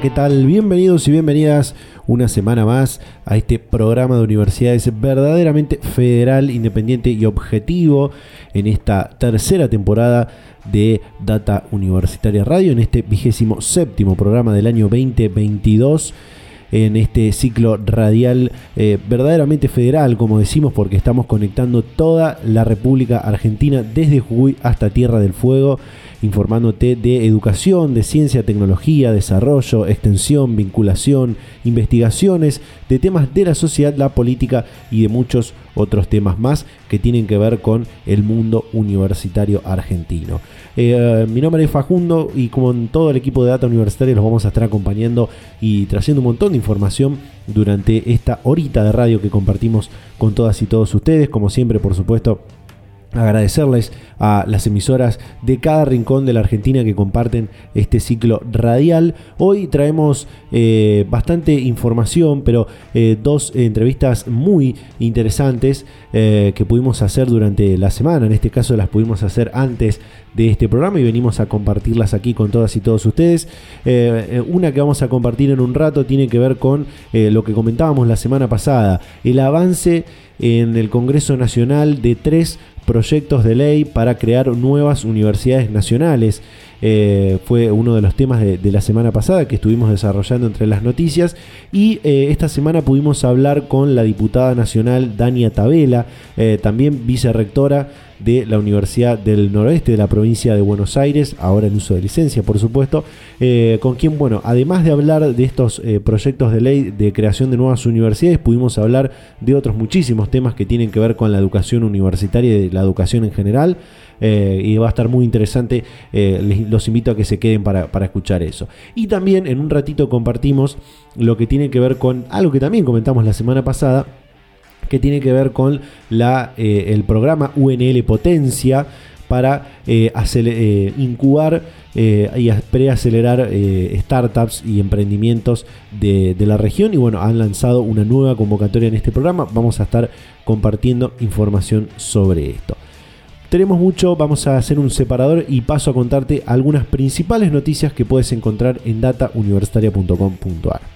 ¿Qué 0.00 0.10
tal? 0.10 0.44
Bienvenidos 0.44 1.08
y 1.08 1.10
bienvenidas 1.10 1.74
una 2.06 2.28
semana 2.28 2.66
más 2.66 3.00
a 3.24 3.38
este 3.38 3.58
programa 3.58 4.16
de 4.16 4.24
universidades 4.24 4.90
verdaderamente 5.00 5.78
federal, 5.78 6.50
independiente 6.50 7.10
y 7.10 7.24
objetivo 7.24 8.10
en 8.52 8.66
esta 8.66 9.08
tercera 9.18 9.70
temporada 9.70 10.28
de 10.70 11.00
Data 11.24 11.64
Universitaria 11.70 12.44
Radio, 12.44 12.72
en 12.72 12.80
este 12.80 13.00
vigésimo 13.00 13.62
séptimo 13.62 14.16
programa 14.16 14.52
del 14.52 14.66
año 14.66 14.88
2022 14.88 16.12
en 16.72 16.96
este 16.96 17.32
ciclo 17.32 17.76
radial 17.76 18.52
eh, 18.74 18.98
verdaderamente 19.08 19.68
federal, 19.68 20.16
como 20.16 20.38
decimos, 20.38 20.72
porque 20.72 20.96
estamos 20.96 21.26
conectando 21.26 21.82
toda 21.82 22.38
la 22.44 22.64
República 22.64 23.18
Argentina 23.18 23.82
desde 23.82 24.20
Jujuy 24.20 24.56
hasta 24.62 24.90
Tierra 24.90 25.20
del 25.20 25.32
Fuego 25.32 25.78
informándote 26.26 26.96
de 26.96 27.26
educación, 27.26 27.94
de 27.94 28.02
ciencia, 28.02 28.44
tecnología, 28.44 29.12
desarrollo, 29.12 29.86
extensión, 29.86 30.56
vinculación, 30.56 31.36
investigaciones, 31.64 32.60
de 32.88 32.98
temas 32.98 33.32
de 33.32 33.44
la 33.44 33.54
sociedad, 33.54 33.94
la 33.96 34.10
política 34.10 34.66
y 34.90 35.02
de 35.02 35.08
muchos 35.08 35.54
otros 35.74 36.08
temas 36.08 36.38
más 36.38 36.66
que 36.88 36.98
tienen 36.98 37.26
que 37.26 37.38
ver 37.38 37.60
con 37.60 37.86
el 38.06 38.22
mundo 38.22 38.64
universitario 38.72 39.62
argentino. 39.64 40.40
Eh, 40.76 41.26
mi 41.28 41.40
nombre 41.40 41.64
es 41.64 41.70
Facundo 41.70 42.30
y 42.34 42.48
como 42.48 42.70
en 42.70 42.88
todo 42.88 43.10
el 43.10 43.16
equipo 43.16 43.44
de 43.44 43.50
Data 43.50 43.66
Universitaria 43.66 44.14
los 44.14 44.24
vamos 44.24 44.44
a 44.44 44.48
estar 44.48 44.64
acompañando 44.64 45.28
y 45.60 45.86
trayendo 45.86 46.20
un 46.20 46.26
montón 46.26 46.52
de 46.52 46.58
información 46.58 47.18
durante 47.46 48.12
esta 48.12 48.40
horita 48.42 48.84
de 48.84 48.92
radio 48.92 49.20
que 49.20 49.30
compartimos 49.30 49.90
con 50.18 50.34
todas 50.34 50.60
y 50.62 50.66
todos 50.66 50.94
ustedes. 50.94 51.28
Como 51.28 51.50
siempre, 51.50 51.78
por 51.78 51.94
supuesto, 51.94 52.40
agradecerles 53.18 53.92
a 54.18 54.44
las 54.46 54.66
emisoras 54.66 55.18
de 55.42 55.58
cada 55.58 55.84
rincón 55.84 56.26
de 56.26 56.32
la 56.32 56.40
Argentina 56.40 56.84
que 56.84 56.94
comparten 56.94 57.48
este 57.74 58.00
ciclo 58.00 58.40
radial. 58.50 59.14
Hoy 59.38 59.66
traemos 59.66 60.26
eh, 60.52 61.06
bastante 61.10 61.52
información, 61.52 62.42
pero 62.42 62.66
eh, 62.94 63.16
dos 63.22 63.52
entrevistas 63.54 64.26
muy 64.28 64.76
interesantes 64.98 65.86
eh, 66.12 66.52
que 66.54 66.64
pudimos 66.64 67.02
hacer 67.02 67.28
durante 67.28 67.76
la 67.76 67.90
semana. 67.90 68.26
En 68.26 68.32
este 68.32 68.50
caso 68.50 68.76
las 68.76 68.88
pudimos 68.88 69.22
hacer 69.22 69.50
antes 69.54 70.00
de 70.34 70.50
este 70.50 70.68
programa 70.68 71.00
y 71.00 71.04
venimos 71.04 71.40
a 71.40 71.46
compartirlas 71.46 72.12
aquí 72.14 72.34
con 72.34 72.50
todas 72.50 72.76
y 72.76 72.80
todos 72.80 73.06
ustedes. 73.06 73.48
una 74.48 74.72
que 74.72 74.80
vamos 74.80 75.00
a 75.00 75.08
compartir 75.08 75.50
en 75.50 75.60
un 75.60 75.72
rato 75.72 76.04
tiene 76.04 76.28
que 76.28 76.38
ver 76.38 76.58
con 76.58 76.86
lo 77.12 77.42
que 77.42 77.54
comentábamos 77.54 78.06
la 78.06 78.16
semana 78.16 78.46
pasada, 78.46 79.00
el 79.24 79.38
avance 79.38 80.04
en 80.38 80.76
el 80.76 80.90
Congreso 80.90 81.36
Nacional 81.36 82.02
de 82.02 82.14
tres 82.14 82.58
proyectos 82.86 83.44
de 83.44 83.54
ley 83.54 83.84
para 83.84 84.16
crear 84.16 84.48
nuevas 84.48 85.04
universidades 85.04 85.70
nacionales. 85.70 86.40
Eh, 86.82 87.38
fue 87.44 87.70
uno 87.70 87.94
de 87.94 88.02
los 88.02 88.14
temas 88.14 88.40
de, 88.40 88.58
la 88.70 88.82
semana 88.82 89.10
pasada 89.10 89.48
que 89.48 89.54
estuvimos 89.54 89.90
desarrollando 89.90 90.46
entre 90.46 90.66
las 90.66 90.82
noticias 90.82 91.34
y 91.72 92.00
eh, 92.04 92.28
esta 92.30 92.50
semana 92.50 92.82
pudimos 92.82 93.24
hablar 93.24 93.66
con 93.66 93.94
la 93.94 94.02
diputada 94.02 94.54
nacional 94.54 95.16
Dania 95.16 95.50
Tabela, 95.50 96.04
eh, 96.36 96.58
también 96.62 97.06
vicerrectora 97.06 97.88
de 98.18 98.46
la 98.46 98.58
Universidad 98.58 99.18
del 99.18 99.52
Noroeste 99.52 99.92
de 99.92 99.98
la 99.98 100.06
provincia 100.06 100.54
de 100.54 100.60
Buenos 100.60 100.96
Aires, 100.96 101.36
ahora 101.38 101.66
en 101.66 101.76
uso 101.76 101.94
de 101.94 102.02
licencia, 102.02 102.42
por 102.42 102.58
supuesto, 102.58 103.04
eh, 103.40 103.78
con 103.80 103.94
quien, 103.94 104.18
bueno, 104.18 104.40
además 104.44 104.84
de 104.84 104.90
hablar 104.90 105.22
de 105.34 105.44
estos 105.44 105.80
eh, 105.84 106.00
proyectos 106.00 106.52
de 106.52 106.60
ley 106.60 106.90
de 106.90 107.12
creación 107.12 107.50
de 107.50 107.56
nuevas 107.56 107.86
universidades, 107.86 108.38
pudimos 108.38 108.78
hablar 108.78 109.12
de 109.40 109.54
otros 109.54 109.76
muchísimos 109.76 110.30
temas 110.30 110.54
que 110.54 110.66
tienen 110.66 110.90
que 110.90 111.00
ver 111.00 111.16
con 111.16 111.32
la 111.32 111.38
educación 111.38 111.84
universitaria 111.84 112.56
y 112.56 112.70
la 112.70 112.80
educación 112.80 113.24
en 113.24 113.32
general. 113.32 113.76
Eh, 114.18 114.62
y 114.64 114.78
va 114.78 114.86
a 114.86 114.88
estar 114.88 115.08
muy 115.08 115.26
interesante. 115.26 115.84
los 116.10 116.88
invito 116.88 117.10
a 117.10 117.16
que 117.16 117.24
se 117.24 117.38
queden 117.38 117.62
para, 117.62 117.88
para, 117.88 118.06
escuchar 118.06 118.42
eso. 118.42 118.66
Y 118.94 119.08
también 119.08 119.46
en 119.46 119.60
un 119.60 119.68
ratito 119.68 120.08
compartimos 120.08 120.78
lo 121.16 121.36
que 121.36 121.46
tiene 121.46 121.68
que 121.68 121.80
ver 121.80 121.98
con 121.98 122.24
algo 122.30 122.50
que 122.50 122.60
también 122.60 122.86
comentamos 122.86 123.26
la 123.26 123.34
semana 123.34 123.62
pasada, 123.62 124.06
que 124.88 124.98
tiene 124.98 125.20
que 125.20 125.32
ver 125.32 125.52
con 125.52 125.80
la, 126.10 126.52
eh, 126.56 126.86
el 126.88 127.04
programa 127.04 127.52
UNL 127.56 128.02
Potencia 128.04 128.86
para 129.28 129.80
eh, 129.86 130.12
eh, 130.34 130.92
incubar 130.96 131.62
y 131.94 132.50
preacelerar 132.70 133.48
startups 134.00 134.62
y 134.66 134.80
emprendimientos 134.80 135.64
de, 135.98 136.34
de, 136.34 136.46
la 136.46 136.58
región. 136.58 136.92
Y 136.92 136.98
bueno, 136.98 137.22
han 137.22 137.38
lanzado 137.38 137.80
una 137.80 138.04
nueva 138.04 138.36
convocatoria 138.36 138.88
en 138.88 138.94
este 138.94 139.12
programa. 139.12 139.46
Vamos 139.50 139.80
a 139.80 139.84
estar 139.84 140.10
compartiendo 140.44 141.14
información 141.20 141.88
sobre 141.96 142.50
esto. 142.50 142.76
Tenemos 143.48 143.78
mucho, 143.78 144.16
vamos 144.16 144.46
a 144.46 144.56
hacer 144.58 144.78
un 144.78 144.90
separador 144.90 145.44
y 145.48 145.60
paso 145.60 145.90
a 145.90 145.94
contarte 145.94 146.42
algunas 146.46 146.84
principales 146.84 147.52
noticias 147.52 147.92
que 147.92 148.04
puedes 148.04 148.32
encontrar 148.32 148.80
en 148.84 149.00
datauniversitaria.com.ar. 149.00 150.95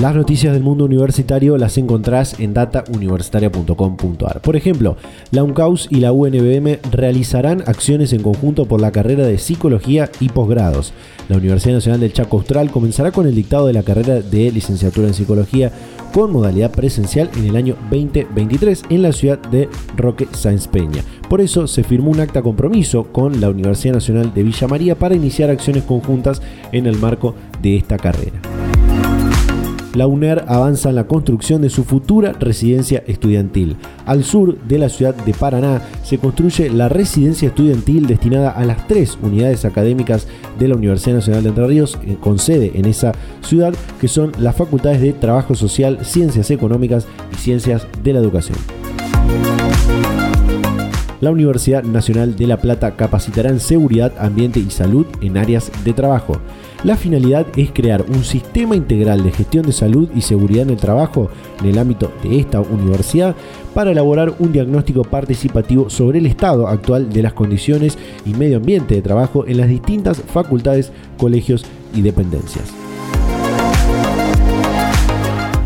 Las 0.00 0.16
noticias 0.16 0.52
del 0.52 0.64
mundo 0.64 0.86
universitario 0.86 1.56
las 1.56 1.78
encontrás 1.78 2.40
en 2.40 2.52
datauniversitaria.com.ar. 2.52 4.40
Por 4.40 4.56
ejemplo, 4.56 4.96
la 5.30 5.44
UNCAUS 5.44 5.86
y 5.88 6.00
la 6.00 6.10
UNBM 6.10 6.78
realizarán 6.90 7.62
acciones 7.64 8.12
en 8.12 8.20
conjunto 8.20 8.66
por 8.66 8.80
la 8.80 8.90
carrera 8.90 9.24
de 9.24 9.38
psicología 9.38 10.10
y 10.18 10.30
posgrados. 10.30 10.92
La 11.28 11.36
Universidad 11.36 11.74
Nacional 11.74 12.00
del 12.00 12.12
Chaco 12.12 12.38
Austral 12.38 12.72
comenzará 12.72 13.12
con 13.12 13.28
el 13.28 13.36
dictado 13.36 13.68
de 13.68 13.72
la 13.72 13.84
carrera 13.84 14.20
de 14.20 14.50
licenciatura 14.50 15.06
en 15.06 15.14
psicología 15.14 15.70
con 16.12 16.32
modalidad 16.32 16.72
presencial 16.72 17.30
en 17.36 17.46
el 17.46 17.54
año 17.54 17.76
2023 17.90 18.82
en 18.90 19.02
la 19.02 19.12
ciudad 19.12 19.38
de 19.38 19.68
Roque 19.96 20.26
Sáenz 20.32 20.66
Peña. 20.66 21.04
Por 21.30 21.40
eso 21.40 21.68
se 21.68 21.84
firmó 21.84 22.10
un 22.10 22.18
acta 22.18 22.42
compromiso 22.42 23.04
con 23.04 23.40
la 23.40 23.48
Universidad 23.48 23.94
Nacional 23.94 24.34
de 24.34 24.42
Villa 24.42 24.66
María 24.66 24.96
para 24.96 25.14
iniciar 25.14 25.50
acciones 25.50 25.84
conjuntas 25.84 26.42
en 26.72 26.86
el 26.86 26.98
marco 26.98 27.36
de 27.62 27.76
esta 27.76 27.96
carrera 27.96 28.63
la 29.94 30.06
UNER 30.06 30.44
avanza 30.48 30.90
en 30.90 30.96
la 30.96 31.06
construcción 31.06 31.62
de 31.62 31.70
su 31.70 31.84
futura 31.84 32.32
residencia 32.32 33.02
estudiantil. 33.06 33.76
Al 34.06 34.24
sur 34.24 34.58
de 34.58 34.78
la 34.78 34.88
ciudad 34.88 35.14
de 35.14 35.32
Paraná 35.32 35.82
se 36.02 36.18
construye 36.18 36.68
la 36.70 36.88
residencia 36.88 37.48
estudiantil 37.48 38.06
destinada 38.06 38.50
a 38.50 38.64
las 38.64 38.86
tres 38.86 39.16
unidades 39.22 39.64
académicas 39.64 40.26
de 40.58 40.68
la 40.68 40.76
Universidad 40.76 41.16
Nacional 41.16 41.42
de 41.42 41.48
Entre 41.50 41.66
Ríos, 41.66 41.98
eh, 42.04 42.16
con 42.20 42.38
sede 42.38 42.72
en 42.74 42.86
esa 42.86 43.12
ciudad, 43.42 43.74
que 44.00 44.08
son 44.08 44.32
las 44.38 44.56
facultades 44.56 45.00
de 45.00 45.12
Trabajo 45.12 45.54
Social, 45.54 45.98
Ciencias 46.02 46.50
Económicas 46.50 47.06
y 47.32 47.36
Ciencias 47.36 47.86
de 48.02 48.12
la 48.12 48.18
Educación. 48.20 48.58
La 51.20 51.30
Universidad 51.30 51.84
Nacional 51.84 52.36
de 52.36 52.46
La 52.46 52.58
Plata 52.58 52.96
capacitará 52.96 53.48
en 53.48 53.60
seguridad, 53.60 54.12
ambiente 54.18 54.60
y 54.60 54.70
salud 54.70 55.06
en 55.22 55.38
áreas 55.38 55.70
de 55.82 55.94
trabajo. 55.94 56.38
La 56.84 56.96
finalidad 56.96 57.46
es 57.56 57.70
crear 57.72 58.04
un 58.08 58.24
sistema 58.24 58.76
integral 58.76 59.24
de 59.24 59.32
gestión 59.32 59.64
de 59.64 59.72
salud 59.72 60.10
y 60.14 60.20
seguridad 60.20 60.64
en 60.64 60.70
el 60.70 60.76
trabajo 60.76 61.30
en 61.60 61.70
el 61.70 61.78
ámbito 61.78 62.12
de 62.22 62.38
esta 62.38 62.60
universidad 62.60 63.34
para 63.72 63.92
elaborar 63.92 64.34
un 64.38 64.52
diagnóstico 64.52 65.02
participativo 65.02 65.88
sobre 65.88 66.18
el 66.18 66.26
estado 66.26 66.68
actual 66.68 67.10
de 67.10 67.22
las 67.22 67.32
condiciones 67.32 67.96
y 68.26 68.34
medio 68.34 68.58
ambiente 68.58 68.94
de 68.94 69.00
trabajo 69.00 69.46
en 69.46 69.56
las 69.56 69.68
distintas 69.68 70.20
facultades, 70.20 70.92
colegios 71.16 71.64
y 71.94 72.02
dependencias. 72.02 72.74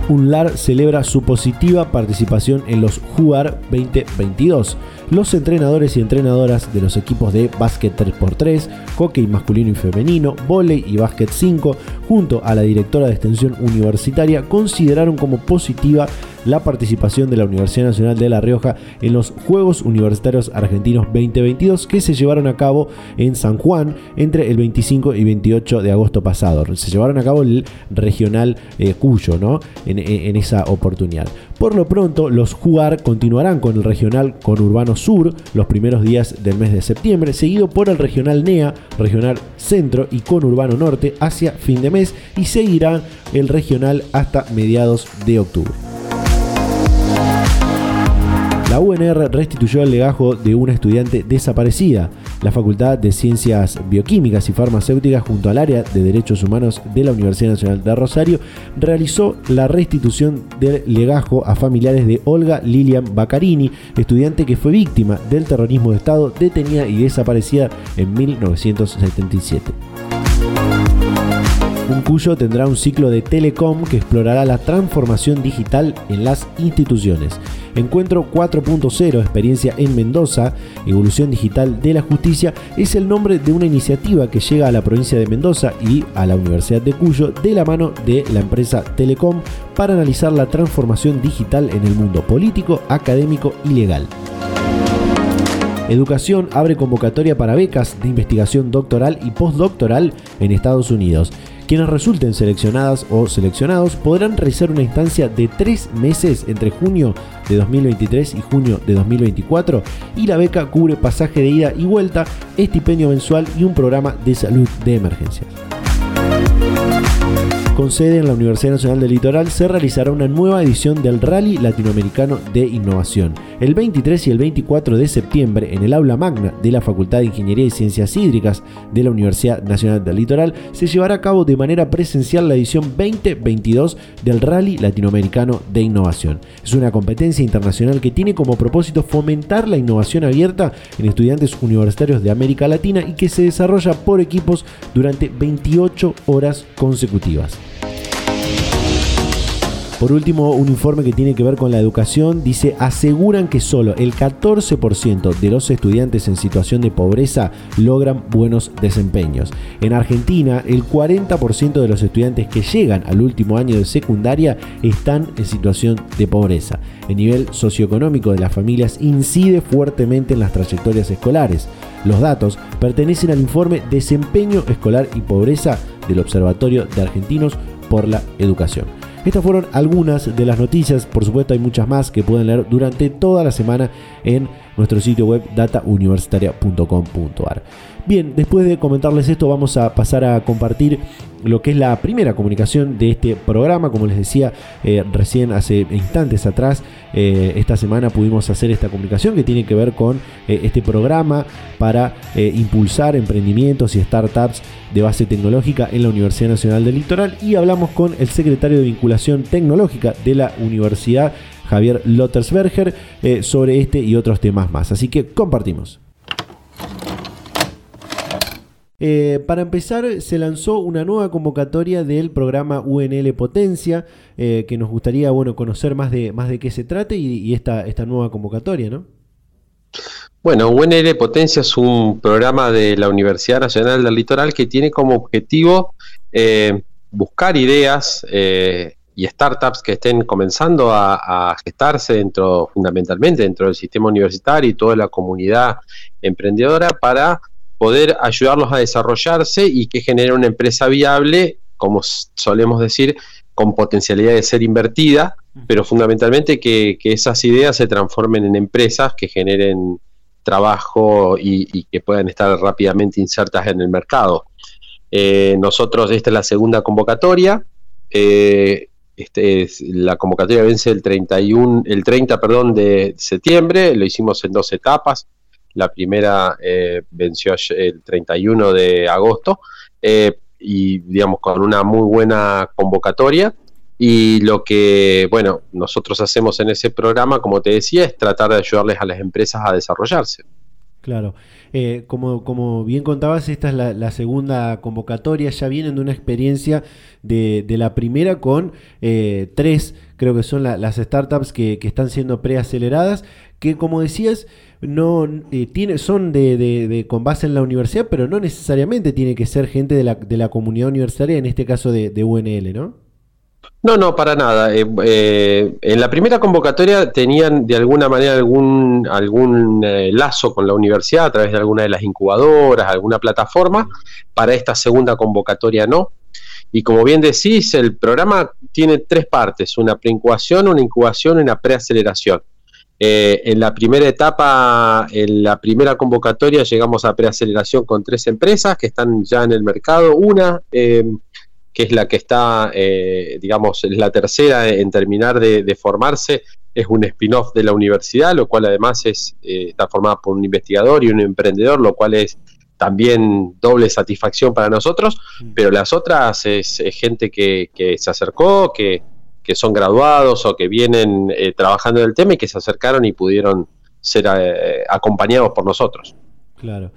UNLAR 0.08 0.56
celebra 0.56 1.02
su 1.02 1.22
positiva 1.22 1.90
participación 1.90 2.62
en 2.68 2.80
los 2.80 3.00
JUAR 3.16 3.58
2022 3.72 4.76
los 5.10 5.32
entrenadores 5.34 5.96
y 5.96 6.00
entrenadoras 6.00 6.72
de 6.72 6.80
los 6.80 6.96
equipos 6.96 7.32
de 7.32 7.50
básquet 7.58 7.96
3x3, 7.96 8.68
hockey 8.96 9.26
masculino 9.26 9.70
y 9.70 9.74
femenino, 9.74 10.36
volei 10.46 10.84
y 10.86 10.96
básquet 10.96 11.30
5, 11.30 11.76
junto 12.08 12.42
a 12.44 12.54
la 12.54 12.62
directora 12.62 13.06
de 13.06 13.12
extensión 13.12 13.56
universitaria, 13.60 14.42
consideraron 14.42 15.16
como 15.16 15.38
positiva 15.38 16.06
la 16.44 16.60
participación 16.60 17.30
de 17.30 17.36
la 17.36 17.44
Universidad 17.44 17.86
Nacional 17.86 18.18
de 18.18 18.28
La 18.28 18.40
Rioja 18.40 18.76
en 19.02 19.12
los 19.12 19.32
Juegos 19.46 19.82
Universitarios 19.82 20.50
Argentinos 20.54 21.06
2022 21.06 21.86
que 21.86 22.00
se 22.00 22.14
llevaron 22.14 22.46
a 22.46 22.56
cabo 22.56 22.88
en 23.16 23.36
San 23.36 23.58
Juan 23.58 23.94
entre 24.16 24.50
el 24.50 24.56
25 24.56 25.14
y 25.14 25.24
28 25.24 25.82
de 25.82 25.92
agosto 25.92 26.22
pasado. 26.22 26.64
Se 26.76 26.90
llevaron 26.90 27.18
a 27.18 27.24
cabo 27.24 27.42
el 27.42 27.64
regional 27.90 28.56
eh, 28.78 28.94
Cuyo, 28.94 29.38
¿no? 29.38 29.60
En, 29.84 29.98
en, 29.98 30.36
esa 30.36 30.64
oportunidad. 30.64 31.28
Por 31.58 31.74
lo 31.74 31.88
pronto, 31.88 32.30
los 32.30 32.54
jugar 32.54 33.02
continuarán 33.02 33.58
con 33.58 33.74
el 33.76 33.82
regional 33.82 34.38
Conurbano 34.40 34.94
Sur 34.94 35.34
los 35.54 35.66
primeros 35.66 36.02
días 36.02 36.36
del 36.44 36.56
mes 36.56 36.72
de 36.72 36.82
septiembre, 36.82 37.32
seguido 37.32 37.68
por 37.68 37.88
el 37.88 37.98
regional 37.98 38.44
NEA, 38.44 38.74
regional 38.96 39.38
Centro 39.56 40.06
y 40.12 40.20
Conurbano 40.20 40.76
Norte 40.76 41.14
hacia 41.18 41.50
fin 41.50 41.82
de 41.82 41.90
mes 41.90 42.14
y 42.36 42.44
seguirá 42.44 43.02
el 43.32 43.48
regional 43.48 44.04
hasta 44.12 44.46
mediados 44.54 45.08
de 45.26 45.40
octubre. 45.40 45.72
La 48.70 48.78
UNR 48.78 49.28
restituyó 49.32 49.82
el 49.82 49.90
legajo 49.90 50.36
de 50.36 50.54
una 50.54 50.74
estudiante 50.74 51.24
desaparecida. 51.26 52.10
La 52.42 52.52
Facultad 52.52 52.98
de 52.98 53.12
Ciencias 53.12 53.78
Bioquímicas 53.90 54.48
y 54.48 54.52
Farmacéuticas 54.52 55.22
junto 55.22 55.50
al 55.50 55.58
área 55.58 55.82
de 55.82 56.02
Derechos 56.02 56.42
Humanos 56.42 56.80
de 56.94 57.04
la 57.04 57.12
Universidad 57.12 57.52
Nacional 57.52 57.82
de 57.82 57.94
Rosario 57.94 58.40
realizó 58.76 59.36
la 59.48 59.66
restitución 59.66 60.44
del 60.60 60.82
legajo 60.86 61.44
a 61.46 61.56
familiares 61.56 62.06
de 62.06 62.20
Olga 62.24 62.60
Lilian 62.64 63.04
Baccarini, 63.14 63.70
estudiante 63.96 64.46
que 64.46 64.56
fue 64.56 64.72
víctima 64.72 65.18
del 65.30 65.44
terrorismo 65.44 65.90
de 65.90 65.96
Estado, 65.96 66.30
detenida 66.30 66.86
y 66.86 67.02
desaparecida 67.02 67.70
en 67.96 68.14
1977. 68.14 69.72
Un 71.90 72.02
cuyo 72.02 72.36
tendrá 72.36 72.66
un 72.66 72.76
ciclo 72.76 73.08
de 73.08 73.22
telecom 73.22 73.84
que 73.84 73.96
explorará 73.96 74.44
la 74.44 74.58
transformación 74.58 75.42
digital 75.42 75.94
en 76.10 76.22
las 76.22 76.46
instituciones. 76.58 77.40
Encuentro 77.74 78.26
4.0, 78.32 79.20
experiencia 79.20 79.74
en 79.76 79.94
Mendoza, 79.94 80.54
evolución 80.86 81.30
digital 81.30 81.80
de 81.80 81.94
la 81.94 82.02
justicia, 82.02 82.54
es 82.76 82.94
el 82.94 83.08
nombre 83.08 83.38
de 83.38 83.52
una 83.52 83.66
iniciativa 83.66 84.30
que 84.30 84.40
llega 84.40 84.68
a 84.68 84.72
la 84.72 84.82
provincia 84.82 85.18
de 85.18 85.26
Mendoza 85.26 85.72
y 85.80 86.04
a 86.14 86.26
la 86.26 86.36
Universidad 86.36 86.82
de 86.82 86.92
Cuyo 86.92 87.28
de 87.28 87.52
la 87.52 87.64
mano 87.64 87.92
de 88.04 88.24
la 88.32 88.40
empresa 88.40 88.82
Telecom 88.82 89.40
para 89.74 89.94
analizar 89.94 90.32
la 90.32 90.46
transformación 90.46 91.22
digital 91.22 91.70
en 91.70 91.84
el 91.86 91.94
mundo 91.94 92.22
político, 92.26 92.82
académico 92.88 93.52
y 93.64 93.70
legal. 93.70 94.06
Educación 95.88 96.48
abre 96.52 96.76
convocatoria 96.76 97.38
para 97.38 97.54
becas 97.54 97.98
de 98.02 98.08
investigación 98.08 98.70
doctoral 98.70 99.18
y 99.24 99.30
postdoctoral 99.30 100.12
en 100.38 100.52
Estados 100.52 100.90
Unidos. 100.90 101.32
Quienes 101.68 101.90
resulten 101.90 102.32
seleccionadas 102.32 103.04
o 103.10 103.28
seleccionados 103.28 103.94
podrán 103.94 104.38
realizar 104.38 104.70
una 104.70 104.80
instancia 104.80 105.28
de 105.28 105.48
tres 105.48 105.90
meses 105.92 106.46
entre 106.48 106.70
junio 106.70 107.14
de 107.46 107.56
2023 107.56 108.36
y 108.36 108.40
junio 108.40 108.80
de 108.86 108.94
2024 108.94 109.82
y 110.16 110.26
la 110.26 110.38
beca 110.38 110.64
cubre 110.70 110.96
pasaje 110.96 111.40
de 111.40 111.48
ida 111.48 111.74
y 111.76 111.84
vuelta, 111.84 112.24
estipendio 112.56 113.10
mensual 113.10 113.46
y 113.58 113.64
un 113.64 113.74
programa 113.74 114.16
de 114.24 114.34
salud 114.34 114.66
de 114.86 114.94
emergencias 114.94 115.46
con 117.78 117.92
sede 117.92 118.18
en 118.18 118.26
la 118.26 118.32
Universidad 118.32 118.72
Nacional 118.72 118.98
del 118.98 119.10
Litoral, 119.12 119.46
se 119.52 119.68
realizará 119.68 120.10
una 120.10 120.26
nueva 120.26 120.64
edición 120.64 121.00
del 121.00 121.20
Rally 121.20 121.58
Latinoamericano 121.58 122.40
de 122.52 122.66
Innovación. 122.66 123.34
El 123.60 123.76
23 123.76 124.26
y 124.26 124.30
el 124.32 124.38
24 124.38 124.96
de 124.96 125.06
septiembre, 125.06 125.72
en 125.72 125.84
el 125.84 125.92
aula 125.92 126.16
magna 126.16 126.52
de 126.60 126.72
la 126.72 126.80
Facultad 126.80 127.18
de 127.18 127.26
Ingeniería 127.26 127.66
y 127.66 127.70
Ciencias 127.70 128.16
Hídricas 128.16 128.64
de 128.92 129.04
la 129.04 129.12
Universidad 129.12 129.62
Nacional 129.62 130.02
del 130.02 130.16
Litoral, 130.16 130.54
se 130.72 130.88
llevará 130.88 131.14
a 131.14 131.20
cabo 131.20 131.44
de 131.44 131.56
manera 131.56 131.88
presencial 131.88 132.48
la 132.48 132.56
edición 132.56 132.82
2022 132.96 133.96
del 134.24 134.40
Rally 134.40 134.78
Latinoamericano 134.78 135.62
de 135.72 135.82
Innovación. 135.82 136.40
Es 136.64 136.74
una 136.74 136.90
competencia 136.90 137.44
internacional 137.44 138.00
que 138.00 138.10
tiene 138.10 138.34
como 138.34 138.56
propósito 138.56 139.04
fomentar 139.04 139.68
la 139.68 139.76
innovación 139.76 140.24
abierta 140.24 140.72
en 140.98 141.06
estudiantes 141.06 141.56
universitarios 141.62 142.24
de 142.24 142.32
América 142.32 142.66
Latina 142.66 143.04
y 143.06 143.12
que 143.12 143.28
se 143.28 143.42
desarrolla 143.42 143.92
por 143.92 144.20
equipos 144.20 144.64
durante 144.94 145.28
28 145.28 146.12
horas 146.26 146.66
consecutivas. 146.74 147.56
Por 149.98 150.12
último, 150.12 150.52
un 150.52 150.68
informe 150.68 151.02
que 151.02 151.12
tiene 151.12 151.34
que 151.34 151.42
ver 151.42 151.56
con 151.56 151.72
la 151.72 151.80
educación 151.80 152.44
dice, 152.44 152.76
aseguran 152.78 153.48
que 153.48 153.58
solo 153.58 153.96
el 153.96 154.14
14% 154.14 155.34
de 155.34 155.50
los 155.50 155.70
estudiantes 155.72 156.28
en 156.28 156.36
situación 156.36 156.80
de 156.82 156.92
pobreza 156.92 157.50
logran 157.76 158.22
buenos 158.30 158.70
desempeños. 158.80 159.50
En 159.80 159.92
Argentina, 159.92 160.62
el 160.64 160.84
40% 160.84 161.80
de 161.80 161.88
los 161.88 162.00
estudiantes 162.00 162.46
que 162.46 162.62
llegan 162.62 163.02
al 163.08 163.20
último 163.20 163.58
año 163.58 163.76
de 163.76 163.84
secundaria 163.84 164.56
están 164.84 165.26
en 165.36 165.44
situación 165.44 165.96
de 166.16 166.28
pobreza. 166.28 166.78
El 167.08 167.16
nivel 167.16 167.48
socioeconómico 167.50 168.30
de 168.30 168.38
las 168.38 168.52
familias 168.52 168.98
incide 169.00 169.60
fuertemente 169.60 170.34
en 170.34 170.40
las 170.40 170.52
trayectorias 170.52 171.10
escolares. 171.10 171.66
Los 172.04 172.20
datos 172.20 172.56
pertenecen 172.78 173.32
al 173.32 173.40
informe 173.40 173.82
Desempeño 173.90 174.62
Escolar 174.68 175.08
y 175.16 175.22
Pobreza 175.22 175.76
del 176.06 176.20
Observatorio 176.20 176.86
de 176.86 177.02
Argentinos 177.02 177.58
por 177.90 178.06
la 178.06 178.22
Educación. 178.38 178.97
Estas 179.28 179.44
fueron 179.44 179.66
algunas 179.72 180.34
de 180.34 180.46
las 180.46 180.58
noticias, 180.58 181.04
por 181.04 181.22
supuesto 181.22 181.52
hay 181.52 181.60
muchas 181.60 181.86
más 181.86 182.10
que 182.10 182.22
pueden 182.22 182.46
leer 182.46 182.66
durante 182.66 183.10
toda 183.10 183.44
la 183.44 183.52
semana 183.52 183.90
en 184.24 184.48
nuestro 184.74 185.02
sitio 185.02 185.26
web 185.26 185.42
datauniversitaria.com.ar. 185.54 187.62
Bien, 188.08 188.32
después 188.34 188.66
de 188.66 188.78
comentarles 188.78 189.28
esto 189.28 189.50
vamos 189.50 189.76
a 189.76 189.94
pasar 189.94 190.24
a 190.24 190.42
compartir 190.42 190.98
lo 191.44 191.60
que 191.60 191.72
es 191.72 191.76
la 191.76 191.94
primera 192.00 192.34
comunicación 192.34 192.96
de 192.96 193.10
este 193.10 193.36
programa. 193.36 193.90
Como 193.90 194.06
les 194.06 194.16
decía 194.16 194.54
eh, 194.82 195.04
recién 195.12 195.52
hace 195.52 195.86
instantes 195.90 196.46
atrás, 196.46 196.82
eh, 197.12 197.52
esta 197.56 197.76
semana 197.76 198.08
pudimos 198.08 198.48
hacer 198.48 198.70
esta 198.70 198.88
comunicación 198.88 199.34
que 199.34 199.44
tiene 199.44 199.66
que 199.66 199.74
ver 199.74 199.92
con 199.92 200.22
eh, 200.48 200.60
este 200.62 200.80
programa 200.80 201.44
para 201.76 202.14
impulsar 202.34 203.14
emprendimientos 203.14 203.94
y 203.94 204.00
startups 204.00 204.62
de 204.94 205.02
base 205.02 205.26
tecnológica 205.26 205.86
en 205.92 206.02
la 206.02 206.08
Universidad 206.08 206.48
Nacional 206.48 206.86
del 206.86 206.94
Litoral 206.94 207.36
y 207.42 207.56
hablamos 207.56 207.90
con 207.90 208.14
el 208.18 208.28
secretario 208.28 208.78
de 208.78 208.84
vinculación 208.84 209.42
tecnológica 209.42 210.14
de 210.24 210.34
la 210.34 210.52
universidad. 210.60 211.34
Javier 211.68 212.00
Lottersberger 212.06 212.94
sobre 213.42 213.80
este 213.80 214.00
y 214.00 214.16
otros 214.16 214.40
temas 214.40 214.70
más. 214.70 214.92
Así 214.92 215.08
que 215.08 215.26
compartimos. 215.26 216.00
Eh, 219.00 219.44
para 219.46 219.62
empezar, 219.62 220.20
se 220.20 220.38
lanzó 220.38 220.78
una 220.78 221.04
nueva 221.04 221.30
convocatoria 221.30 222.02
del 222.02 222.32
programa 222.32 222.80
UNL 222.80 223.32
Potencia, 223.34 224.06
eh, 224.36 224.64
que 224.68 224.76
nos 224.76 224.90
gustaría 224.90 225.30
bueno, 225.30 225.54
conocer 225.54 225.94
más 225.94 226.10
de, 226.10 226.32
más 226.32 226.48
de 226.48 226.58
qué 226.58 226.72
se 226.72 226.82
trata 226.82 227.14
y, 227.14 227.54
esta, 227.54 227.86
esta 227.86 228.06
nueva 228.06 228.30
convocatoria, 228.30 228.90
¿no? 228.90 229.04
Bueno, 230.42 230.68
UNL 230.70 231.16
Potencia 231.16 231.60
es 231.60 231.76
un 231.76 232.20
programa 232.20 232.72
de 232.72 232.96
la 232.96 233.08
Universidad 233.08 233.60
Nacional 233.60 234.02
del 234.02 234.14
Litoral 234.14 234.52
que 234.52 234.66
tiene 234.66 234.90
como 234.90 235.14
objetivo 235.14 235.94
eh, 236.32 236.82
buscar 237.10 237.56
ideas 237.56 238.26
y 238.30 239.26
startups 239.26 239.82
que 239.82 239.92
estén 239.92 240.22
comenzando 240.24 240.90
a, 240.92 241.50
a, 241.50 241.56
gestarse 241.64 242.14
dentro, 242.14 242.70
fundamentalmente 242.74 243.42
dentro 243.42 243.66
del 243.66 243.74
sistema 243.74 244.08
universitario 244.08 244.70
y 244.70 244.74
toda 244.74 244.96
la 244.96 245.08
comunidad 245.08 245.76
emprendedora 246.20 246.88
para 246.88 247.40
poder 247.78 248.16
ayudarlos 248.20 248.72
a 248.72 248.78
desarrollarse 248.78 249.64
y 249.66 249.86
que 249.86 250.00
genere 250.00 250.32
una 250.32 250.48
empresa 250.48 250.88
viable, 250.88 251.58
como 251.76 252.00
solemos 252.02 252.80
decir, 252.80 253.16
con 253.54 253.74
potencialidad 253.74 254.34
de 254.34 254.42
ser 254.42 254.62
invertida, 254.62 255.36
pero 255.66 255.84
fundamentalmente 255.84 256.60
que, 256.60 256.98
esas 257.02 257.44
ideas 257.44 257.76
se 257.76 257.86
transformen 257.86 258.44
en 258.44 258.56
empresas 258.56 259.14
que 259.16 259.28
generen 259.28 259.98
trabajo 260.42 261.36
y, 261.38 261.84
que 261.90 262.00
puedan 262.00 262.28
estar 262.28 262.58
rápidamente 262.60 263.20
insertas 263.20 263.66
en 263.66 263.80
el 263.80 263.88
mercado. 263.88 264.44
Eh, 265.10 265.56
nosotros, 265.58 266.10
esta 266.10 266.30
es 266.30 266.34
la 266.34 266.42
segunda 266.42 266.82
convocatoria. 266.82 267.64
Eh, 268.10 268.88
este 269.16 269.62
es, 269.62 269.80
la 269.80 270.16
convocatoria 270.16 270.62
vence 270.62 270.90
el 270.90 271.02
31, 271.02 271.82
el 271.86 272.04
30 272.04 272.40
perdón, 272.40 272.74
de 272.74 273.14
septiembre, 273.18 273.96
lo 273.96 274.04
hicimos 274.04 274.44
en 274.44 274.52
dos 274.52 274.72
etapas. 274.72 275.26
La 275.78 275.92
primera 275.92 276.56
eh, 276.60 277.02
venció 277.08 277.54
el 277.70 278.02
31 278.02 278.72
de 278.72 279.08
agosto 279.08 279.60
eh, 280.02 280.36
y, 280.58 280.98
digamos, 280.98 281.38
con 281.38 281.62
una 281.62 281.84
muy 281.84 282.02
buena 282.02 282.68
convocatoria. 282.74 283.54
Y 283.96 284.40
lo 284.40 284.64
que, 284.64 285.28
bueno, 285.30 285.60
nosotros 285.70 286.20
hacemos 286.20 286.58
en 286.58 286.70
ese 286.70 286.90
programa, 286.90 287.38
como 287.40 287.62
te 287.62 287.70
decía, 287.70 288.02
es 288.04 288.16
tratar 288.16 288.50
de 288.50 288.56
ayudarles 288.56 288.96
a 289.00 289.06
las 289.06 289.20
empresas 289.20 289.62
a 289.64 289.72
desarrollarse. 289.72 290.42
Claro. 291.00 291.36
Eh, 291.72 292.04
como, 292.08 292.42
como 292.42 292.84
bien 292.84 293.04
contabas, 293.04 293.48
esta 293.48 293.68
es 293.68 293.74
la, 293.74 294.10
segunda 294.10 294.80
convocatoria. 294.80 295.50
Ya 295.50 295.68
vienen 295.68 295.94
de 295.94 296.00
una 296.00 296.12
experiencia 296.12 296.82
de, 297.22 297.64
la 297.68 297.94
primera 297.94 298.40
con 298.40 298.72
tres, 299.00 299.94
creo 300.16 300.34
que 300.34 300.42
son 300.42 300.64
las 300.64 300.96
startups 300.96 301.52
que, 301.52 301.78
que, 301.78 301.86
están 301.86 302.10
siendo 302.10 302.42
preaceleradas, 302.42 303.24
que 303.60 303.76
como 303.76 304.00
decías, 304.00 304.46
no 304.80 305.28
eh, 305.50 305.66
tiene, 305.66 305.98
son 305.98 306.32
de, 306.32 307.06
con 307.08 307.24
base 307.24 307.46
en 307.46 307.54
la 307.54 307.62
universidad, 307.62 308.06
pero 308.10 308.28
no 308.28 308.38
necesariamente 308.38 309.12
tiene 309.12 309.34
que 309.34 309.46
ser 309.46 309.66
gente 309.66 309.94
de 309.94 310.04
la, 310.04 310.14
de 310.14 310.48
comunidad 310.48 310.88
universitaria, 310.88 311.36
en 311.36 311.46
este 311.46 311.64
caso 311.64 311.90
de, 311.90 312.24
UNL, 312.24 312.72
¿no? 312.72 312.94
No, 313.82 313.96
no, 313.96 314.14
para 314.14 314.34
nada. 314.34 314.74
Eh, 314.74 314.86
eh, 315.04 315.76
en 315.80 316.00
la 316.00 316.10
primera 316.10 316.38
convocatoria 316.38 317.12
tenían 317.12 317.66
de 317.66 317.76
alguna 317.76 318.08
manera 318.08 318.34
algún, 318.34 319.06
algún 319.10 319.80
lazo 320.12 320.54
con 320.54 320.66
la 320.66 320.74
universidad 320.74 321.26
a 321.26 321.32
través 321.32 321.52
de 321.52 321.58
alguna 321.58 321.82
de 321.82 321.88
las 321.88 322.02
incubadoras, 322.02 322.88
alguna 322.88 323.18
plataforma. 323.18 323.88
Para 324.34 324.54
esta 324.54 324.74
segunda 324.74 325.16
convocatoria 325.16 325.86
no. 325.86 326.12
Y 326.70 326.82
como 326.82 327.02
bien 327.04 327.20
decís, 327.20 327.72
el 327.74 327.96
programa 327.96 328.50
tiene 328.72 328.98
tres 328.98 329.26
partes, 329.26 329.78
una 329.78 329.96
preincubación, 329.96 330.68
una 330.68 330.82
incubación 330.82 331.38
y 331.38 331.42
una 331.42 331.60
preaceleración. 331.60 332.42
Eh, 333.00 333.42
en 333.44 333.60
la 333.60 333.72
primera 333.72 334.08
etapa, 334.08 335.06
en 335.10 335.42
la 335.42 335.60
primera 335.60 335.96
convocatoria, 335.96 336.64
llegamos 336.64 337.04
a 337.04 337.14
preaceleración 337.14 337.84
con 337.84 338.02
tres 338.02 338.26
empresas 338.26 338.76
que 338.76 338.88
están 338.88 339.24
ya 339.24 339.44
en 339.44 339.52
el 339.52 339.62
mercado. 339.62 340.16
Una, 340.16 340.60
eh, 340.72 341.04
que 341.72 341.84
es 341.84 341.92
la 341.92 342.08
que 342.08 342.16
está, 342.16 342.72
eh, 342.74 343.38
digamos, 343.40 343.84
es 343.84 343.96
la 343.96 344.10
tercera 344.10 344.68
en 344.68 344.90
terminar 344.90 345.38
de, 345.38 345.78
formarse, 345.80 346.42
es 346.74 346.86
un 346.88 347.04
spin-off 347.04 347.52
de 347.54 347.62
la 347.62 347.72
universidad, 347.72 348.34
lo 348.34 348.48
cual 348.48 348.64
además 348.64 349.06
es, 349.06 349.36
está 349.42 349.86
formada 349.86 350.16
por 350.20 350.36
un 350.36 350.44
investigador 350.44 351.04
y 351.04 351.08
un 351.08 351.20
emprendedor, 351.20 351.80
lo 351.80 351.94
cual 351.94 352.14
es 352.14 352.36
también 352.76 353.56
doble 353.60 353.90
satisfacción 353.90 354.52
para 354.52 354.68
nosotros, 354.68 355.20
mm. 355.40 355.52
pero 355.54 355.70
las 355.70 355.92
otras 355.92 356.44
es, 356.46 356.82
gente 356.92 357.30
que, 357.30 357.70
que 357.72 357.96
se 357.96 358.10
acercó, 358.10 358.72
que 358.72 359.02
que 359.48 359.54
son 359.54 359.72
graduados 359.72 360.44
o 360.44 360.54
que 360.54 360.68
vienen 360.68 361.32
eh, 361.34 361.54
trabajando 361.54 362.00
en 362.00 362.08
el 362.10 362.14
tema 362.14 362.34
y 362.34 362.36
que 362.36 362.46
se 362.46 362.58
acercaron 362.58 363.06
y 363.06 363.12
pudieron 363.12 363.66
ser 363.98 364.26
eh, 364.28 364.84
acompañados 364.86 365.52
por 365.54 365.64
nosotros. 365.64 366.14
Claro. 366.54 366.90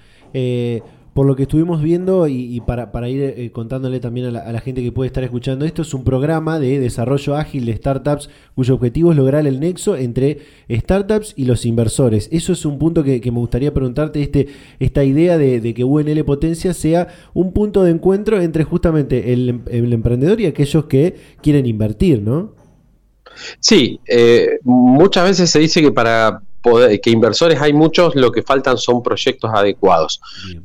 Por 1.14 1.26
lo 1.26 1.36
que 1.36 1.44
estuvimos 1.44 1.82
viendo 1.82 2.26
y, 2.30 2.62
para, 2.62 3.10
ir 3.10 3.22
eh, 3.22 3.52
contándole 3.52 4.00
también 4.00 4.28
a 4.28 4.52
la, 4.52 4.62
gente 4.62 4.82
que 4.82 4.94
puede 4.94 5.08
estar 5.08 5.24
escuchando 5.26 5.66
esto, 5.66 5.82
es 5.82 5.94
un 5.94 6.06
programa 6.06 6.58
de 6.58 6.80
desarrollo 6.80 7.36
ágil 7.36 7.66
de 7.66 7.76
startups 7.76 8.30
cuyo 8.56 8.76
objetivo 8.76 9.12
es 9.12 9.18
lograr 9.18 9.46
el 9.46 9.60
nexo 9.60 9.98
entre 9.98 10.40
startups 10.70 11.34
y 11.36 11.46
los 11.46 11.66
inversores. 11.66 12.30
Eso 12.32 12.54
es 12.54 12.66
un 12.66 12.80
punto 12.80 13.04
que, 13.04 13.20
me 13.26 13.40
gustaría 13.40 13.74
preguntarte, 13.74 14.22
este, 14.22 14.48
esta 14.80 15.04
idea 15.04 15.38
de, 15.38 15.74
que 15.74 15.84
UNL 15.84 16.24
Potencia 16.24 16.74
sea 16.74 17.10
un 17.34 17.52
punto 17.52 17.84
de 17.84 17.92
encuentro 17.92 18.40
entre 18.42 18.64
justamente 18.64 19.34
el, 19.34 19.64
emprendedor 19.68 20.40
y 20.40 20.46
aquellos 20.46 20.86
que 20.86 21.16
quieren 21.42 21.66
invertir, 21.66 22.22
¿no? 22.22 22.54
Sí, 23.60 24.00
eh, 24.08 24.60
muchas 24.64 25.26
veces 25.26 25.50
se 25.50 25.60
dice 25.60 25.82
que 25.82 25.92
para 25.92 26.42
que 26.64 27.10
inversores 27.10 27.62
hay 27.62 27.74
muchos, 27.74 28.16
lo 28.16 28.32
que 28.32 28.44
faltan 28.44 28.78
son 28.78 29.02
proyectos 29.02 29.52
adecuados. 29.54 30.22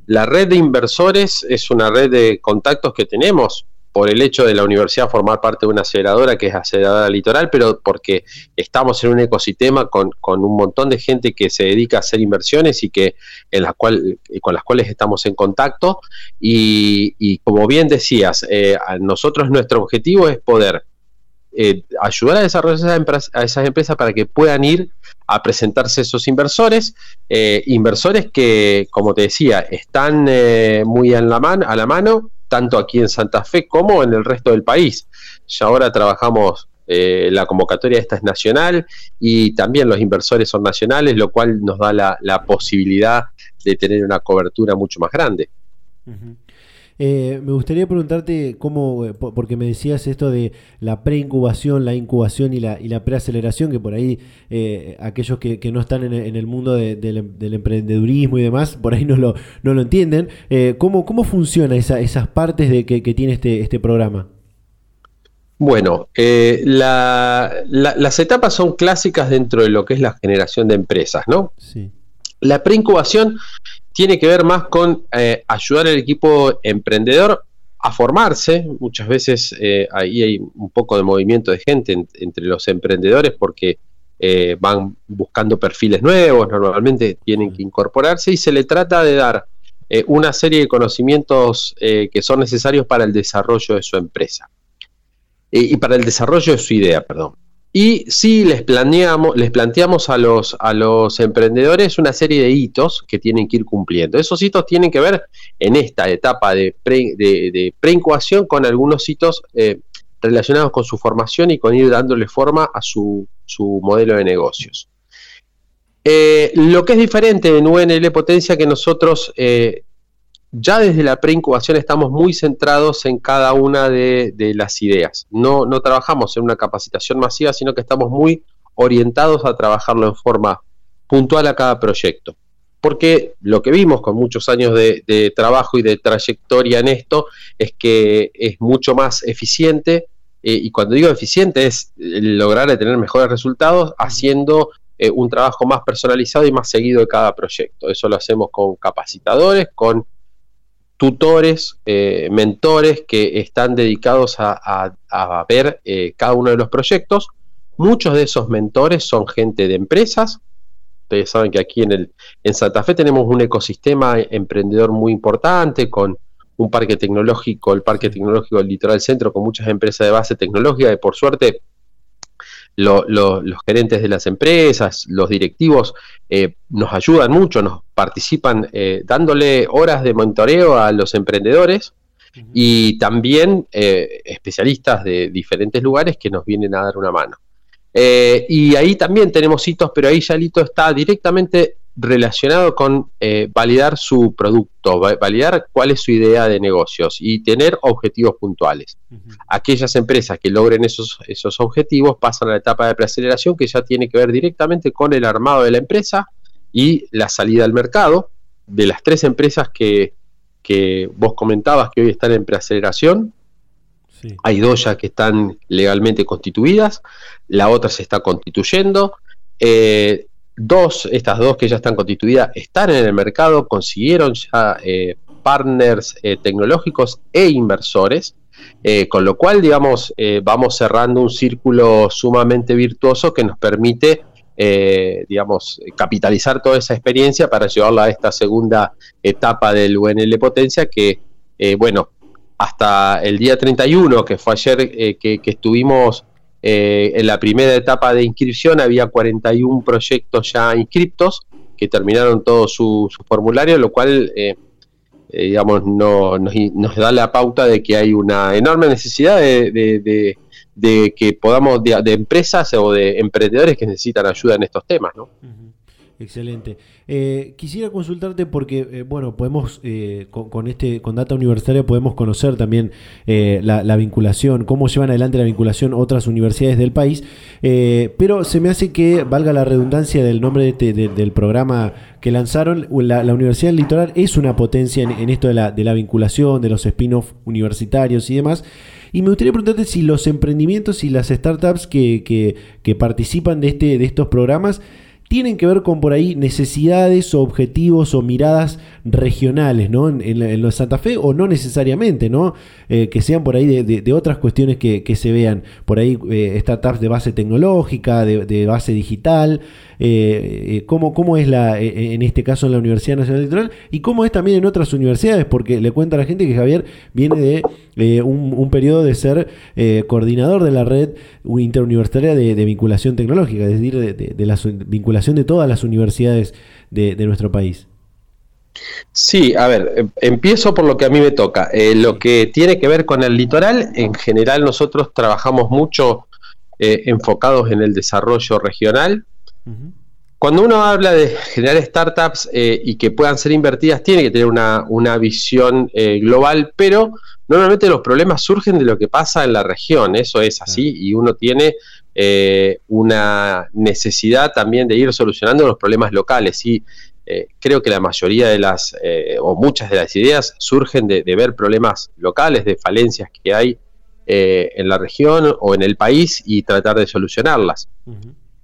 La 0.07 0.27
red 0.27 0.49
de 0.49 0.57
inversores 0.57 1.45
es 1.49 1.71
una 1.71 1.91
red 1.91 2.11
de 2.11 2.41
contactos 2.41 2.93
que 2.95 3.07
tenemos 3.07 3.67
por 3.97 4.11
el 4.11 4.21
hecho 4.21 4.45
de 4.45 4.55
la 4.55 4.63
universidad 4.63 5.09
formar 5.09 5.41
parte 5.41 5.65
de 5.65 5.73
una 5.73 5.81
aceleradora 5.81 6.37
que 6.37 6.49
es 6.49 6.55
aceleradora 6.55 7.09
litoral, 7.09 7.49
pero 7.49 7.81
porque 7.83 8.25
estamos 8.55 9.03
en 9.03 9.13
un 9.13 9.21
ecosistema 9.21 9.89
con, 9.89 10.11
un 10.23 10.55
montón 10.55 10.91
de 10.91 10.99
gente 10.99 11.33
que 11.33 11.49
se 11.49 11.65
dedica 11.65 11.97
a 11.97 12.01
hacer 12.01 12.21
inversiones 12.21 12.83
y 12.83 12.91
que 12.91 13.15
en 13.51 13.63
la 13.63 13.73
cual, 13.73 14.19
con 14.43 14.53
las 14.53 14.65
cuales 14.65 14.91
estamos 14.91 15.25
en 15.25 15.35
contacto. 15.35 16.01
Y, 16.39 17.39
como 17.39 17.67
bien 17.67 17.89
decías, 17.89 18.47
eh, 18.51 18.77
nosotros 19.01 19.49
nuestro 19.49 19.83
objetivo 19.83 20.29
es 20.29 20.41
poder 20.41 20.85
eh, 21.59 21.85
ayudar 22.03 22.37
a 22.37 22.43
desarrollar 22.43 23.03
a 23.33 23.43
esas 23.43 23.67
empresas 23.67 23.97
para 23.97 24.13
que 24.13 24.27
puedan 24.27 24.63
ir 24.63 24.91
a 25.27 25.43
presentarse 25.43 26.03
esos 26.03 26.29
inversores, 26.29 26.95
eh, 27.31 27.63
inversores 27.65 28.31
que, 28.31 28.87
como 28.91 29.15
te 29.15 29.23
decía, 29.23 29.61
están 29.61 30.27
eh, 30.29 30.83
muy 30.85 31.15
a 31.15 31.23
la, 31.23 31.37
a 31.39 31.77
la 31.77 31.87
mano, 31.87 32.31
tanto 32.47 32.77
aquí 32.77 32.99
en 32.99 33.09
Santa 33.09 33.43
Fe 33.43 33.67
como 33.67 34.03
en 34.03 34.13
el 34.13 34.23
resto 34.23 34.51
del 34.51 34.65
país. 34.65 35.09
Ya 35.49 35.65
ahora 35.65 35.91
trabajamos, 35.91 36.69
la 36.89 37.47
convocatoria 37.47 37.99
esta 37.99 38.17
es 38.17 38.23
nacional 38.23 38.87
y 39.19 39.55
también 39.55 39.89
los 39.89 39.99
inversores 39.99 40.51
son 40.51 40.63
nacionales, 40.63 41.17
lo 41.17 41.33
cual 41.33 41.61
nos 41.63 41.79
da 41.79 41.93
la, 41.93 42.45
posibilidad 42.47 43.25
de 43.65 43.75
tener 43.77 44.05
una 44.05 44.21
cobertura 44.21 44.75
mucho 44.75 45.01
más 45.01 45.11
grande. 45.11 45.49
Eh, 46.99 47.43
me 47.45 47.53
gustaría 47.53 47.87
preguntarte 47.87 48.57
cómo, 48.59 49.05
eh, 49.05 49.13
porque 49.13 49.57
me 49.57 49.67
decías 49.67 50.07
esto 50.07 50.31
de 50.31 50.53
la 50.81 51.05
preincubación, 51.05 51.85
la 51.85 51.95
incubación 51.95 52.55
y 52.55 52.61
la, 52.61 52.81
y 52.81 52.89
la 52.89 53.05
preaceleración, 53.05 53.71
que 53.71 53.79
por 53.79 53.93
ahí 53.93 54.19
eh, 54.49 54.97
aquellos 54.99 55.39
que, 55.39 55.61
no 55.73 55.81
están 55.81 56.05
en, 56.05 56.37
el 56.37 56.47
mundo 56.47 56.75
del, 56.75 57.37
emprendedurismo 57.41 58.39
y 58.39 58.43
demás, 58.43 58.77
por 58.77 58.95
ahí 58.95 59.05
no 59.05 59.17
lo, 59.17 59.35
no 59.63 59.75
lo 59.75 59.83
entienden. 59.83 60.29
¿cómo, 60.79 61.05
¿Cómo 61.05 61.25
funciona 61.25 61.77
esa, 61.77 62.01
esas 62.01 62.29
partes 62.29 62.71
de 62.71 62.87
que, 62.87 63.15
tiene 63.15 63.35
este, 63.35 63.61
este 63.61 63.79
programa? 63.79 64.29
Bueno, 65.59 66.09
las 66.15 68.19
etapas 68.19 68.55
son 68.55 68.77
clásicas 68.77 69.29
dentro 69.29 69.63
de 69.63 69.69
lo 69.69 69.85
que 69.85 69.95
es 69.95 70.01
la 70.01 70.17
generación 70.21 70.69
de 70.69 70.77
empresas, 70.77 71.25
¿no? 71.27 71.53
Sí. 71.59 71.91
La 72.41 72.63
preincubación 72.63 73.37
tiene 73.97 74.19
que 74.19 74.27
ver 74.27 74.45
más 74.45 74.65
con 74.65 75.07
eh, 75.11 75.43
ayudar 75.49 75.87
al 75.87 75.97
equipo 75.97 76.61
emprendedor 76.63 77.43
a 77.79 77.91
formarse. 77.91 78.67
Muchas 78.79 79.09
veces 79.09 79.57
eh, 79.59 79.89
ahí 79.91 80.23
hay 80.23 80.39
un 80.39 80.69
poco 80.69 80.99
de 80.99 81.03
movimiento 81.03 81.51
de 81.51 81.63
gente 81.67 82.07
entre 82.13 82.45
los 82.45 82.69
emprendedores 82.69 83.33
porque 83.39 83.79
eh, 84.19 84.55
van 84.61 84.95
buscando 85.07 85.59
perfiles 85.59 86.03
nuevos, 86.03 86.47
normalmente 86.47 87.17
tienen 87.25 87.55
que 87.55 87.63
incorporarse 87.63 88.33
y 88.33 88.37
se 88.37 88.53
le 88.53 88.65
trata 88.65 89.03
de 89.03 89.15
dar 89.15 89.47
una 90.09 90.33
serie 90.33 90.59
de 90.59 90.69
conocimientos 90.69 91.77
que 91.79 92.21
son 92.21 92.41
necesarios 92.41 92.87
para 92.87 93.05
el 93.05 93.13
desarrollo 93.13 93.77
de 93.77 93.83
su 93.85 93.97
empresa 93.97 94.51
y 95.49 95.77
para 95.77 95.95
el 95.95 96.05
desarrollo 96.05 96.53
de 96.53 96.59
su 96.59 96.75
idea, 96.75 97.07
perdón. 97.07 97.37
Y 97.73 98.05
sí 98.09 98.45
les 98.45 98.63
planeamos, 98.63 99.37
les 99.37 99.51
planteamos 99.51 100.09
a 100.09 100.17
los, 100.17 100.57
a 100.59 100.73
los 100.73 101.21
emprendedores 101.21 101.99
una 101.99 102.13
serie 102.13 102.43
de 102.43 102.51
hitos 102.51 103.05
que 103.07 103.19
tienen 103.19 103.49
que 103.49 103.59
ir 103.59 103.65
cumpliendo. 103.65 104.19
Esos 104.19 104.41
hitos 104.41 104.65
tienen 104.65 104.91
que 104.91 105.01
ver 105.01 105.25
en 105.59 105.77
esta 105.77 106.09
etapa 106.09 106.55
de, 106.55 106.75
pre, 106.83 107.15
de, 107.17 107.75
preincubación 107.79 108.47
con 108.47 108.65
algunos 108.65 109.07
hitos 109.09 109.43
eh, 109.53 109.81
relacionados 110.23 110.71
con 110.71 110.85
su 110.85 110.97
formación 110.97 111.51
y 111.51 111.59
con 111.59 111.75
ir 111.75 111.91
dándole 111.91 112.29
forma 112.29 112.71
a 112.73 112.81
su, 112.81 113.29
modelo 113.83 114.17
de 114.17 114.25
negocios. 114.25 114.89
Eh, 116.03 116.53
lo 116.55 116.85
que 116.85 116.95
es 116.95 116.99
diferente 116.99 117.57
en 117.57 117.67
UNL 117.67 118.13
Potencia 118.13 118.57
que 118.57 118.67
nosotros 118.67 119.33
eh, 119.37 119.83
ya 120.59 120.79
desde 120.79 121.03
la 121.03 121.17
preincubación 121.17 121.77
estamos 121.77 122.11
muy 122.11 122.33
centrados 122.33 123.05
en 123.05 123.19
cada 123.19 123.53
una 123.53 123.91
de, 123.91 124.33
las 124.55 124.81
ideas. 124.81 125.27
No, 125.31 125.67
no 125.67 125.81
trabajamos 125.81 126.37
en 126.37 126.45
una 126.45 126.57
capacitación 126.57 127.19
masiva, 127.19 127.53
sino 127.53 127.75
que 127.75 127.83
estamos 127.83 128.11
muy 128.11 128.43
orientados 128.75 129.45
a 129.45 129.57
trabajarlo 129.57 130.07
en 130.07 130.15
forma 130.15 130.61
puntual 131.07 131.47
a 131.47 131.55
cada 131.55 131.79
proyecto. 131.79 132.37
Porque 132.81 133.35
lo 133.43 133.61
que 133.61 133.71
vimos 133.71 134.01
con 134.01 134.17
muchos 134.17 134.49
años 134.49 134.75
de, 134.75 135.33
trabajo 135.37 135.79
y 135.79 135.83
de 135.83 135.99
trayectoria 135.99 136.79
en 136.79 136.89
esto 136.89 137.27
es 137.59 137.75
que 137.77 138.31
es 138.33 138.61
mucho 138.61 138.95
más 138.95 139.25
eficiente, 139.25 140.07
eh, 140.43 140.53
y 140.55 140.71
cuando 140.71 140.95
digo 140.95 141.09
eficiente 141.09 141.67
es 141.67 141.93
lograr 141.97 142.75
tener 142.79 142.97
mejores 142.97 143.29
resultados 143.29 143.93
haciendo 143.99 144.71
eh, 144.97 145.11
un 145.11 145.29
trabajo 145.29 145.67
más 145.67 145.81
personalizado 145.85 146.47
y 146.47 146.53
más 146.53 146.71
seguido 146.71 147.01
de 147.01 147.09
cada 147.09 147.35
proyecto. 147.35 147.91
Eso 147.91 148.09
lo 148.09 148.17
hacemos 148.17 148.49
con 148.51 148.77
capacitadores, 148.77 149.69
con 149.75 150.07
tutores, 150.97 151.79
eh, 151.85 152.29
mentores 152.31 153.05
que 153.07 153.39
están 153.41 153.75
dedicados 153.75 154.37
a, 154.39 154.97
ver 155.49 155.81
eh, 155.85 156.15
cada 156.17 156.35
uno 156.35 156.51
de 156.51 156.57
los 156.57 156.69
proyectos. 156.69 157.29
Muchos 157.77 158.15
de 158.15 158.23
esos 158.23 158.49
mentores 158.49 159.05
son 159.05 159.27
gente 159.27 159.69
de 159.69 159.75
empresas. 159.75 160.41
Ustedes 161.03 161.31
saben 161.31 161.51
que 161.51 161.61
aquí 161.61 161.83
en, 161.83 161.93
el, 161.93 162.13
en 162.43 162.55
Santa 162.55 162.83
Fe 162.83 162.95
tenemos 162.95 163.27
un 163.27 163.41
ecosistema 163.41 164.17
emprendedor 164.19 164.91
muy 164.91 165.13
importante 165.13 165.89
con 165.91 166.17
un 166.57 166.71
parque 166.71 166.97
tecnológico, 166.97 167.75
el 167.75 167.83
Parque 167.83 168.09
Tecnológico 168.09 168.57
del 168.57 168.69
Litoral 168.69 169.01
Centro, 169.01 169.33
con 169.33 169.43
muchas 169.43 169.69
empresas 169.69 170.07
de 170.07 170.11
base 170.11 170.37
tecnológica 170.37 170.93
y 170.93 170.97
por 170.97 171.15
suerte 171.15 171.61
los 172.77 173.43
gerentes 173.67 174.03
de 174.03 174.09
las 174.09 174.27
empresas, 174.27 175.07
los 175.09 175.29
directivos, 175.29 175.95
eh, 176.29 176.55
nos 176.71 176.93
ayudan 176.93 177.31
mucho, 177.33 177.63
nos 177.63 177.83
participan 177.95 178.69
eh, 178.73 179.03
dándole 179.05 179.67
horas 179.71 180.03
de 180.03 180.13
monitoreo 180.15 180.77
a 180.79 180.93
los 180.93 181.15
emprendedores 181.15 181.95
y 182.53 182.99
también 182.99 183.67
eh, 183.73 184.21
especialistas 184.25 185.05
de 185.05 185.31
diferentes 185.31 185.83
lugares 185.83 186.19
que 186.19 186.29
nos 186.29 186.45
vienen 186.45 186.75
a 186.75 186.83
dar 186.83 186.99
una 186.99 187.11
mano. 187.11 187.37
y 187.95 188.77
ahí 188.77 188.95
también 188.97 189.33
tenemos 189.33 189.67
hitos, 189.67 189.91
pero 189.95 190.09
ahí 190.09 190.21
ya 190.21 190.35
el 190.35 190.43
hito 190.43 190.61
está 190.61 190.93
directamente 190.93 191.77
relacionado 191.97 192.75
con 192.75 193.11
eh, 193.21 193.49
validar 193.53 193.97
su 193.97 194.35
producto, 194.35 195.01
validar 195.01 195.67
cuál 195.73 195.91
es 195.91 196.03
su 196.03 196.11
idea 196.11 196.47
de 196.47 196.61
negocios 196.61 197.17
y 197.21 197.43
tener 197.43 197.79
objetivos 197.83 198.35
puntuales. 198.39 198.99
Aquellas 199.49 199.97
empresas 199.97 200.39
que 200.39 200.51
logren 200.51 200.85
esos, 200.85 201.19
esos 201.27 201.59
objetivos 201.59 202.19
pasan 202.21 202.49
a 202.49 202.53
la 202.53 202.59
etapa 202.59 202.87
de 202.87 202.95
preaceleración 202.95 203.57
que 203.57 203.67
ya 203.67 203.83
tiene 203.83 204.09
que 204.11 204.19
ver 204.19 204.31
directamente 204.31 204.93
con 204.93 205.15
el 205.15 205.25
armado 205.25 205.63
de 205.63 205.71
la 205.71 205.79
empresa 205.79 206.27
y 206.71 207.07
la 207.13 207.31
salida 207.31 207.65
al 207.65 207.73
mercado. 207.73 208.31
De 208.67 208.87
las 208.87 209.03
tres 209.03 209.25
empresas 209.25 209.71
que, 209.71 210.13
vos 211.15 211.35
comentabas 211.35 211.91
que 211.95 212.03
hoy 212.03 212.11
están 212.11 212.33
en 212.33 212.45
preaceleración, 212.45 213.33
hay 214.43 214.61
dos 214.61 214.85
ya 214.85 214.97
que 214.97 215.07
están 215.07 215.59
legalmente 215.69 216.25
constituidas, 216.25 217.01
la 217.49 217.69
otra 217.69 217.89
se 217.89 218.03
está 218.03 218.21
constituyendo. 218.21 219.15
Eh, 219.59 220.27
dos, 220.57 221.09
estas 221.11 221.39
dos 221.39 221.57
que 221.57 221.69
ya 221.69 221.77
están 221.77 221.95
constituidas, 221.95 222.51
están 222.55 222.91
en 222.91 223.05
el 223.05 223.13
mercado, 223.13 223.67
consiguieron 223.69 224.35
ya 224.35 224.77
eh, 224.83 225.17
partners 225.43 226.17
eh, 226.23 226.37
tecnológicos 226.43 227.21
e 227.33 227.49
inversores, 227.49 228.35
con 229.09 229.25
lo 229.25 229.37
cual, 229.37 229.61
digamos, 229.61 230.15
vamos 230.43 230.77
cerrando 230.77 231.21
un 231.21 231.29
círculo 231.29 232.09
sumamente 232.09 232.75
virtuoso 232.75 233.35
que 233.35 233.45
nos 233.45 233.59
permite 233.59 234.23
eh, 234.59 235.27
digamos, 235.29 235.79
capitalizar 235.95 236.63
toda 236.63 236.79
esa 236.79 236.95
experiencia 236.95 237.51
para 237.51 237.67
llevarla 237.67 238.05
a 238.05 238.09
esta 238.09 238.33
segunda 238.33 238.95
etapa 239.23 239.75
del 239.75 239.99
UNL 239.99 240.39
Potencia 240.39 240.87
que, 240.87 241.21
eh, 241.59 241.75
bueno, 241.75 242.09
hasta 242.57 243.23
el 243.23 243.37
día 243.37 243.59
31, 243.59 244.25
que 244.25 244.39
fue 244.39 244.55
ayer 244.55 244.81
eh, 244.81 245.19
que, 245.19 245.41
estuvimos 245.45 246.25
en 246.63 247.27
la 247.27 247.39
primera 247.39 247.75
etapa 247.75 248.13
de 248.13 248.25
inscripción, 248.25 248.81
había 248.81 249.07
41 249.07 249.83
proyectos 249.85 250.53
ya 250.53 250.75
inscriptos 250.75 251.43
que 251.77 251.89
terminaron 251.89 252.43
todo 252.43 252.67
su, 252.67 253.09
formulario, 253.27 253.79
lo 253.79 253.93
cual, 253.93 254.33
digamos, 255.31 255.85
no, 255.85 256.39
nos, 256.39 256.97
da 256.97 257.13
la 257.13 257.31
pauta 257.31 257.67
de 257.67 257.83
que 257.83 257.97
hay 257.97 258.13
una 258.13 258.57
enorme 258.57 258.89
necesidad 258.89 259.39
de 259.41 260.37
de 260.77 261.15
que 261.17 261.33
podamos, 261.33 261.83
de, 261.83 262.13
empresas 262.13 262.73
o 262.75 262.93
de 262.93 263.19
emprendedores 263.19 263.77
que 263.77 263.87
necesitan 263.87 264.27
ayuda 264.27 264.57
en 264.57 264.63
estos 264.63 264.87
temas, 264.87 265.13
¿no? 265.17 265.31
Excelente. 266.19 266.79
Eh, 267.09 267.55
quisiera 267.59 267.91
consultarte 267.91 268.47
porque, 268.47 268.89
eh, 268.91 269.03
bueno, 269.03 269.37
podemos, 269.37 269.81
eh, 269.83 270.29
con, 270.31 270.67
este, 270.67 271.03
con 271.03 271.15
Data 271.15 271.35
Universitaria 271.35 271.85
podemos 271.85 272.15
conocer 272.15 272.57
también 272.57 272.91
la, 273.27 273.97
vinculación, 273.97 274.65
cómo 274.65 274.89
llevan 274.89 275.11
adelante 275.11 275.37
la 275.37 275.45
vinculación 275.45 275.93
otras 275.93 276.27
universidades 276.27 276.79
del 276.79 276.93
país, 276.93 277.23
pero 277.61 278.45
se 278.45 278.61
me 278.61 278.71
hace 278.71 278.93
que, 278.93 279.25
valga 279.25 279.53
la 279.53 279.65
redundancia 279.65 280.25
del 280.25 280.41
nombre 280.41 280.69
este, 280.69 280.93
del 280.93 281.33
programa 281.33 281.93
que 282.21 282.31
lanzaron, 282.31 282.89
la, 282.91 283.35
Universidad 283.35 283.71
del 283.71 283.77
Litoral 283.77 284.13
es 284.15 284.37
una 284.37 284.57
potencia 284.57 285.03
en, 285.03 285.29
esto 285.29 285.49
de 285.49 285.55
la, 285.55 285.71
de 285.71 285.85
la 285.85 285.93
vinculación, 285.93 286.63
de 286.63 286.71
los 286.71 286.87
spin-off 286.87 287.33
universitarios 287.45 288.31
y 288.31 288.37
demás. 288.37 288.65
Y 289.13 289.23
me 289.23 289.29
gustaría 289.29 289.53
preguntarte 289.53 289.85
si 289.85 290.03
los 290.03 290.27
emprendimientos 290.27 291.05
y 291.05 291.11
las 291.11 291.29
startups 291.29 291.87
que, 291.87 292.23
que, 292.25 292.57
que 292.83 292.95
participan 292.95 293.61
de, 293.61 293.69
este, 293.69 293.99
de 293.99 294.05
estos 294.05 294.29
programas 294.29 294.81
tienen 295.37 295.59
que 295.59 295.67
ver 295.67 295.83
con 295.83 296.01
por 296.01 296.15
ahí 296.15 296.35
necesidades 296.35 297.35
o 297.35 297.43
objetivos 297.43 298.15
o 298.15 298.23
miradas 298.23 298.79
regionales, 299.05 299.91
¿no? 299.91 300.09
En, 300.09 300.23
en, 300.23 300.73
Santa 300.73 300.97
Fe 300.97 301.19
o 301.19 301.35
no 301.35 301.47
necesariamente, 301.47 302.31
¿no? 302.31 302.55
Eh, 302.89 303.11
que 303.11 303.21
sean 303.21 303.45
por 303.45 303.55
ahí 303.55 303.83
de, 303.83 304.13
otras 304.15 304.39
cuestiones 304.39 304.79
que, 304.79 305.15
se 305.15 305.33
vean, 305.33 305.63
por 305.85 305.99
ahí 305.99 306.19
eh, 306.31 306.57
startups 306.63 307.01
de 307.01 307.09
base 307.09 307.33
tecnológica, 307.33 308.25
de, 308.25 308.67
base 308.67 308.93
digital, 308.93 309.61
eh, 309.99 310.85
cómo, 310.87 311.13
cómo, 311.13 311.37
es 311.37 311.49
la, 311.49 311.81
en 311.81 312.23
este 312.23 312.43
caso 312.43 312.65
en 312.65 312.73
la 312.73 312.79
Universidad 312.79 313.19
Nacional 313.19 313.41
Electoral 313.41 313.71
y 313.91 314.01
cómo 314.01 314.25
es 314.25 314.33
también 314.33 314.57
en 314.57 314.65
otras 314.65 314.95
universidades, 314.95 315.45
porque 315.45 315.83
le 315.83 315.91
cuenta 315.91 316.17
a 316.17 316.21
la 316.21 316.25
gente 316.25 316.47
que 316.47 316.55
Javier 316.55 316.87
viene 317.13 317.63
de 317.95 318.23
un, 318.23 318.71
periodo 318.71 319.05
de 319.05 319.15
ser 319.15 319.49
coordinador 320.07 320.65
de 320.65 320.71
la 320.71 320.85
red 320.85 321.11
interuniversitaria 321.45 322.35
de, 322.35 322.65
vinculación 322.65 323.17
tecnológica, 323.17 323.65
es 323.65 323.73
decir, 323.81 323.99
de, 323.99 324.47
la 324.47 324.59
vinculación 324.87 325.26
de 325.35 325.45
todas 325.45 325.69
las 325.69 325.85
universidades 325.85 326.55
de 326.91 327.27
nuestro 327.27 327.51
país. 327.51 327.89
Sí, 329.13 329.55
a 329.55 329.67
ver, 329.67 329.93
em, 329.97 330.11
empiezo 330.21 330.75
por 330.75 330.85
lo 330.85 330.97
que 330.97 331.07
a 331.07 331.11
mí 331.11 331.21
me 331.21 331.31
toca. 331.31 331.71
Eh, 331.73 331.95
lo 331.95 332.19
que 332.19 332.51
tiene 332.53 332.79
que 332.79 332.89
ver 332.89 333.05
con 333.07 333.23
el 333.23 333.37
litoral, 333.37 333.91
en 333.95 334.15
general 334.15 334.63
nosotros 334.63 335.13
trabajamos 335.15 335.71
mucho 335.71 336.27
eh, 336.79 337.05
enfocados 337.07 337.71
en 337.71 337.83
el 337.83 337.95
desarrollo 337.95 338.59
regional. 338.59 339.25
Cuando 340.39 340.63
uno 340.63 340.85
habla 340.85 341.13
de 341.13 341.29
generar 341.29 341.83
startups 341.83 342.49
eh, 342.53 342.81
y 342.85 342.97
que 342.97 343.11
puedan 343.11 343.39
ser 343.39 343.53
invertidas, 343.53 344.03
tiene 344.03 344.23
que 344.23 344.31
tener 344.31 344.47
una, 344.47 344.85
una 344.89 345.17
visión 345.17 345.91
global, 346.21 346.73
pero 346.77 347.15
normalmente 347.49 347.89
los 347.89 348.01
problemas 348.01 348.43
surgen 348.43 348.79
de 348.79 348.85
lo 348.85 348.99
que 348.99 349.09
pasa 349.09 349.45
en 349.45 349.55
la 349.55 349.63
región, 349.63 350.15
eso 350.15 350.41
es 350.43 350.61
así, 350.61 350.93
y 350.95 351.15
uno 351.15 351.35
tiene 351.35 351.75
una 352.89 353.69
necesidad 353.73 354.53
también 354.53 354.89
de 354.89 354.97
ir 354.97 355.13
solucionando 355.13 355.67
los 355.67 355.77
problemas 355.77 356.13
locales. 356.13 356.65
Y 356.65 356.83
eh, 357.29 357.49
creo 357.59 357.83
que 357.83 357.91
la 357.91 357.99
mayoría 357.99 358.49
de 358.49 358.59
las, 358.61 358.97
eh, 359.03 359.37
o 359.41 359.57
muchas 359.57 359.91
de 359.91 359.97
las 359.97 360.15
ideas 360.15 360.55
surgen 360.59 361.09
de, 361.09 361.23
ver 361.37 361.57
problemas 361.57 362.11
locales, 362.17 362.65
de 362.65 362.77
falencias 362.77 363.29
que 363.43 363.53
hay 363.53 363.79
eh, 364.27 364.71
en 364.77 364.89
la 364.89 364.97
región 364.97 365.57
o 365.61 365.75
en 365.75 365.83
el 365.83 365.97
país 365.97 366.43
y 366.47 366.63
tratar 366.63 366.97
de 366.97 367.07
solucionarlas. 367.09 367.89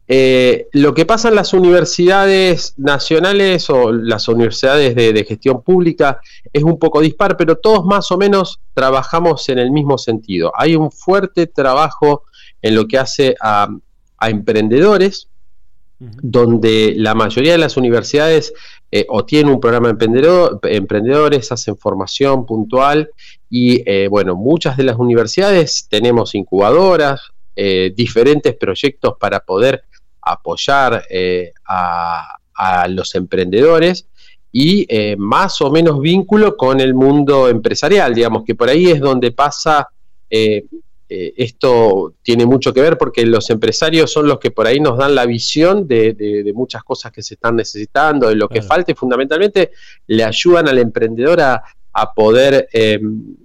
lo 0.06 0.94
que 0.94 1.06
pasa 1.06 1.28
en 1.28 1.34
las 1.34 1.54
universidades 1.54 2.74
nacionales 2.76 3.68
o 3.68 3.90
las 3.90 4.28
universidades 4.28 4.94
de, 4.94 5.24
gestión 5.24 5.62
pública 5.62 6.20
es 6.52 6.62
un 6.62 6.78
poco 6.78 7.00
dispar, 7.00 7.36
pero 7.36 7.56
todos 7.56 7.84
más 7.84 8.12
o 8.12 8.16
menos 8.16 8.60
trabajamos 8.74 9.48
en 9.48 9.58
el 9.58 9.72
mismo 9.72 9.98
sentido. 9.98 10.52
Hay 10.56 10.76
un 10.76 10.92
fuerte 10.92 11.48
trabajo 11.48 12.24
en 12.62 12.74
lo 12.74 12.86
que 12.86 12.98
hace 12.98 13.34
a 13.40 13.68
emprendedores, 14.20 15.28
donde 15.98 16.94
la 16.96 17.14
mayoría 17.14 17.52
de 17.52 17.58
las 17.58 17.76
universidades 17.76 18.52
eh, 18.90 19.06
o 19.08 19.24
tienen 19.24 19.54
un 19.54 19.60
programa 19.60 19.92
de 19.92 20.56
emprendedores, 20.76 21.52
hacen 21.52 21.76
formación 21.76 22.44
puntual 22.44 23.10
y 23.48 23.88
eh, 23.88 24.08
bueno, 24.08 24.34
muchas 24.34 24.76
de 24.76 24.82
las 24.84 24.96
universidades 24.96 25.86
tenemos 25.88 26.34
incubadoras, 26.34 27.20
eh, 27.54 27.92
diferentes 27.94 28.56
proyectos 28.56 29.14
para 29.18 29.40
poder 29.40 29.84
apoyar 30.20 31.04
a, 31.66 32.36
a, 32.54 32.88
los 32.88 33.14
emprendedores 33.14 34.06
y 34.52 34.86
más 35.16 35.60
o 35.62 35.70
menos 35.70 36.00
vínculo 36.00 36.56
con 36.56 36.80
el 36.80 36.94
mundo 36.94 37.48
empresarial, 37.48 38.14
digamos 38.14 38.44
que 38.44 38.54
por 38.54 38.68
ahí 38.68 38.90
es 38.90 39.00
donde 39.00 39.32
pasa 39.32 39.88
eh, 40.34 40.64
esto 41.14 42.14
tiene 42.22 42.46
mucho 42.46 42.72
que 42.72 42.80
ver 42.80 42.96
porque 42.96 43.26
los 43.26 43.50
empresarios 43.50 44.10
son 44.10 44.26
los 44.26 44.38
que 44.38 44.50
por 44.50 44.66
ahí 44.66 44.80
nos 44.80 44.96
dan 44.96 45.14
la 45.14 45.26
visión 45.26 45.86
de, 45.86 46.50
muchas 46.54 46.82
cosas 46.84 47.12
que 47.12 47.22
se 47.22 47.34
están 47.34 47.56
necesitando, 47.56 48.28
de 48.28 48.36
lo 48.36 48.48
que 48.48 48.62
falta 48.62 48.92
y 48.92 48.94
fundamentalmente 48.94 49.72
le 50.06 50.24
ayudan 50.24 50.68
al 50.68 50.78
emprendedor 50.78 51.40
a, 51.40 51.62
poder 52.14 52.68
em, 52.72 53.36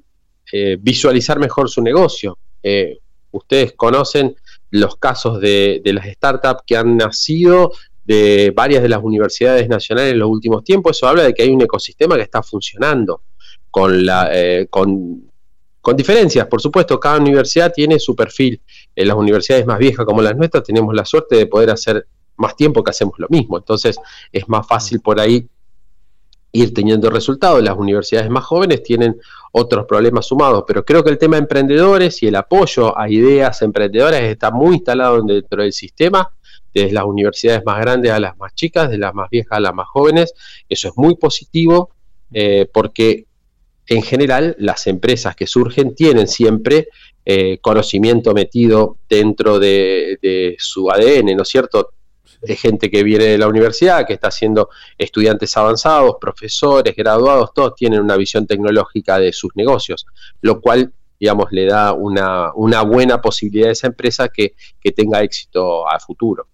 eh, 0.51 0.77
visualizar 0.79 1.39
mejor 1.39 1.69
su 1.69 1.81
negocio. 1.81 2.37
Eh, 2.63 2.99
ustedes 3.31 3.73
conocen 3.73 4.35
los 4.71 4.95
casos 4.95 5.41
de, 5.41 5.81
las 5.83 6.07
startups 6.07 6.61
que 6.65 6.77
han 6.77 6.95
nacido 6.95 7.73
de 8.05 8.53
varias 8.55 8.81
de 8.81 8.89
las 8.89 9.03
universidades 9.03 9.67
nacionales 9.67 10.13
en 10.13 10.19
los 10.19 10.29
últimos 10.29 10.63
tiempos. 10.63 10.95
Eso 10.95 11.07
habla 11.07 11.23
de 11.23 11.33
que 11.33 11.43
hay 11.43 11.49
un 11.49 11.61
ecosistema 11.61 12.15
que 12.15 12.21
está 12.21 12.41
funcionando 12.41 13.23
con, 13.69 14.05
la, 14.05 14.31
con 14.69 15.26
con 15.87 15.95
diferencias, 15.95 16.45
por 16.47 16.61
supuesto, 16.61 16.99
cada 16.99 17.17
universidad 17.17 17.71
tiene 17.73 17.97
su 17.97 18.13
perfil. 18.13 18.59
En 18.93 19.07
las 19.07 19.15
universidades 19.15 19.65
más 19.65 19.79
viejas 19.79 20.05
como 20.05 20.21
las 20.21 20.35
nuestras 20.35 20.65
tenemos 20.65 20.93
la 20.93 21.05
suerte 21.05 21.37
de 21.37 21.45
poder 21.45 21.69
hacer 21.69 22.05
más 22.35 22.57
tiempo 22.57 22.83
que 22.83 22.89
hacemos 22.89 23.17
lo 23.19 23.27
mismo. 23.29 23.57
Entonces 23.57 23.97
es 24.33 24.49
más 24.49 24.67
fácil 24.67 24.99
por 24.99 25.17
ahí 25.17 25.47
ir 26.51 26.73
teniendo 26.73 27.09
resultados. 27.09 27.63
Las 27.63 27.77
universidades 27.77 28.29
más 28.29 28.43
jóvenes 28.43 28.83
tienen 28.83 29.15
otros 29.53 29.85
problemas 29.85 30.25
sumados, 30.25 30.65
pero 30.67 30.83
creo 30.83 31.05
que 31.05 31.09
el 31.09 31.17
tema 31.17 31.37
de 31.37 31.43
emprendedores 31.43 32.21
y 32.21 32.27
el 32.27 32.35
apoyo 32.35 32.99
a 32.99 33.09
ideas 33.09 33.61
emprendedoras 33.61 34.23
está 34.23 34.51
muy 34.51 34.75
instalado 34.75 35.21
dentro 35.21 35.63
del 35.63 35.71
sistema, 35.71 36.33
desde 36.73 36.91
las 36.91 37.05
universidades 37.05 37.63
más 37.65 37.79
grandes 37.79 38.11
a 38.11 38.19
las 38.19 38.37
más 38.37 38.53
chicas, 38.55 38.89
de 38.89 38.97
las 38.97 39.13
más 39.13 39.29
viejas 39.29 39.53
a 39.53 39.61
las 39.61 39.73
más 39.73 39.87
jóvenes. 39.87 40.33
Eso 40.67 40.89
es 40.89 40.97
muy 40.97 41.15
positivo 41.15 41.91
eh, 42.33 42.69
porque 42.73 43.27
en 43.87 44.01
general 44.01 44.55
las 44.59 44.87
empresas 44.87 45.35
que 45.35 45.47
surgen 45.47 45.95
tienen 45.95 46.27
siempre 46.27 46.89
eh, 47.25 47.57
conocimiento 47.61 48.33
metido 48.33 48.97
dentro 49.09 49.59
de, 49.59 50.55
su 50.59 50.89
ADN, 50.89 51.35
¿no 51.35 51.43
es 51.43 51.49
cierto? 51.49 51.91
De 52.41 52.55
gente 52.55 52.91
que 52.91 53.03
viene 53.03 53.25
de 53.25 53.37
la 53.37 53.47
universidad, 53.47 54.05
que 54.05 54.13
está 54.13 54.27
haciendo 54.27 54.69
estudiantes 54.97 55.55
avanzados, 55.57 56.17
profesores, 56.21 56.95
graduados, 56.95 57.53
todos 57.53 57.75
tienen 57.75 58.01
una 58.01 58.17
visión 58.17 58.45
tecnológica 58.45 59.19
de 59.19 59.33
sus 59.33 59.51
negocios, 59.55 60.05
lo 60.41 60.61
cual, 60.61 60.93
digamos, 61.19 61.47
le 61.51 61.65
da 61.65 61.93
una, 61.93 62.51
buena 62.83 63.21
posibilidad 63.21 63.69
a 63.69 63.73
esa 63.73 63.87
empresa 63.87 64.29
que, 64.29 64.53
que 64.79 64.91
tenga 64.91 65.23
éxito 65.23 65.89
a 65.89 65.99
futuro. 65.99 66.47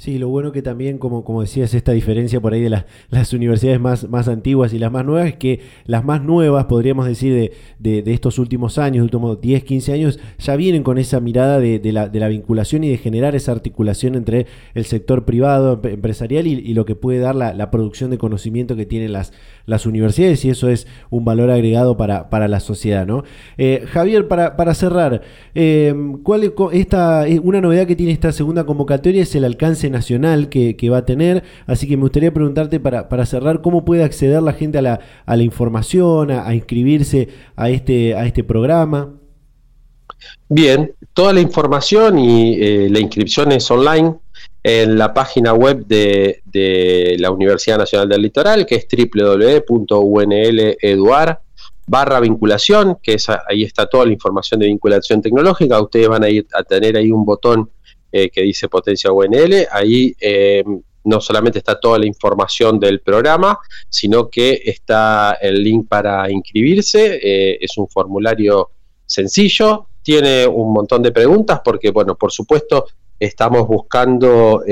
Sí, 0.00 0.16
lo 0.16 0.28
bueno 0.28 0.52
que 0.52 0.62
también, 0.62 0.96
como, 0.96 1.24
como 1.24 1.40
decías, 1.40 1.74
esta 1.74 1.90
diferencia 1.90 2.40
por 2.40 2.52
ahí 2.52 2.60
de 2.60 2.70
las 3.10 3.32
universidades 3.32 3.80
más, 3.80 4.08
más 4.08 4.28
antiguas 4.28 4.72
y 4.72 4.78
las 4.78 4.92
más 4.92 5.04
nuevas, 5.04 5.26
es 5.26 5.36
que 5.36 5.58
las 5.86 6.04
más 6.04 6.22
nuevas, 6.22 6.66
podríamos 6.66 7.04
decir, 7.04 7.50
de, 7.80 8.02
de, 8.02 8.14
estos 8.14 8.38
últimos 8.38 8.78
años, 8.78 9.02
últimos 9.02 9.40
10, 9.40 9.64
15 9.64 9.92
años, 9.92 10.20
ya 10.38 10.54
vienen 10.54 10.84
con 10.84 10.98
esa 10.98 11.18
mirada 11.18 11.58
de, 11.58 11.80
de, 11.80 11.90
la, 11.90 12.08
de 12.08 12.20
la 12.20 12.28
vinculación 12.28 12.84
y 12.84 12.90
de 12.90 12.96
generar 12.96 13.34
esa 13.34 13.50
articulación 13.50 14.14
entre 14.14 14.46
el 14.74 14.84
sector 14.84 15.24
privado, 15.24 15.80
empresarial 15.82 16.46
y, 16.46 16.74
lo 16.74 16.84
que 16.84 16.94
puede 16.94 17.18
dar 17.18 17.34
la, 17.34 17.70
producción 17.72 18.10
de 18.10 18.18
conocimiento 18.18 18.76
que 18.76 18.86
tienen 18.86 19.12
las, 19.12 19.32
las 19.68 19.86
universidades, 19.86 20.44
y 20.44 20.50
eso 20.50 20.68
es 20.68 20.86
un 21.10 21.24
valor 21.24 21.50
agregado 21.50 21.96
para, 21.96 22.30
para 22.30 22.48
la 22.48 22.58
sociedad. 22.58 23.06
¿no? 23.06 23.22
Eh, 23.58 23.84
Javier, 23.86 24.26
para, 24.26 24.56
para 24.56 24.74
cerrar, 24.74 25.20
eh, 25.54 25.94
¿cuál 26.22 26.42
es 26.42 26.52
esta, 26.72 27.26
una 27.42 27.60
novedad 27.60 27.86
que 27.86 27.94
tiene 27.94 28.12
esta 28.12 28.32
segunda 28.32 28.64
convocatoria 28.64 29.22
es 29.22 29.34
el 29.34 29.44
alcance 29.44 29.90
nacional 29.90 30.48
que, 30.48 30.88
va 30.88 30.98
a 30.98 31.04
tener. 31.04 31.44
Así 31.66 31.86
que 31.86 31.98
me 31.98 32.04
gustaría 32.04 32.32
preguntarte 32.32 32.80
para, 32.80 33.10
para, 33.10 33.26
cerrar 33.26 33.60
cómo 33.60 33.84
puede 33.84 34.04
acceder 34.04 34.42
la 34.42 34.54
gente 34.54 34.78
a 34.78 34.82
la, 34.82 35.00
a 35.26 35.36
la 35.36 35.42
información, 35.42 36.30
a, 36.30 36.54
inscribirse 36.54 37.28
a 37.56 37.68
este, 37.68 38.14
a 38.14 38.24
este 38.24 38.42
programa. 38.42 39.10
Bien, 40.48 40.94
toda 41.12 41.34
la 41.34 41.40
información 41.40 42.18
y 42.18 42.54
eh, 42.54 42.88
la 42.90 43.00
inscripción 43.00 43.52
es 43.52 43.70
online 43.70 44.16
en 44.62 44.98
la 44.98 45.14
página 45.14 45.52
web 45.54 45.86
de, 45.86 46.42
de, 46.44 47.16
la 47.18 47.30
Universidad 47.30 47.78
Nacional 47.78 48.08
del 48.08 48.22
Litoral, 48.22 48.66
que 48.66 48.74
es 48.74 48.86
www.unleduar 49.68 51.40
barra 51.88 52.20
vinculación, 52.20 52.98
que 53.02 53.14
es, 53.14 53.28
ahí 53.28 53.64
está 53.64 53.86
toda 53.86 54.06
la 54.06 54.12
información 54.12 54.60
de 54.60 54.66
vinculación 54.66 55.22
tecnológica. 55.22 55.80
Ustedes 55.80 56.08
van 56.08 56.22
a 56.22 56.28
ir 56.28 56.46
a 56.52 56.62
tener 56.62 56.96
ahí 56.96 57.10
un 57.10 57.24
botón 57.24 57.70
eh, 58.12 58.30
que 58.30 58.42
dice 58.42 58.68
Potencia 58.68 59.10
UNL. 59.10 59.66
Ahí 59.70 60.14
eh, 60.20 60.62
no 61.04 61.20
solamente 61.20 61.58
está 61.58 61.80
toda 61.80 61.98
la 61.98 62.06
información 62.06 62.78
del 62.78 63.00
programa, 63.00 63.58
sino 63.88 64.28
que 64.28 64.60
está 64.64 65.38
el 65.40 65.62
link 65.62 65.88
para 65.88 66.30
inscribirse. 66.30 67.18
Eh, 67.22 67.58
es 67.60 67.76
un 67.78 67.88
formulario 67.88 68.70
sencillo, 69.06 69.86
tiene 70.02 70.46
un 70.46 70.72
montón 70.72 71.02
de 71.02 71.12
preguntas 71.12 71.60
porque, 71.64 71.90
bueno, 71.90 72.14
por 72.16 72.30
supuesto, 72.30 72.86
estamos 73.18 73.66
buscando 73.66 74.62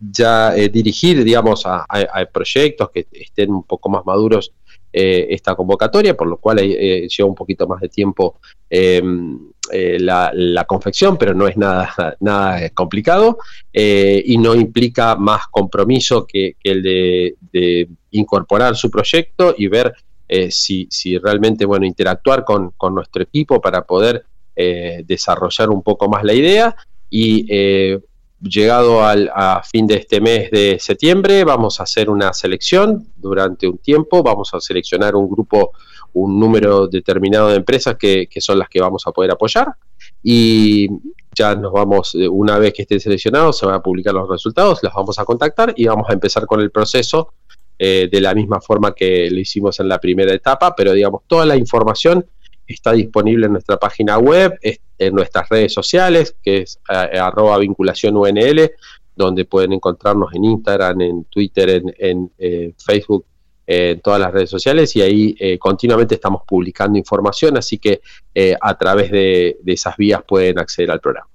ya 0.00 0.52
dirigir, 0.52 1.24
digamos, 1.24 1.64
a, 1.66 1.86
proyectos 2.32 2.90
que 2.90 3.06
estén 3.12 3.50
un 3.50 3.62
poco 3.64 3.88
más 3.88 4.04
maduros 4.04 4.52
esta 4.92 5.54
convocatoria, 5.54 6.16
por 6.16 6.28
lo 6.28 6.36
cual 6.36 6.58
lleva 6.58 7.28
un 7.28 7.34
poquito 7.34 7.66
más 7.66 7.80
de 7.80 7.88
tiempo 7.88 8.38
eh, 9.72 9.98
la, 9.98 10.64
confección, 10.66 11.16
pero 11.16 11.32
no 11.32 11.48
es 11.48 11.56
nada, 11.56 11.94
nada 12.20 12.68
complicado 12.70 13.38
eh, 13.72 14.22
y 14.26 14.36
no 14.36 14.54
implica 14.54 15.16
más 15.16 15.46
compromiso 15.50 16.26
que, 16.26 16.56
el 16.62 16.82
de, 16.82 17.88
incorporar 18.10 18.76
su 18.76 18.90
proyecto 18.90 19.54
y 19.56 19.68
ver 19.68 19.94
eh, 20.28 20.50
si, 20.50 20.86
si, 20.90 21.16
realmente, 21.16 21.64
bueno, 21.64 21.86
interactuar 21.86 22.44
con, 22.44 22.74
nuestro 22.90 23.22
equipo 23.22 23.60
para 23.60 23.82
poder 23.84 24.26
desarrollar 24.54 25.70
un 25.70 25.82
poco 25.82 26.08
más 26.08 26.22
la 26.22 26.32
idea 26.32 26.76
y 27.16 28.00
llegado 28.40 29.04
al, 29.04 29.30
a 29.34 29.62
fin 29.62 29.86
de 29.86 29.94
este 29.94 30.20
mes 30.20 30.50
de 30.50 30.78
septiembre 30.80 31.44
vamos 31.44 31.80
a 31.80 31.84
hacer 31.84 32.10
una 32.10 32.32
selección 32.32 33.06
durante 33.16 33.68
un 33.68 33.78
tiempo, 33.78 34.22
vamos 34.22 34.52
a 34.52 34.60
seleccionar 34.60 35.14
un 35.14 35.30
grupo 35.30 35.72
un 36.14 36.38
número 36.38 36.86
determinado 36.86 37.48
de 37.48 37.56
empresas 37.56 37.96
que, 37.96 38.28
son 38.38 38.58
las 38.58 38.68
que 38.68 38.80
vamos 38.80 39.02
a 39.06 39.12
poder 39.12 39.32
apoyar. 39.32 39.68
Y 40.22 40.88
ya 41.34 41.54
nos 41.54 41.72
vamos, 41.72 42.14
eh, 42.14 42.28
una 42.28 42.58
vez 42.58 42.72
que 42.72 42.82
estén 42.82 43.00
seleccionados, 43.00 43.58
se 43.58 43.66
van 43.66 43.74
a 43.74 43.82
publicar 43.82 44.14
los 44.14 44.28
resultados, 44.28 44.78
las 44.82 44.94
vamos 44.94 45.18
a 45.18 45.24
contactar 45.24 45.74
y 45.76 45.86
vamos 45.86 46.08
a 46.08 46.12
empezar 46.12 46.46
con 46.46 46.60
el 46.60 46.70
proceso 46.70 47.34
eh, 47.78 48.08
de 48.10 48.20
la 48.20 48.32
misma 48.32 48.60
forma 48.60 48.94
que 48.94 49.28
lo 49.30 49.40
hicimos 49.40 49.80
en 49.80 49.88
la 49.88 49.98
primera 49.98 50.32
etapa, 50.32 50.74
pero 50.76 50.92
digamos, 50.92 51.22
toda 51.26 51.44
la 51.44 51.56
información 51.56 52.24
está 52.66 52.92
disponible 52.92 53.46
en 53.46 53.52
nuestra 53.52 53.76
página 53.78 54.18
web, 54.18 54.58
en 54.98 55.14
nuestras 55.14 55.48
redes 55.48 55.72
sociales, 55.72 56.36
que 56.42 56.58
es 56.58 56.80
eh, 56.88 57.18
arroba 57.18 57.58
vinculación 57.58 58.14
donde 59.16 59.44
pueden 59.44 59.72
encontrarnos 59.72 60.34
en 60.34 60.44
Instagram, 60.44 61.00
en 61.00 61.24
Twitter, 61.24 61.82
en, 61.98 62.32
Facebook 62.84 63.26
en 63.66 64.00
todas 64.00 64.20
las 64.20 64.32
redes 64.32 64.50
sociales 64.50 64.94
y 64.96 65.00
ahí 65.00 65.34
eh, 65.38 65.58
continuamente 65.58 66.16
estamos 66.16 66.42
publicando 66.46 66.98
información, 66.98 67.56
así 67.56 67.78
que 67.78 68.02
eh, 68.34 68.54
a 68.60 68.76
través 68.76 69.10
de, 69.10 69.56
esas 69.64 69.96
vías 69.96 70.22
pueden 70.26 70.58
acceder 70.58 70.90
al 70.90 71.00
programa. 71.00 71.28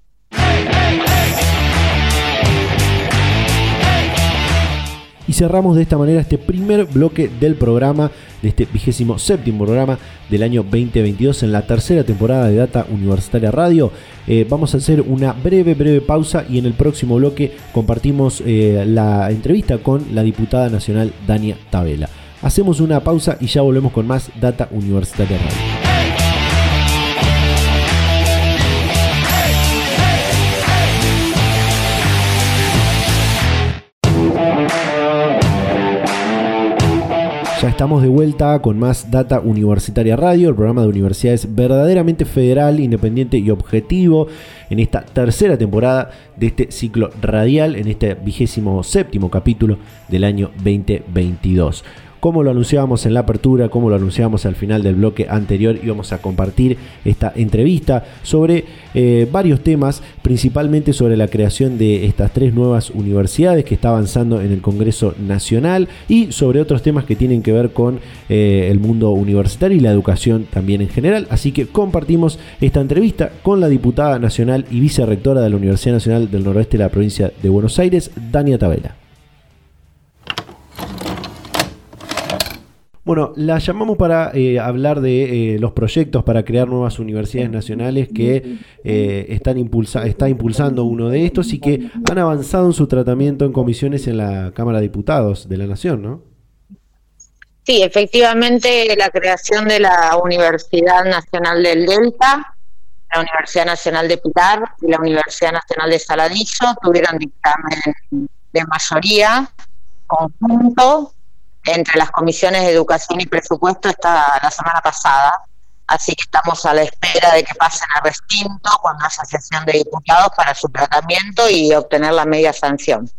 Y 5.30 5.32
cerramos 5.32 5.76
de 5.76 5.82
esta 5.82 5.96
manera 5.96 6.20
este 6.20 6.38
primer 6.38 6.86
bloque 6.86 7.28
del 7.28 7.54
programa, 7.54 8.10
de 8.42 8.48
este 8.48 8.64
vigésimo 8.64 9.16
séptimo 9.16 9.64
programa 9.64 9.96
del 10.28 10.42
año 10.42 10.64
2022 10.64 11.44
en 11.44 11.52
la 11.52 11.68
tercera 11.68 12.02
temporada 12.02 12.48
de 12.48 12.56
Data 12.56 12.84
Universitaria 12.90 13.52
Radio. 13.52 13.92
Eh, 14.26 14.44
vamos 14.50 14.74
a 14.74 14.78
hacer 14.78 15.02
una 15.02 15.32
breve, 15.32 15.74
breve 15.74 16.00
pausa 16.00 16.44
y 16.50 16.58
en 16.58 16.66
el 16.66 16.72
próximo 16.72 17.14
bloque 17.14 17.52
compartimos 17.72 18.42
la 18.44 19.30
entrevista 19.30 19.78
con 19.78 20.04
la 20.16 20.24
diputada 20.24 20.68
nacional 20.68 21.12
Dania 21.28 21.56
Tabela. 21.70 22.08
Hacemos 22.42 22.80
una 22.80 22.98
pausa 22.98 23.38
y 23.40 23.46
ya 23.46 23.62
volvemos 23.62 23.92
con 23.92 24.08
más 24.08 24.32
Data 24.40 24.66
Universitaria 24.72 25.38
Radio. 25.38 25.89
Ya 37.60 37.68
estamos 37.68 38.00
de 38.00 38.08
vuelta 38.08 38.58
con 38.62 38.78
más 38.78 39.10
Data 39.10 39.38
Universitaria 39.40 40.16
Radio, 40.16 40.48
el 40.48 40.54
programa 40.54 40.80
de 40.80 40.88
universidades 40.88 41.54
verdaderamente 41.54 42.24
federal, 42.24 42.80
independiente 42.80 43.36
y 43.36 43.50
objetivo 43.50 44.28
en 44.70 44.78
esta 44.78 45.02
tercera 45.02 45.58
temporada 45.58 46.10
de 46.36 46.46
este 46.46 46.72
ciclo 46.72 47.10
radial, 47.20 47.76
en 47.76 47.88
este 47.88 48.14
vigésimo 48.14 48.82
séptimo 48.82 49.30
capítulo 49.30 49.76
del 50.08 50.24
año 50.24 50.50
2022 50.64 51.84
como 52.20 52.42
lo 52.42 52.50
anunciábamos 52.50 53.06
en 53.06 53.14
la 53.14 53.20
apertura, 53.20 53.68
como 53.68 53.90
lo 53.90 53.96
anunciábamos 53.96 54.46
al 54.46 54.54
final 54.54 54.82
del 54.82 54.94
bloque 54.94 55.26
anterior, 55.28 55.78
íbamos 55.82 56.12
a 56.12 56.18
compartir 56.18 56.76
esta 57.04 57.32
entrevista 57.34 58.04
sobre 58.22 58.64
eh, 58.94 59.28
varios 59.30 59.60
temas, 59.60 60.02
principalmente 60.22 60.92
sobre 60.92 61.16
la 61.16 61.28
creación 61.28 61.78
de 61.78 62.06
estas 62.06 62.32
tres 62.32 62.54
nuevas 62.54 62.90
universidades 62.90 63.64
que 63.64 63.74
está 63.74 63.88
avanzando 63.88 64.40
en 64.40 64.52
el 64.52 64.60
Congreso 64.60 65.14
Nacional 65.18 65.88
y 66.08 66.32
sobre 66.32 66.60
otros 66.60 66.82
temas 66.82 67.04
que 67.04 67.16
tienen 67.16 67.42
que 67.42 67.52
ver 67.52 67.70
con 67.70 68.00
eh, 68.28 68.68
el 68.70 68.78
mundo 68.78 69.10
universitario 69.10 69.76
y 69.76 69.80
la 69.80 69.90
educación 69.90 70.46
también 70.50 70.82
en 70.82 70.88
general. 70.88 71.26
Así 71.30 71.52
que 71.52 71.66
compartimos 71.66 72.38
esta 72.60 72.80
entrevista 72.80 73.30
con 73.42 73.60
la 73.60 73.68
diputada 73.68 74.18
nacional 74.18 74.66
y 74.70 74.80
vicerrectora 74.80 75.40
de 75.40 75.50
la 75.50 75.56
Universidad 75.56 75.94
Nacional 75.94 76.30
del 76.30 76.44
Noroeste 76.44 76.76
de 76.76 76.84
la 76.84 76.90
provincia 76.90 77.32
de 77.42 77.48
Buenos 77.48 77.78
Aires, 77.78 78.10
Dania 78.30 78.58
Tabela. 78.58 78.99
Bueno, 83.10 83.32
la 83.34 83.58
llamamos 83.58 83.96
para 83.96 84.30
eh, 84.34 84.60
hablar 84.60 85.00
de 85.00 85.54
eh, 85.54 85.58
los 85.58 85.72
proyectos 85.72 86.22
para 86.22 86.44
crear 86.44 86.68
nuevas 86.68 87.00
universidades 87.00 87.50
nacionales 87.50 88.08
que 88.14 88.58
eh, 88.84 89.26
están 89.30 89.58
impulsa 89.58 90.06
está 90.06 90.28
impulsando 90.28 90.84
uno 90.84 91.08
de 91.08 91.26
estos 91.26 91.52
y 91.52 91.58
que 91.58 91.90
han 92.08 92.18
avanzado 92.18 92.66
en 92.66 92.72
su 92.72 92.86
tratamiento 92.86 93.44
en 93.44 93.52
comisiones 93.52 94.06
en 94.06 94.16
la 94.18 94.52
Cámara 94.54 94.78
de 94.78 94.82
Diputados 94.82 95.48
de 95.48 95.56
la 95.56 95.66
Nación, 95.66 96.02
¿no? 96.02 96.22
Sí, 97.64 97.82
efectivamente 97.82 98.94
la 98.96 99.10
creación 99.10 99.66
de 99.66 99.80
la 99.80 100.16
Universidad 100.22 101.04
Nacional 101.04 101.64
del 101.64 101.86
Delta, 101.86 102.54
la 103.12 103.22
Universidad 103.22 103.66
Nacional 103.66 104.06
de 104.06 104.18
Pilar 104.18 104.62
y 104.82 104.88
la 104.88 104.98
Universidad 105.00 105.54
Nacional 105.54 105.90
de 105.90 105.98
Saladillo 105.98 106.76
tuvieron 106.80 107.18
dictamen 107.18 107.80
de 108.52 108.64
mayoría 108.66 109.50
conjunto 110.06 111.12
entre 111.64 111.98
las 111.98 112.10
comisiones 112.10 112.62
de 112.62 112.72
educación 112.72 113.20
y 113.20 113.26
presupuesto 113.26 113.88
está 113.88 114.38
la 114.42 114.50
semana 114.50 114.80
pasada, 114.80 115.44
así 115.86 116.14
que 116.14 116.22
estamos 116.22 116.64
a 116.64 116.74
la 116.74 116.82
espera 116.82 117.34
de 117.34 117.44
que 117.44 117.54
pasen 117.54 117.88
al 117.96 118.04
recinto 118.04 118.70
cuando 118.80 119.04
haya 119.04 119.24
sesión 119.24 119.64
de 119.66 119.72
diputados 119.72 120.30
para 120.36 120.54
su 120.54 120.68
tratamiento 120.68 121.48
y 121.48 121.72
obtener 121.74 122.12
la 122.12 122.24
media 122.24 122.52
sanción. 122.52 123.10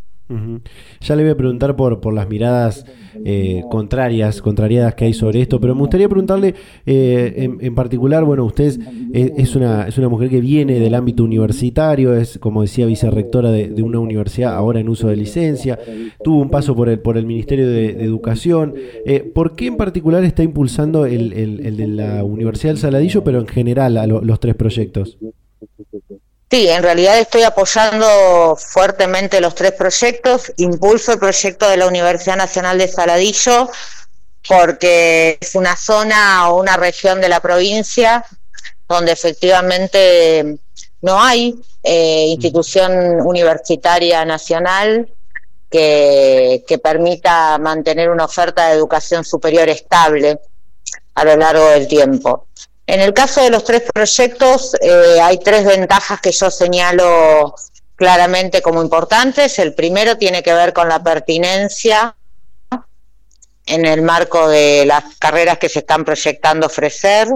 Ya 1.01 1.15
le 1.15 1.23
voy 1.23 1.31
a 1.31 1.37
preguntar 1.37 1.75
por, 1.75 1.99
por 1.99 2.13
las 2.13 2.29
miradas 2.29 2.85
eh, 3.25 3.63
contrarias, 3.69 4.41
contrariadas 4.41 4.95
que 4.95 5.05
hay 5.05 5.13
sobre 5.13 5.41
esto, 5.41 5.59
pero 5.59 5.75
me 5.75 5.81
gustaría 5.81 6.07
preguntarle 6.07 6.55
eh, 6.85 7.49
en, 7.59 7.75
particular, 7.75 8.23
bueno, 8.23 8.45
usted 8.45 8.79
es, 9.13 9.55
una, 9.55 9.87
es 9.87 9.97
una 9.97 10.09
mujer 10.09 10.29
que 10.29 10.41
viene 10.41 10.79
del 10.79 10.95
ámbito 10.95 11.23
universitario, 11.23 12.15
es, 12.15 12.37
como 12.39 12.61
decía, 12.61 12.85
vicerrectora 12.85 13.51
de, 13.51 13.67
de 13.69 13.83
una 13.83 13.99
universidad 13.99 14.55
ahora 14.55 14.79
en 14.79 14.89
uso 14.89 15.07
de 15.07 15.15
licencia, 15.15 15.79
tuvo 16.23 16.41
un 16.41 16.49
paso 16.49 16.75
por 16.75 16.89
el, 16.89 16.99
por 16.99 17.17
el 17.17 17.25
Ministerio 17.25 17.67
de, 17.67 17.91
Educación. 18.01 18.73
Eh, 19.05 19.19
¿Por 19.19 19.55
qué 19.55 19.67
en 19.67 19.77
particular 19.77 20.23
está 20.23 20.43
impulsando 20.43 21.05
el, 21.05 21.33
el, 21.33 21.77
de 21.77 21.87
la 21.87 22.23
Universidad 22.23 22.71
del 22.71 22.79
Saladillo, 22.79 23.23
pero 23.23 23.39
en 23.39 23.47
general 23.47 23.97
a 23.97 24.07
los 24.07 24.39
tres 24.39 24.55
proyectos? 24.55 25.17
Sí, 26.51 26.67
en 26.67 26.83
realidad 26.83 27.17
estoy 27.17 27.43
apoyando 27.43 28.57
fuertemente 28.57 29.39
los 29.39 29.55
tres 29.55 29.71
proyectos. 29.71 30.51
Impulso 30.57 31.13
el 31.13 31.19
proyecto 31.19 31.69
de 31.69 31.77
la 31.77 31.87
Universidad 31.87 32.35
Nacional 32.35 32.77
de 32.77 32.89
Saladillo 32.89 33.71
porque 34.45 35.37
es 35.39 35.55
una 35.55 35.77
zona 35.77 36.49
o 36.49 36.59
una 36.59 36.75
región 36.75 37.21
de 37.21 37.29
la 37.29 37.39
provincia 37.39 38.25
donde 38.89 39.13
efectivamente 39.13 40.57
no 41.01 41.21
hay 41.23 41.55
eh, 41.83 42.25
institución 42.27 43.21
universitaria 43.21 44.25
nacional 44.25 45.07
que, 45.69 46.65
que 46.67 46.79
permita 46.79 47.57
mantener 47.59 48.09
una 48.09 48.25
oferta 48.25 48.67
de 48.67 48.73
educación 48.73 49.23
superior 49.23 49.69
estable 49.69 50.37
a 51.15 51.23
lo 51.23 51.37
largo 51.37 51.65
del 51.69 51.87
tiempo. 51.87 52.47
En 52.91 52.99
el 52.99 53.13
caso 53.13 53.41
de 53.41 53.49
los 53.49 53.63
tres 53.63 53.83
proyectos, 53.93 54.75
eh, 54.81 55.17
hay 55.23 55.37
tres 55.37 55.63
ventajas 55.63 56.19
que 56.19 56.33
yo 56.33 56.51
señalo 56.51 57.55
claramente 57.95 58.61
como 58.61 58.81
importantes. 58.81 59.59
El 59.59 59.73
primero 59.73 60.17
tiene 60.17 60.43
que 60.43 60.53
ver 60.53 60.73
con 60.73 60.89
la 60.89 61.01
pertinencia 61.01 62.17
en 63.65 63.85
el 63.85 64.01
marco 64.01 64.47
de 64.47 64.85
las 64.85 65.03
carreras 65.19 65.57
que 65.57 65.69
se 65.69 65.79
están 65.79 66.03
proyectando 66.03 66.67
ofrecer, 66.67 67.27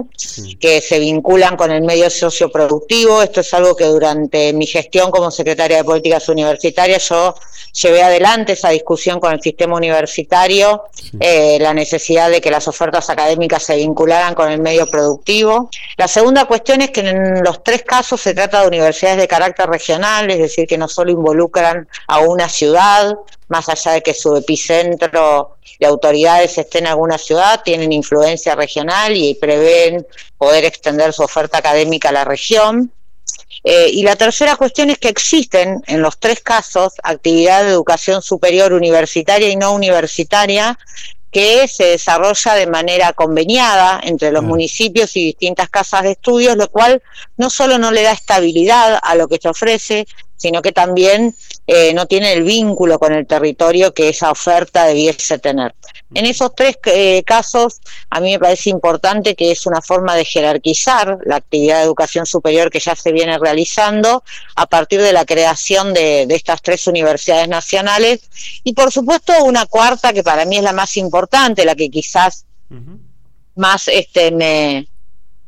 que 0.60 0.80
se 0.80 0.98
vinculan 0.98 1.56
con 1.56 1.70
el 1.70 1.82
medio 1.82 2.10
socioproductivo. 2.10 3.22
Esto 3.22 3.40
es 3.40 3.54
algo 3.54 3.76
que 3.76 3.84
durante 3.84 4.52
mi 4.52 4.66
gestión 4.66 5.10
como 5.10 5.30
secretaria 5.30 5.78
de 5.78 5.84
Políticas 5.84 6.28
Universitarias 6.28 7.08
yo 7.08 7.34
llevé 7.72 8.02
adelante 8.02 8.52
esa 8.52 8.70
discusión 8.70 9.20
con 9.20 9.32
el 9.32 9.40
sistema 9.40 9.76
universitario, 9.76 10.84
eh, 11.20 11.58
la 11.60 11.74
necesidad 11.74 12.30
de 12.30 12.40
que 12.40 12.50
las 12.50 12.66
ofertas 12.68 13.08
académicas 13.10 13.62
se 13.62 13.76
vincularan 13.76 14.34
con 14.34 14.50
el 14.50 14.60
medio 14.60 14.86
productivo. 14.88 15.70
La 15.96 16.08
segunda 16.08 16.46
cuestión 16.46 16.82
es 16.82 16.90
que 16.90 17.00
en 17.00 17.42
los 17.44 17.62
tres 17.62 17.82
casos 17.82 18.20
se 18.20 18.34
trata 18.34 18.62
de 18.62 18.68
universidades 18.68 19.18
de 19.18 19.28
carácter 19.28 19.68
regional, 19.68 20.30
es 20.30 20.38
decir, 20.38 20.66
que 20.66 20.78
no 20.78 20.88
solo 20.88 21.10
involucran 21.12 21.88
a 22.08 22.18
una 22.20 22.48
ciudad, 22.48 23.14
más 23.48 23.68
allá 23.68 23.92
de 23.92 24.02
que 24.02 24.14
su 24.14 24.36
epicentro 24.36 25.56
de 25.78 25.86
autoridades 25.86 26.58
esté 26.58 26.78
en 26.78 26.86
alguna 26.86 27.18
ciudad, 27.18 27.62
tienen 27.64 27.92
influencia 27.92 28.54
regional 28.54 29.16
y 29.16 29.34
prevén 29.34 30.06
poder 30.38 30.64
extender 30.64 31.12
su 31.12 31.22
oferta 31.22 31.58
académica 31.58 32.08
a 32.08 32.12
la 32.12 32.24
región. 32.24 32.92
Eh, 33.64 33.90
y 33.92 34.02
la 34.02 34.16
tercera 34.16 34.56
cuestión 34.56 34.90
es 34.90 34.98
que 34.98 35.08
existen 35.08 35.82
en 35.86 36.02
los 36.02 36.18
tres 36.18 36.40
casos 36.40 36.94
actividad 37.02 37.64
de 37.64 37.70
educación 37.70 38.22
superior 38.22 38.72
universitaria 38.72 39.48
y 39.48 39.56
no 39.56 39.72
universitaria 39.72 40.78
que 41.32 41.68
se 41.68 41.84
desarrolla 41.84 42.54
de 42.54 42.66
manera 42.66 43.12
conveniada 43.12 44.00
entre 44.02 44.30
los 44.30 44.42
municipios 44.42 45.16
y 45.16 45.24
distintas 45.24 45.68
casas 45.68 46.04
de 46.04 46.12
estudios, 46.12 46.56
lo 46.56 46.68
cual 46.70 47.02
no 47.36 47.50
solo 47.50 47.78
no 47.78 47.90
le 47.90 48.02
da 48.02 48.12
estabilidad 48.12 48.98
a 49.02 49.14
lo 49.16 49.28
que 49.28 49.38
se 49.42 49.48
ofrece, 49.48 50.06
sino 50.36 50.62
que 50.62 50.72
también 50.72 51.34
eh, 51.66 51.92
no 51.94 52.06
tiene 52.06 52.32
el 52.32 52.42
vínculo 52.42 52.98
con 52.98 53.12
el 53.12 53.26
territorio 53.26 53.92
que 53.92 54.08
esa 54.10 54.30
oferta 54.30 54.84
debiese 54.84 55.38
tener. 55.38 55.74
En 56.14 56.26
esos 56.26 56.54
tres 56.54 56.78
eh, 56.84 57.22
casos, 57.24 57.80
a 58.10 58.20
mí 58.20 58.32
me 58.32 58.38
parece 58.38 58.70
importante 58.70 59.34
que 59.34 59.50
es 59.50 59.66
una 59.66 59.82
forma 59.82 60.14
de 60.14 60.24
jerarquizar 60.24 61.18
la 61.24 61.36
actividad 61.36 61.78
de 61.78 61.84
educación 61.84 62.26
superior 62.26 62.70
que 62.70 62.80
ya 62.80 62.94
se 62.94 63.12
viene 63.12 63.38
realizando 63.38 64.22
a 64.54 64.66
partir 64.66 65.00
de 65.00 65.12
la 65.12 65.24
creación 65.24 65.92
de, 65.92 66.26
estas 66.30 66.62
tres 66.62 66.86
universidades 66.86 67.48
nacionales. 67.48 68.20
Y, 68.62 68.74
por 68.74 68.92
supuesto, 68.92 69.32
una 69.44 69.66
cuarta 69.66 70.12
que 70.12 70.22
para 70.22 70.44
mí 70.44 70.58
es 70.58 70.62
la 70.62 70.72
más 70.72 70.96
importante, 70.96 71.64
la 71.64 71.74
que 71.74 71.90
quizás 71.90 72.44
más 73.54 73.88
este, 73.88 74.30
me, 74.30 74.86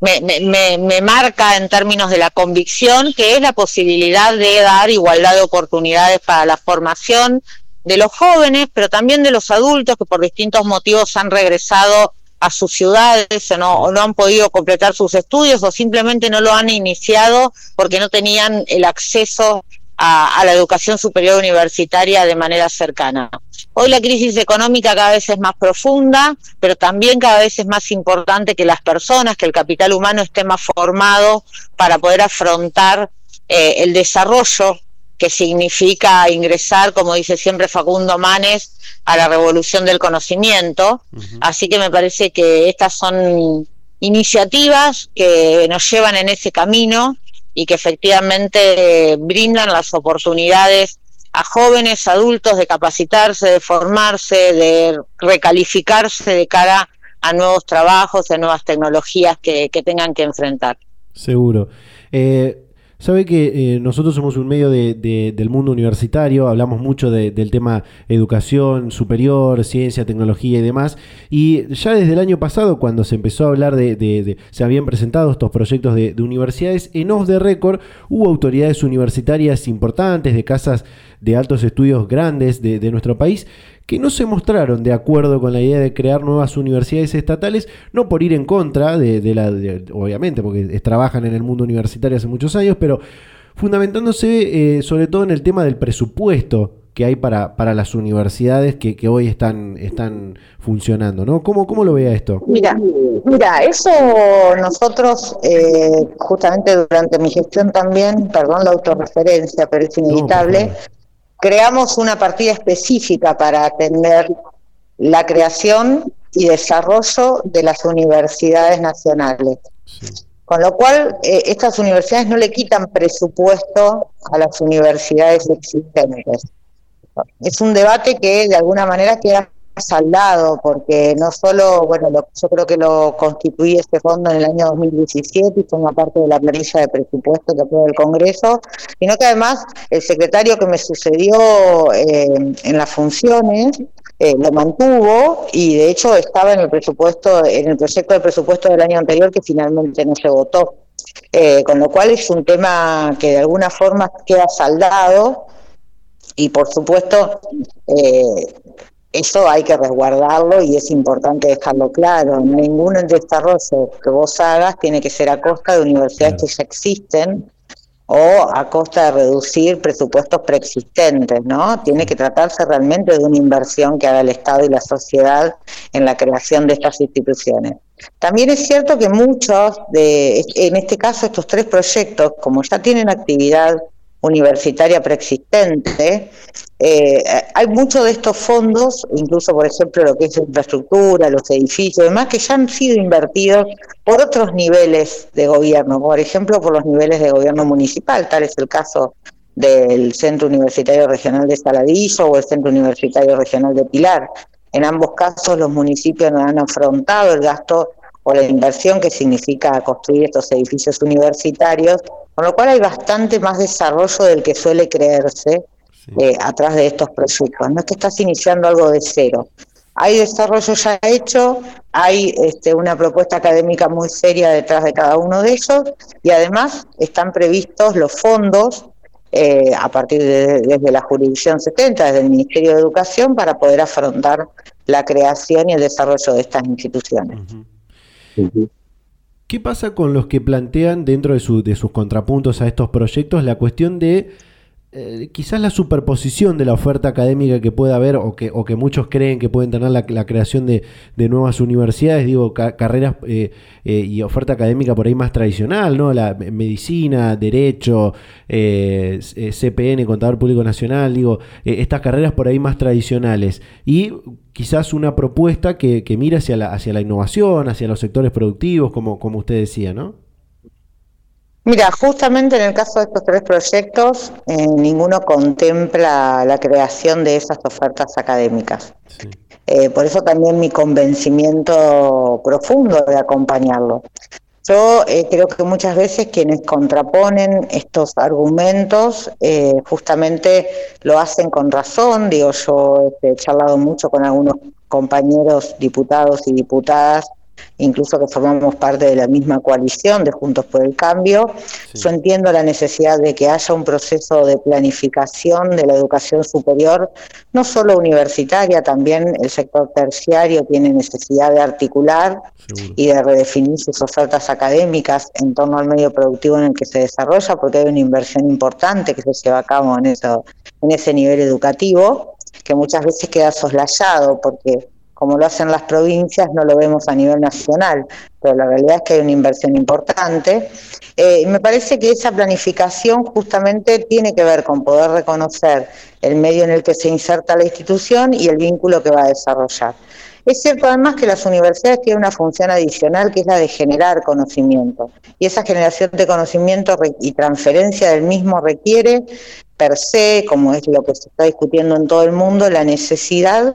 me, 0.01 0.21
me, 0.21 0.79
me, 0.79 1.01
marca 1.01 1.57
en 1.57 1.69
términos 1.69 2.11
de 2.11 2.19
la 2.19 2.31
convicción, 2.31 3.13
que 3.15 3.35
es 3.35 3.41
la 3.41 3.53
posibilidad 3.53 4.37
de 4.37 4.61
dar 4.61 4.91
igualdad 4.91 5.35
de 5.35 5.41
oportunidades 5.41 6.21
para 6.21 6.47
la 6.47 6.57
formación 6.57 7.43
de 7.85 7.97
los 7.97 8.13
jóvenes, 8.13 8.69
pero 8.73 8.89
también 8.89 9.23
de 9.23 9.31
los 9.31 9.51
adultos 9.51 9.97
que 9.97 10.05
por 10.05 10.21
distintos 10.21 10.65
motivos 10.65 11.17
han 11.17 11.31
regresado 11.31 12.15
a 12.41 12.51
sus 12.51 12.73
ciudades 12.73 13.51
o 13.51 13.57
no, 13.57 13.75
o 13.81 13.91
no 13.91 14.01
han 14.01 14.15
podido 14.15 14.51
completar 14.51 14.95
sus 14.95 15.15
estudios 15.15 15.63
o 15.63 15.73
simplemente 15.73 16.31
no 16.31 16.41
lo 16.41 16.53
han 16.53 16.71
iniciado 16.71 17.53
porque 17.75 17.99
no 17.99 18.09
tenían 18.09 18.65
el 18.69 18.85
acceso 18.85 19.65
a, 19.99 20.45
la 20.45 20.53
educación 20.53 20.97
superior 20.97 21.39
universitaria 21.39 22.25
de 22.25 22.37
manera 22.37 22.69
cercana. 22.69 23.31
Hoy 23.75 23.89
la 23.89 24.01
crisis 24.01 24.37
económica 24.37 24.95
cada 24.95 25.13
vez 25.13 25.29
es 25.29 25.39
más 25.39 25.55
profunda, 25.59 26.37
pero 26.61 26.77
también 26.77 27.19
cada 27.19 27.41
vez 27.41 27.59
es 27.59 27.67
más 27.67 27.91
importante 27.91 28.55
que 28.55 28.65
las 28.65 28.81
personas, 28.81 29.37
que 29.37 29.47
el 29.47 29.53
capital 29.53 29.93
humano 29.93 30.23
esté 30.23 30.45
más 30.45 30.61
formado 30.63 31.45
para 31.77 31.99
poder 31.99 32.23
afrontar 32.23 33.11
eh, 33.49 33.75
el 33.79 33.93
desarrollo 33.93 34.79
que 35.17 35.31
significa 35.31 36.31
ingresar, 36.31 36.93
como 36.93 37.15
dice 37.15 37.37
siempre 37.37 37.67
Facundo 37.67 38.19
Manes, 38.19 38.75
a 39.05 39.17
la 39.17 39.27
revolución 39.27 39.85
del 39.85 39.99
conocimiento. 39.99 41.03
Así 41.41 41.69
que 41.69 41.81
me 41.81 41.91
parece 41.91 42.31
que 42.31 42.69
estas 42.69 42.95
son 42.95 43.67
iniciativas 43.99 45.11
que 45.13 45.67
nos 45.69 45.91
llevan 45.91 46.15
en 46.15 46.29
ese 46.29 46.53
camino 46.53 47.17
y 47.59 47.67
que 47.67 47.75
efectivamente 47.75 49.17
brindan 49.19 49.69
las 49.71 49.93
oportunidades 49.93 51.01
a 51.33 51.43
jóvenes, 51.43 52.07
adultos 52.07 52.57
de 52.57 52.69
capacitarse, 52.69 53.51
de 53.51 53.59
formarse, 53.59 54.53
de 54.53 55.01
recalificarse 55.19 56.35
de 56.35 56.47
cara 56.47 56.89
a 57.21 57.33
nuevos 57.33 57.67
trabajos, 57.67 58.31
a 58.31 58.39
nuevas 58.39 58.65
tecnologías 58.65 59.39
que, 59.39 59.69
tengan 59.85 60.15
que 60.15 60.23
enfrentar. 60.23 60.79
Seguro. 61.13 61.69
Eh, 62.13 62.68
Sabe 63.01 63.25
que 63.25 63.77
eh, 63.77 63.81
nosotros 63.81 64.17
somos 64.17 64.37
un 64.37 64.49
medio 64.49 64.71
de, 64.71 64.93
del 65.33 65.51
mundo 65.51 65.71
universitario, 65.71 66.49
hablamos 66.49 66.81
mucho 66.81 67.13
del 67.13 67.51
tema 67.53 67.85
educación 68.09 68.91
superior, 68.91 69.65
ciencia, 69.65 70.05
tecnología 70.05 70.59
y 70.59 70.63
demás, 70.63 70.99
y 71.31 71.73
ya 71.73 71.95
desde 71.95 72.15
el 72.15 72.19
año 72.19 72.41
pasado, 72.41 72.81
cuando 72.81 73.05
se 73.05 73.15
empezó 73.15 73.45
a 73.45 73.49
hablar 73.51 73.77
de, 73.77 74.37
se 74.51 74.65
habían 74.65 74.85
presentado 74.85 75.31
estos 75.31 75.53
proyectos 75.53 75.95
de, 75.95 76.13
universidades, 76.19 76.91
en 76.93 77.13
off 77.13 77.29
the 77.29 77.39
record 77.39 77.79
hubo 78.09 78.27
autoridades 78.27 78.83
universitarias 78.83 79.69
importantes, 79.69 80.35
de 80.35 80.43
casas 80.43 80.85
de 81.21 81.37
altos 81.37 81.63
estudios 81.63 82.09
grandes 82.09 82.61
de 82.63 82.91
nuestro 82.91 83.17
país, 83.17 83.47
que 83.89 83.99
no 83.99 84.11
se 84.11 84.27
mostraron 84.27 84.83
de 84.83 84.93
acuerdo 84.93 85.41
con 85.41 85.55
la 85.55 85.63
idea 85.63 85.81
de 85.81 85.95
crear 85.95 86.23
nuevas 86.23 86.59
universidades 86.59 87.15
estatales, 87.15 87.69
no 87.95 88.07
por 88.07 88.23
ir 88.23 88.35
en 88.35 88.45
contra 88.45 88.99
de, 88.99 89.35
la, 89.35 89.49
obviamente, 89.95 90.43
porque 90.43 90.79
trabajan 90.81 91.25
en 91.25 91.35
el 91.35 91.43
mundo 91.43 91.65
universitario 91.65 92.19
hace 92.19 92.27
muchos 92.27 92.55
años, 92.55 92.77
pero 92.79 93.01
fundamentándose 93.55 94.77
eh, 94.77 94.83
sobre 94.83 95.07
todo 95.07 95.23
en 95.23 95.31
el 95.31 95.43
tema 95.43 95.65
del 95.65 95.77
presupuesto 95.77 96.73
que 96.93 97.07
hay 97.07 97.17
para, 97.17 97.57
para 97.57 97.73
las 97.73 97.95
universidades 97.95 98.77
que, 98.77 99.09
hoy 99.09 99.27
están, 99.27 99.79
están 99.79 100.39
funcionando, 100.59 101.25
¿no? 101.25 101.43
¿Cómo, 101.43 101.67
¿Cómo 101.67 101.83
lo 101.83 101.95
vea 101.95 102.13
esto? 102.13 102.43
Mira, 102.47 102.79
mira, 103.25 103.63
eso 103.63 103.89
nosotros, 104.61 105.35
eh, 105.43 106.07
justamente 106.19 106.77
durante 106.77 107.19
mi 107.19 107.31
gestión 107.31 107.73
también, 107.73 108.29
perdón 108.29 108.65
la 108.65 108.73
autorreferencia, 108.73 109.67
pero 109.67 109.87
es 109.87 109.97
inevitable, 109.97 110.73
creamos 111.41 111.99
una 111.99 112.19
partida 112.19 112.53
específica 112.53 113.37
para 113.37 113.65
atender 113.65 114.29
la 114.99 115.25
creación 115.25 116.13
y 116.33 116.49
desarrollo 116.49 117.41
de 117.45 117.63
las 117.63 117.85
universidades 117.85 118.81
nacionales. 118.81 119.59
Con 120.45 120.63
lo 120.63 120.77
cual, 120.77 121.19
eh, 121.23 121.43
estas 121.47 121.79
universidades 121.79 122.27
no 122.27 122.37
le 122.37 122.51
quitan 122.51 122.87
presupuesto 122.87 124.11
a 124.33 124.39
las 124.39 124.61
universidades 124.61 125.49
existentes. 125.51 126.43
Es 127.41 127.61
un 127.61 127.75
debate 127.75 128.17
que 128.17 128.49
de 128.49 128.57
alguna 128.57 128.87
manera 128.87 129.19
queda 129.21 129.51
saldado, 129.81 130.59
porque 130.63 131.15
no 131.19 131.31
solo, 131.31 131.83
bueno, 131.87 132.09
yo 132.11 132.49
creo 132.49 132.67
que 132.67 132.77
lo 132.77 133.17
constituí 133.17 133.77
este 133.77 134.01
fondo 134.01 134.31
en 134.31 134.39
el 134.39 134.45
año 134.45 134.67
2017 134.67 135.61
y 135.61 135.63
forma 135.65 135.93
parte 135.93 136.21
de 136.21 136.29
la 136.29 136.41
planilla 136.41 136.81
de 136.81 136.89
presupuesto 136.89 137.55
que 137.55 137.63
aprueba 137.63 137.87
el 137.87 137.95
Congreso, 137.95 138.61
sino 138.99 139.17
que 139.17 139.27
además 139.27 139.65
el 139.91 140.03
secretario 140.03 140.59
que 140.59 140.67
me 140.67 140.79
sucedió 140.79 141.93
eh, 141.93 142.55
en 142.63 142.77
las 142.77 142.91
funciones 142.91 143.79
eh, 144.21 144.35
lo 144.37 144.51
mantuvo 144.51 145.47
y 145.53 145.77
de 145.77 145.91
hecho 145.91 146.17
estaba 146.17 146.53
en 146.53 146.61
el 146.61 146.69
presupuesto, 146.69 147.45
en 147.45 147.69
el 147.69 147.77
proyecto 147.77 148.15
de 148.15 148.21
presupuesto 148.21 148.69
del 148.69 148.83
año 148.83 148.99
anterior 148.99 149.31
que 149.31 149.41
finalmente 149.41 150.05
no 150.05 150.15
se 150.17 150.29
votó. 150.29 150.75
Eh, 151.31 151.63
con 151.63 151.79
lo 151.79 151.89
cual 151.89 152.11
es 152.11 152.29
un 152.31 152.45
tema 152.45 153.17
que 153.19 153.33
de 153.33 153.39
alguna 153.39 153.71
forma 153.71 154.11
queda 154.27 154.49
saldado 154.49 155.47
y 156.35 156.49
por 156.49 156.67
supuesto 156.67 157.41
eso 159.13 159.49
hay 159.49 159.63
que 159.63 159.77
resguardarlo 159.77 160.63
y 160.63 160.77
es 160.77 160.91
importante 160.91 161.49
dejarlo 161.49 161.91
claro. 161.91 162.41
Ningún 162.41 162.95
desarrollo 163.07 163.91
que 164.03 164.11
vos 164.11 164.39
hagas 164.41 164.79
tiene 164.79 165.01
que 165.01 165.11
ser 165.11 165.31
a 165.31 165.41
costa 165.41 165.77
de 165.77 165.83
universidades 165.83 166.43
que 166.43 166.49
ya 166.49 166.63
existen 166.63 167.51
o 168.11 168.49
a 168.55 168.71
costa 168.71 169.07
de 169.07 169.11
reducir 169.23 169.83
presupuestos 169.83 170.41
preexistentes, 170.47 171.41
¿no? 171.45 171.83
Tiene 171.83 172.07
que 172.07 172.17
tratarse 172.17 172.65
realmente 172.65 173.19
de 173.19 173.23
una 173.23 173.37
inversión 173.37 173.99
que 173.99 174.07
haga 174.07 174.21
el 174.21 174.31
Estado 174.31 174.65
y 174.65 174.69
la 174.69 174.81
sociedad 174.81 175.55
en 175.93 176.07
la 176.07 176.17
creación 176.17 176.67
de 176.67 176.73
estas 176.75 177.01
instituciones. 177.03 177.75
También 178.19 178.49
es 178.49 178.67
cierto 178.67 178.99
que 178.99 179.11
muchos 179.11 179.79
de, 179.93 180.43
en 180.55 180.77
este 180.77 180.97
caso, 180.97 181.27
estos 181.27 181.47
tres 181.47 181.67
proyectos, 181.67 182.33
como 182.41 182.63
ya 182.63 182.81
tienen 182.81 183.11
actividad 183.11 183.77
universitaria 184.21 185.03
preexistente, 185.03 186.31
eh, 186.81 187.23
hay 187.55 187.67
muchos 187.67 188.05
de 188.05 188.13
estos 188.13 188.37
fondos, 188.37 189.07
incluso 189.17 189.53
por 189.53 189.67
ejemplo 189.67 190.05
lo 190.05 190.17
que 190.17 190.27
es 190.27 190.37
infraestructura, 190.37 191.31
los 191.31 191.49
edificios 191.51 192.07
y 192.07 192.09
demás, 192.09 192.27
que 192.27 192.39
ya 192.39 192.55
han 192.55 192.69
sido 192.69 192.97
invertidos 192.97 193.67
por 194.05 194.21
otros 194.21 194.55
niveles 194.55 195.29
de 195.35 195.47
gobierno, 195.47 196.01
por 196.01 196.21
ejemplo 196.21 196.61
por 196.61 196.73
los 196.73 196.85
niveles 196.85 197.21
de 197.21 197.31
gobierno 197.31 197.65
municipal, 197.65 198.29
tal 198.29 198.45
es 198.45 198.55
el 198.59 198.69
caso 198.69 199.15
del 199.57 200.15
Centro 200.15 200.47
Universitario 200.47 201.09
Regional 201.09 201.49
de 201.49 201.57
Saladillo 201.57 202.27
o 202.29 202.37
el 202.37 202.45
Centro 202.45 202.71
Universitario 202.71 203.37
Regional 203.37 203.75
de 203.75 203.85
Pilar. 203.85 204.29
En 204.73 204.85
ambos 204.85 205.13
casos 205.17 205.59
los 205.59 205.71
municipios 205.71 206.31
no 206.31 206.41
han 206.41 206.61
afrontado 206.61 207.35
el 207.35 207.41
gasto 207.41 207.91
o 208.23 208.35
la 208.35 208.43
inversión 208.43 209.01
que 209.01 209.11
significa 209.11 209.81
construir 209.81 210.25
estos 210.25 210.53
edificios 210.53 211.03
universitarios, 211.03 212.03
con 212.39 212.45
lo 212.45 212.55
cual 212.55 212.69
hay 212.69 212.79
bastante 212.79 213.41
más 213.41 213.59
desarrollo 213.59 214.25
del 214.25 214.45
que 214.45 214.55
suele 214.55 214.89
creerse 214.89 215.65
eh, 216.21 216.37
atrás 216.41 216.77
de 216.77 216.87
estos 216.87 217.11
proyectos. 217.11 217.69
No 217.69 217.81
es 217.81 217.85
que 217.85 217.95
estás 217.95 218.21
iniciando 218.21 218.69
algo 218.69 218.93
de 218.93 219.01
cero. 219.01 219.49
Hay 219.97 220.19
desarrollo 220.19 220.73
ya 220.75 221.01
hecho, 221.03 221.61
hay 221.91 222.33
este, 222.37 222.73
una 222.75 222.95
propuesta 222.95 223.39
académica 223.39 223.89
muy 223.89 224.09
seria 224.09 224.51
detrás 224.51 224.85
de 224.85 224.93
cada 224.93 225.17
uno 225.17 225.43
de 225.43 225.51
ellos 225.51 225.83
y 226.23 226.31
además 226.31 226.87
están 227.01 227.33
previstos 227.33 227.97
los 227.97 228.13
fondos 228.13 228.87
eh, 229.33 229.73
a 229.77 229.89
partir 229.89 230.23
de 230.23 230.61
desde 230.61 230.93
la 230.93 231.01
jurisdicción 231.01 231.59
70, 231.59 232.05
desde 232.05 232.21
el 232.21 232.31
Ministerio 232.31 232.75
de 232.75 232.81
Educación, 232.83 233.35
para 233.35 233.59
poder 233.59 233.81
afrontar 233.81 234.47
la 234.87 235.05
creación 235.05 235.71
y 235.71 235.73
el 235.73 235.81
desarrollo 235.81 236.35
de 236.35 236.41
estas 236.41 236.63
instituciones. 236.67 237.41
¿Qué 239.49 239.61
pasa 239.61 239.95
con 239.95 240.13
los 240.13 240.27
que 240.27 240.43
plantean 240.43 241.07
dentro 241.07 241.33
de, 241.33 241.63
de 241.63 241.75
sus 241.75 241.91
contrapuntos 241.91 242.61
a 242.61 242.67
estos 242.67 242.91
proyectos 242.91 243.43
la 243.45 243.55
cuestión 243.55 243.99
de 243.99 244.37
eh, 244.91 245.29
quizás 245.33 245.61
la 245.61 245.69
superposición 245.69 246.57
de 246.57 246.65
la 246.65 246.73
oferta 246.73 247.09
académica 247.09 247.61
que 247.61 247.71
puede 247.71 247.93
haber 247.93 248.17
o 248.17 248.35
que, 248.35 248.51
o 248.51 248.65
que 248.65 248.75
muchos 248.75 249.09
creen 249.09 249.39
que 249.39 249.51
pueden 249.51 249.71
tener 249.71 249.91
la, 249.91 250.25
creación 250.25 250.65
de, 250.65 250.83
nuevas 251.29 251.61
universidades, 251.61 252.25
digo, 252.25 252.55
carreras 252.55 253.17
eh, 253.27 253.51
eh, 253.85 254.01
y 254.01 254.23
oferta 254.23 254.55
académica 254.55 254.95
por 254.95 255.07
ahí 255.07 255.15
más 255.15 255.33
tradicional, 255.33 255.99
¿no? 255.99 256.15
La 256.15 256.35
medicina, 256.35 257.37
derecho, 257.37 258.15
CPN, 258.49 260.07
contador 260.07 260.39
público 260.39 260.65
nacional, 260.65 261.13
digo, 261.13 261.39
estas 261.65 262.01
carreras 262.01 262.33
por 262.33 262.49
ahí 262.49 262.59
más 262.59 262.79
tradicionales. 262.79 263.61
Y 263.85 264.15
quizás 264.55 264.95
una 264.95 265.15
propuesta 265.15 265.77
que, 265.77 266.03
que 266.03 266.17
mira 266.17 266.39
hacia 266.39 266.57
la, 266.57 266.73
hacia 266.73 266.95
la 266.95 267.03
innovación, 267.03 267.69
hacia 267.69 267.89
los 267.89 268.01
sectores 268.01 268.33
productivos, 268.33 268.91
como, 268.93 269.19
como 269.19 269.41
usted 269.41 269.57
decía, 269.57 269.93
¿no? 269.93 270.28
Mira, 271.65 271.91
justamente 271.91 272.57
en 272.57 272.63
el 272.63 272.75
caso 272.75 272.99
de 272.99 273.05
estos 273.07 273.25
tres 273.25 273.43
proyectos, 273.43 274.33
eh, 274.47 274.67
ninguno 274.67 275.21
contempla 275.21 276.45
la 276.47 276.59
creación 276.59 277.25
de 277.25 277.37
esas 277.37 277.59
ofertas 277.63 278.17
académicas. 278.17 278.95
Eh, 279.67 279.91
por 279.91 280.07
eso 280.07 280.23
también 280.23 280.59
mi 280.59 280.71
convencimiento 280.71 282.41
profundo 282.43 283.05
de 283.07 283.17
acompañarlo. 283.17 284.03
Yo 284.67 285.05
eh, 285.07 285.27
creo 285.31 285.47
que 285.47 285.63
muchas 285.63 285.95
veces 285.95 286.29
quienes 286.29 286.63
contraponen 286.63 287.69
estos 287.71 288.13
argumentos 288.17 289.31
justamente 289.89 290.69
lo 291.03 291.19
hacen 291.19 291.51
con 291.51 291.71
razón. 291.71 292.31
Digo, 292.31 292.51
yo 292.53 293.13
he 293.23 293.35
charlado 293.35 293.77
mucho 293.77 294.09
con 294.09 294.25
algunos 294.25 294.57
compañeros 294.89 295.77
diputados 295.79 296.47
y 296.47 296.53
diputadas 296.53 297.27
incluso 297.79 298.19
que 298.19 298.27
formamos 298.27 298.77
parte 298.77 299.07
de 299.07 299.17
la 299.17 299.27
misma 299.27 299.61
coalición 299.61 300.25
de 300.25 300.33
Juntos 300.33 300.65
por 300.67 300.85
el 300.85 300.95
Cambio. 300.97 301.51
Yo 301.95 302.11
entiendo 302.11 302.53
la 302.53 302.63
necesidad 302.63 303.19
de 303.19 303.35
que 303.35 303.49
haya 303.49 303.75
un 303.75 303.85
proceso 303.85 304.45
de 304.45 304.59
planificación 304.59 305.71
de 305.71 305.87
la 305.87 305.95
educación 305.95 306.45
superior, 306.45 307.11
no 307.53 307.65
solo 307.65 307.97
universitaria, 307.97 308.83
también 308.83 309.35
el 309.41 309.51
sector 309.51 309.91
terciario 309.95 310.65
tiene 310.65 310.91
necesidad 310.91 311.53
de 311.53 311.61
articular 311.61 312.41
y 312.97 313.07
de 313.07 313.23
redefinir 313.23 313.79
sus 313.79 314.03
ofertas 314.03 314.51
académicas 314.51 315.31
en 315.35 315.55
torno 315.55 315.79
al 315.79 315.89
medio 315.89 316.13
productivo 316.13 316.59
en 316.59 316.65
el 316.65 316.75
que 316.75 316.85
se 316.85 317.01
desarrolla, 317.01 317.57
porque 317.57 317.79
hay 317.79 317.87
una 317.87 317.99
inversión 317.99 318.51
importante 318.51 319.15
que 319.15 319.23
se 319.23 319.33
lleva 319.33 319.59
a 319.59 319.63
cabo 319.63 319.97
en, 319.99 320.07
eso, 320.07 320.45
en 320.83 320.91
ese 320.91 321.15
nivel 321.15 321.41
educativo, 321.41 322.35
que 322.65 322.75
muchas 322.75 323.05
veces 323.05 323.29
queda 323.31 323.51
soslayado 323.51 324.41
porque 324.41 324.89
como 325.19 325.37
lo 325.37 325.47
hacen 325.47 325.69
las 325.73 325.83
provincias, 325.83 326.47
no 326.55 326.63
lo 326.63 326.77
vemos 326.77 327.09
a 327.09 327.15
nivel 327.17 327.41
nacional, 327.41 328.07
pero 328.41 328.55
la 328.55 328.67
realidad 328.67 328.99
es 328.99 329.03
que 329.05 329.15
hay 329.15 329.21
una 329.21 329.33
inversión 329.33 329.75
importante. 329.75 330.69
Eh, 331.17 331.45
me 331.49 331.59
parece 331.59 331.99
que 331.99 332.13
esa 332.13 332.31
planificación 332.31 333.25
justamente 333.25 333.99
tiene 334.09 334.33
que 334.33 334.45
ver 334.45 334.63
con 334.63 334.85
poder 334.85 335.11
reconocer 335.11 335.89
el 336.23 336.37
medio 336.37 336.63
en 336.63 336.71
el 336.71 336.85
que 336.85 336.95
se 336.95 337.09
inserta 337.09 337.57
la 337.57 337.65
institución 337.65 338.33
y 338.33 338.47
el 338.47 338.59
vínculo 338.59 339.03
que 339.03 339.11
va 339.11 339.25
a 339.25 339.27
desarrollar. 339.27 339.97
Es 340.47 340.63
cierto 340.63 340.87
además 340.87 341.17
que 341.17 341.27
las 341.27 341.45
universidades 341.45 342.01
tienen 342.03 342.19
una 342.19 342.31
función 342.31 342.71
adicional 342.71 343.33
que 343.33 343.41
es 343.41 343.47
la 343.47 343.59
de 343.59 343.67
generar 343.67 344.23
conocimiento. 344.23 345.11
Y 345.41 345.47
esa 345.47 345.65
generación 345.65 346.11
de 346.13 346.29
conocimiento 346.29 346.97
y 347.21 347.33
transferencia 347.33 348.13
del 348.13 348.23
mismo 348.23 348.61
requiere 348.61 349.25
per 349.77 349.97
se, 349.97 350.45
como 350.49 350.75
es 350.75 350.87
lo 350.87 351.03
que 351.03 351.17
se 351.17 351.29
está 351.29 351.43
discutiendo 351.43 351.97
en 351.97 352.07
todo 352.07 352.23
el 352.23 352.31
mundo, 352.31 352.71
la 352.71 352.85
necesidad 352.85 353.75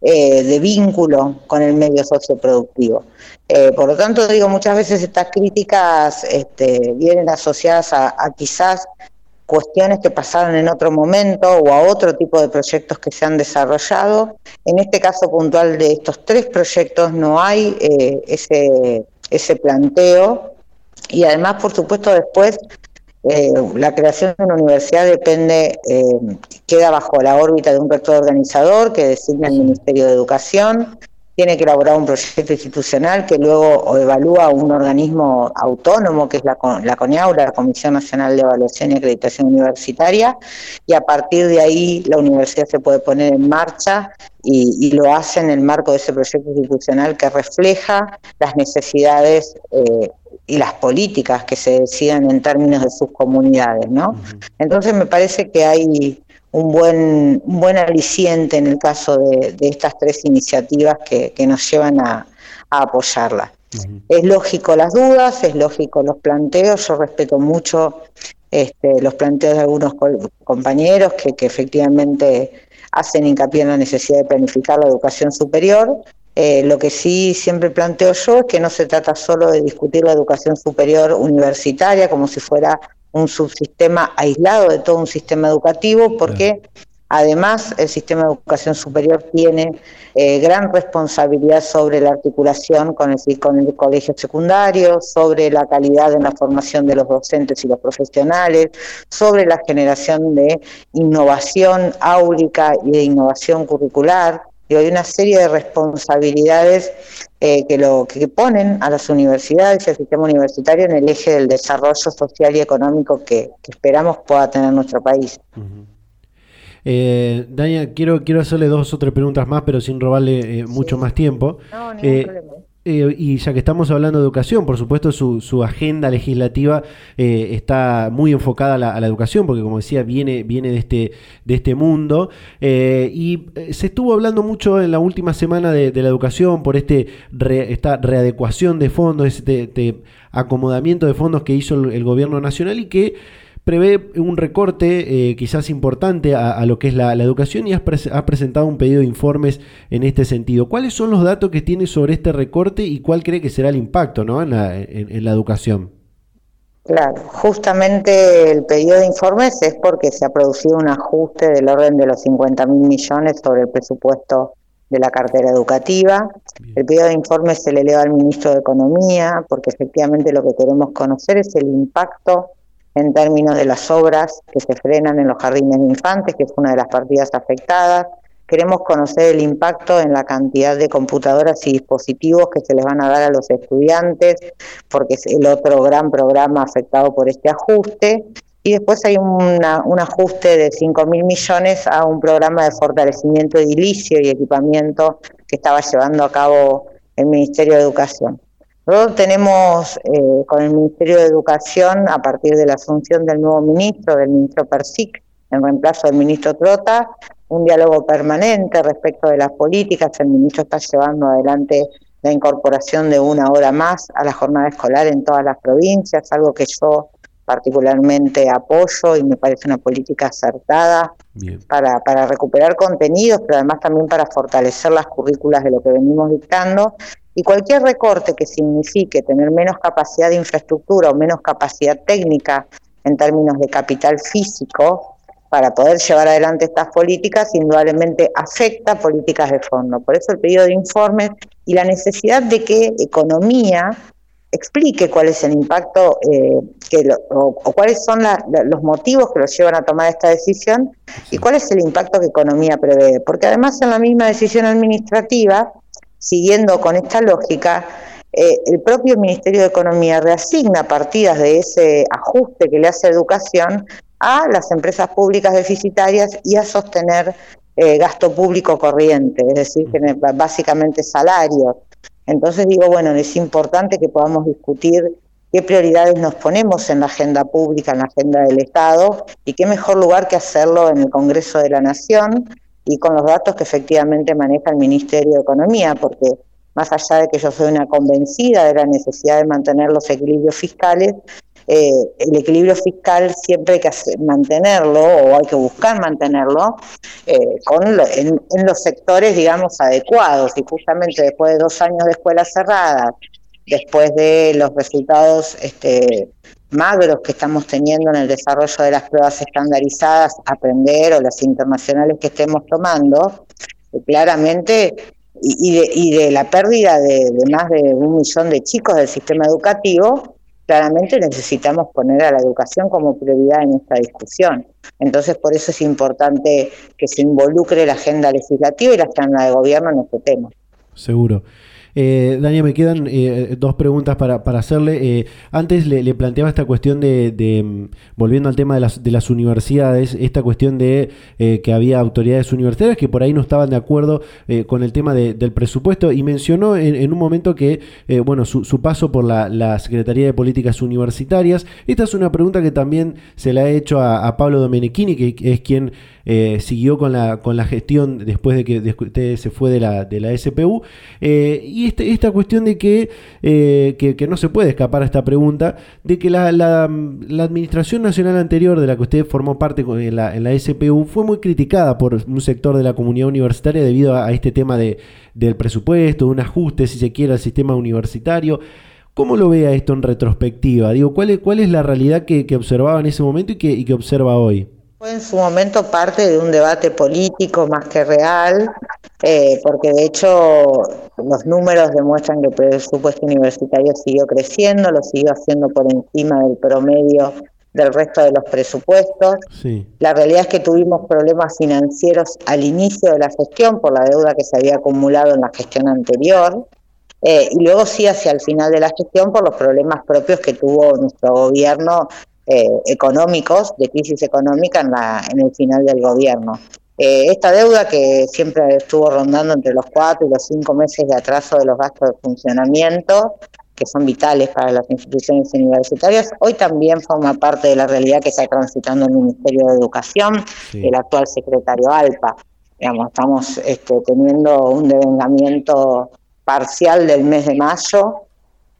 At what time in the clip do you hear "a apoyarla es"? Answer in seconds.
62.00-64.24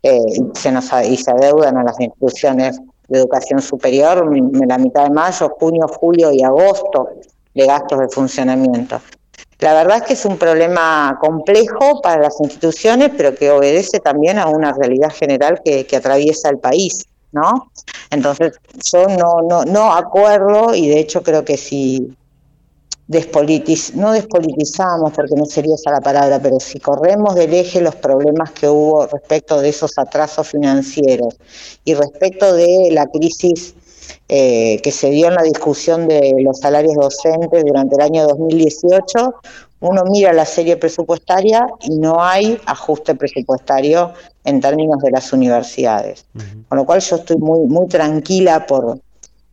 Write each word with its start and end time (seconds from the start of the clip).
eh, 0.02 0.20
y, 0.34 0.58
se 0.58 0.72
nos, 0.72 0.90
y 1.08 1.16
se 1.16 1.30
adeudan 1.30 1.78
a 1.78 1.84
las 1.84 1.98
instituciones 1.98 2.80
de 3.10 3.18
educación 3.18 3.60
superior 3.60 4.24
la 4.66 4.78
mitad 4.78 5.04
de 5.04 5.10
mayo, 5.10 5.50
junio, 5.58 5.86
julio 5.88 6.32
y 6.32 6.42
agosto 6.42 7.08
de 7.54 7.66
gastos 7.66 7.98
de 7.98 8.08
funcionamiento. 8.08 9.00
La 9.58 9.74
verdad 9.74 9.98
es 9.98 10.02
que 10.04 10.12
es 10.14 10.24
un 10.24 10.38
problema 10.38 11.18
complejo 11.20 12.00
para 12.02 12.22
las 12.22 12.40
instituciones, 12.40 13.10
pero 13.16 13.34
que 13.34 13.50
obedece 13.50 13.98
también 13.98 14.38
a 14.38 14.46
una 14.46 14.72
realidad 14.72 15.10
general 15.10 15.60
que, 15.62 15.86
atraviesa 15.94 16.48
el 16.48 16.58
país, 16.58 17.04
¿no? 17.32 17.70
Entonces, 18.10 18.58
yo 18.90 19.06
no, 19.06 19.42
no, 19.42 19.64
no 19.64 19.92
acuerdo, 19.92 20.74
y 20.74 20.88
de 20.88 21.00
hecho 21.00 21.22
creo 21.22 21.44
que 21.44 21.58
si 21.58 22.16
despolitiz 23.10 23.92
no 23.96 24.12
despolitizamos, 24.12 25.12
porque 25.12 25.34
no 25.34 25.44
sería 25.44 25.74
esa 25.74 25.90
la 25.90 26.00
palabra, 26.00 26.38
pero 26.40 26.60
si 26.60 26.78
corremos 26.78 27.34
del 27.34 27.52
eje 27.52 27.80
los 27.80 27.96
problemas 27.96 28.52
que 28.52 28.68
hubo 28.68 29.04
respecto 29.06 29.60
de 29.60 29.70
esos 29.70 29.98
atrasos 29.98 30.46
financieros 30.46 31.34
y 31.84 31.94
respecto 31.94 32.54
de 32.54 32.90
la 32.92 33.06
crisis 33.08 33.74
eh, 34.28 34.80
que 34.84 34.92
se 34.92 35.10
dio 35.10 35.26
en 35.26 35.34
la 35.34 35.42
discusión 35.42 36.06
de 36.06 36.36
los 36.38 36.60
salarios 36.60 36.94
docentes 36.94 37.64
durante 37.64 37.96
el 37.96 38.02
año 38.02 38.28
2018, 38.28 39.34
uno 39.80 40.04
mira 40.04 40.32
la 40.32 40.44
serie 40.44 40.76
presupuestaria 40.76 41.66
y 41.80 41.96
no 41.98 42.22
hay 42.22 42.60
ajuste 42.66 43.16
presupuestario 43.16 44.12
en 44.44 44.60
términos 44.60 45.02
de 45.02 45.10
las 45.10 45.32
universidades. 45.32 46.26
Con 46.68 46.78
lo 46.78 46.86
cual 46.86 47.00
yo 47.00 47.16
estoy 47.16 47.38
muy, 47.38 47.66
muy 47.66 47.88
tranquila 47.88 48.66
por, 48.66 49.00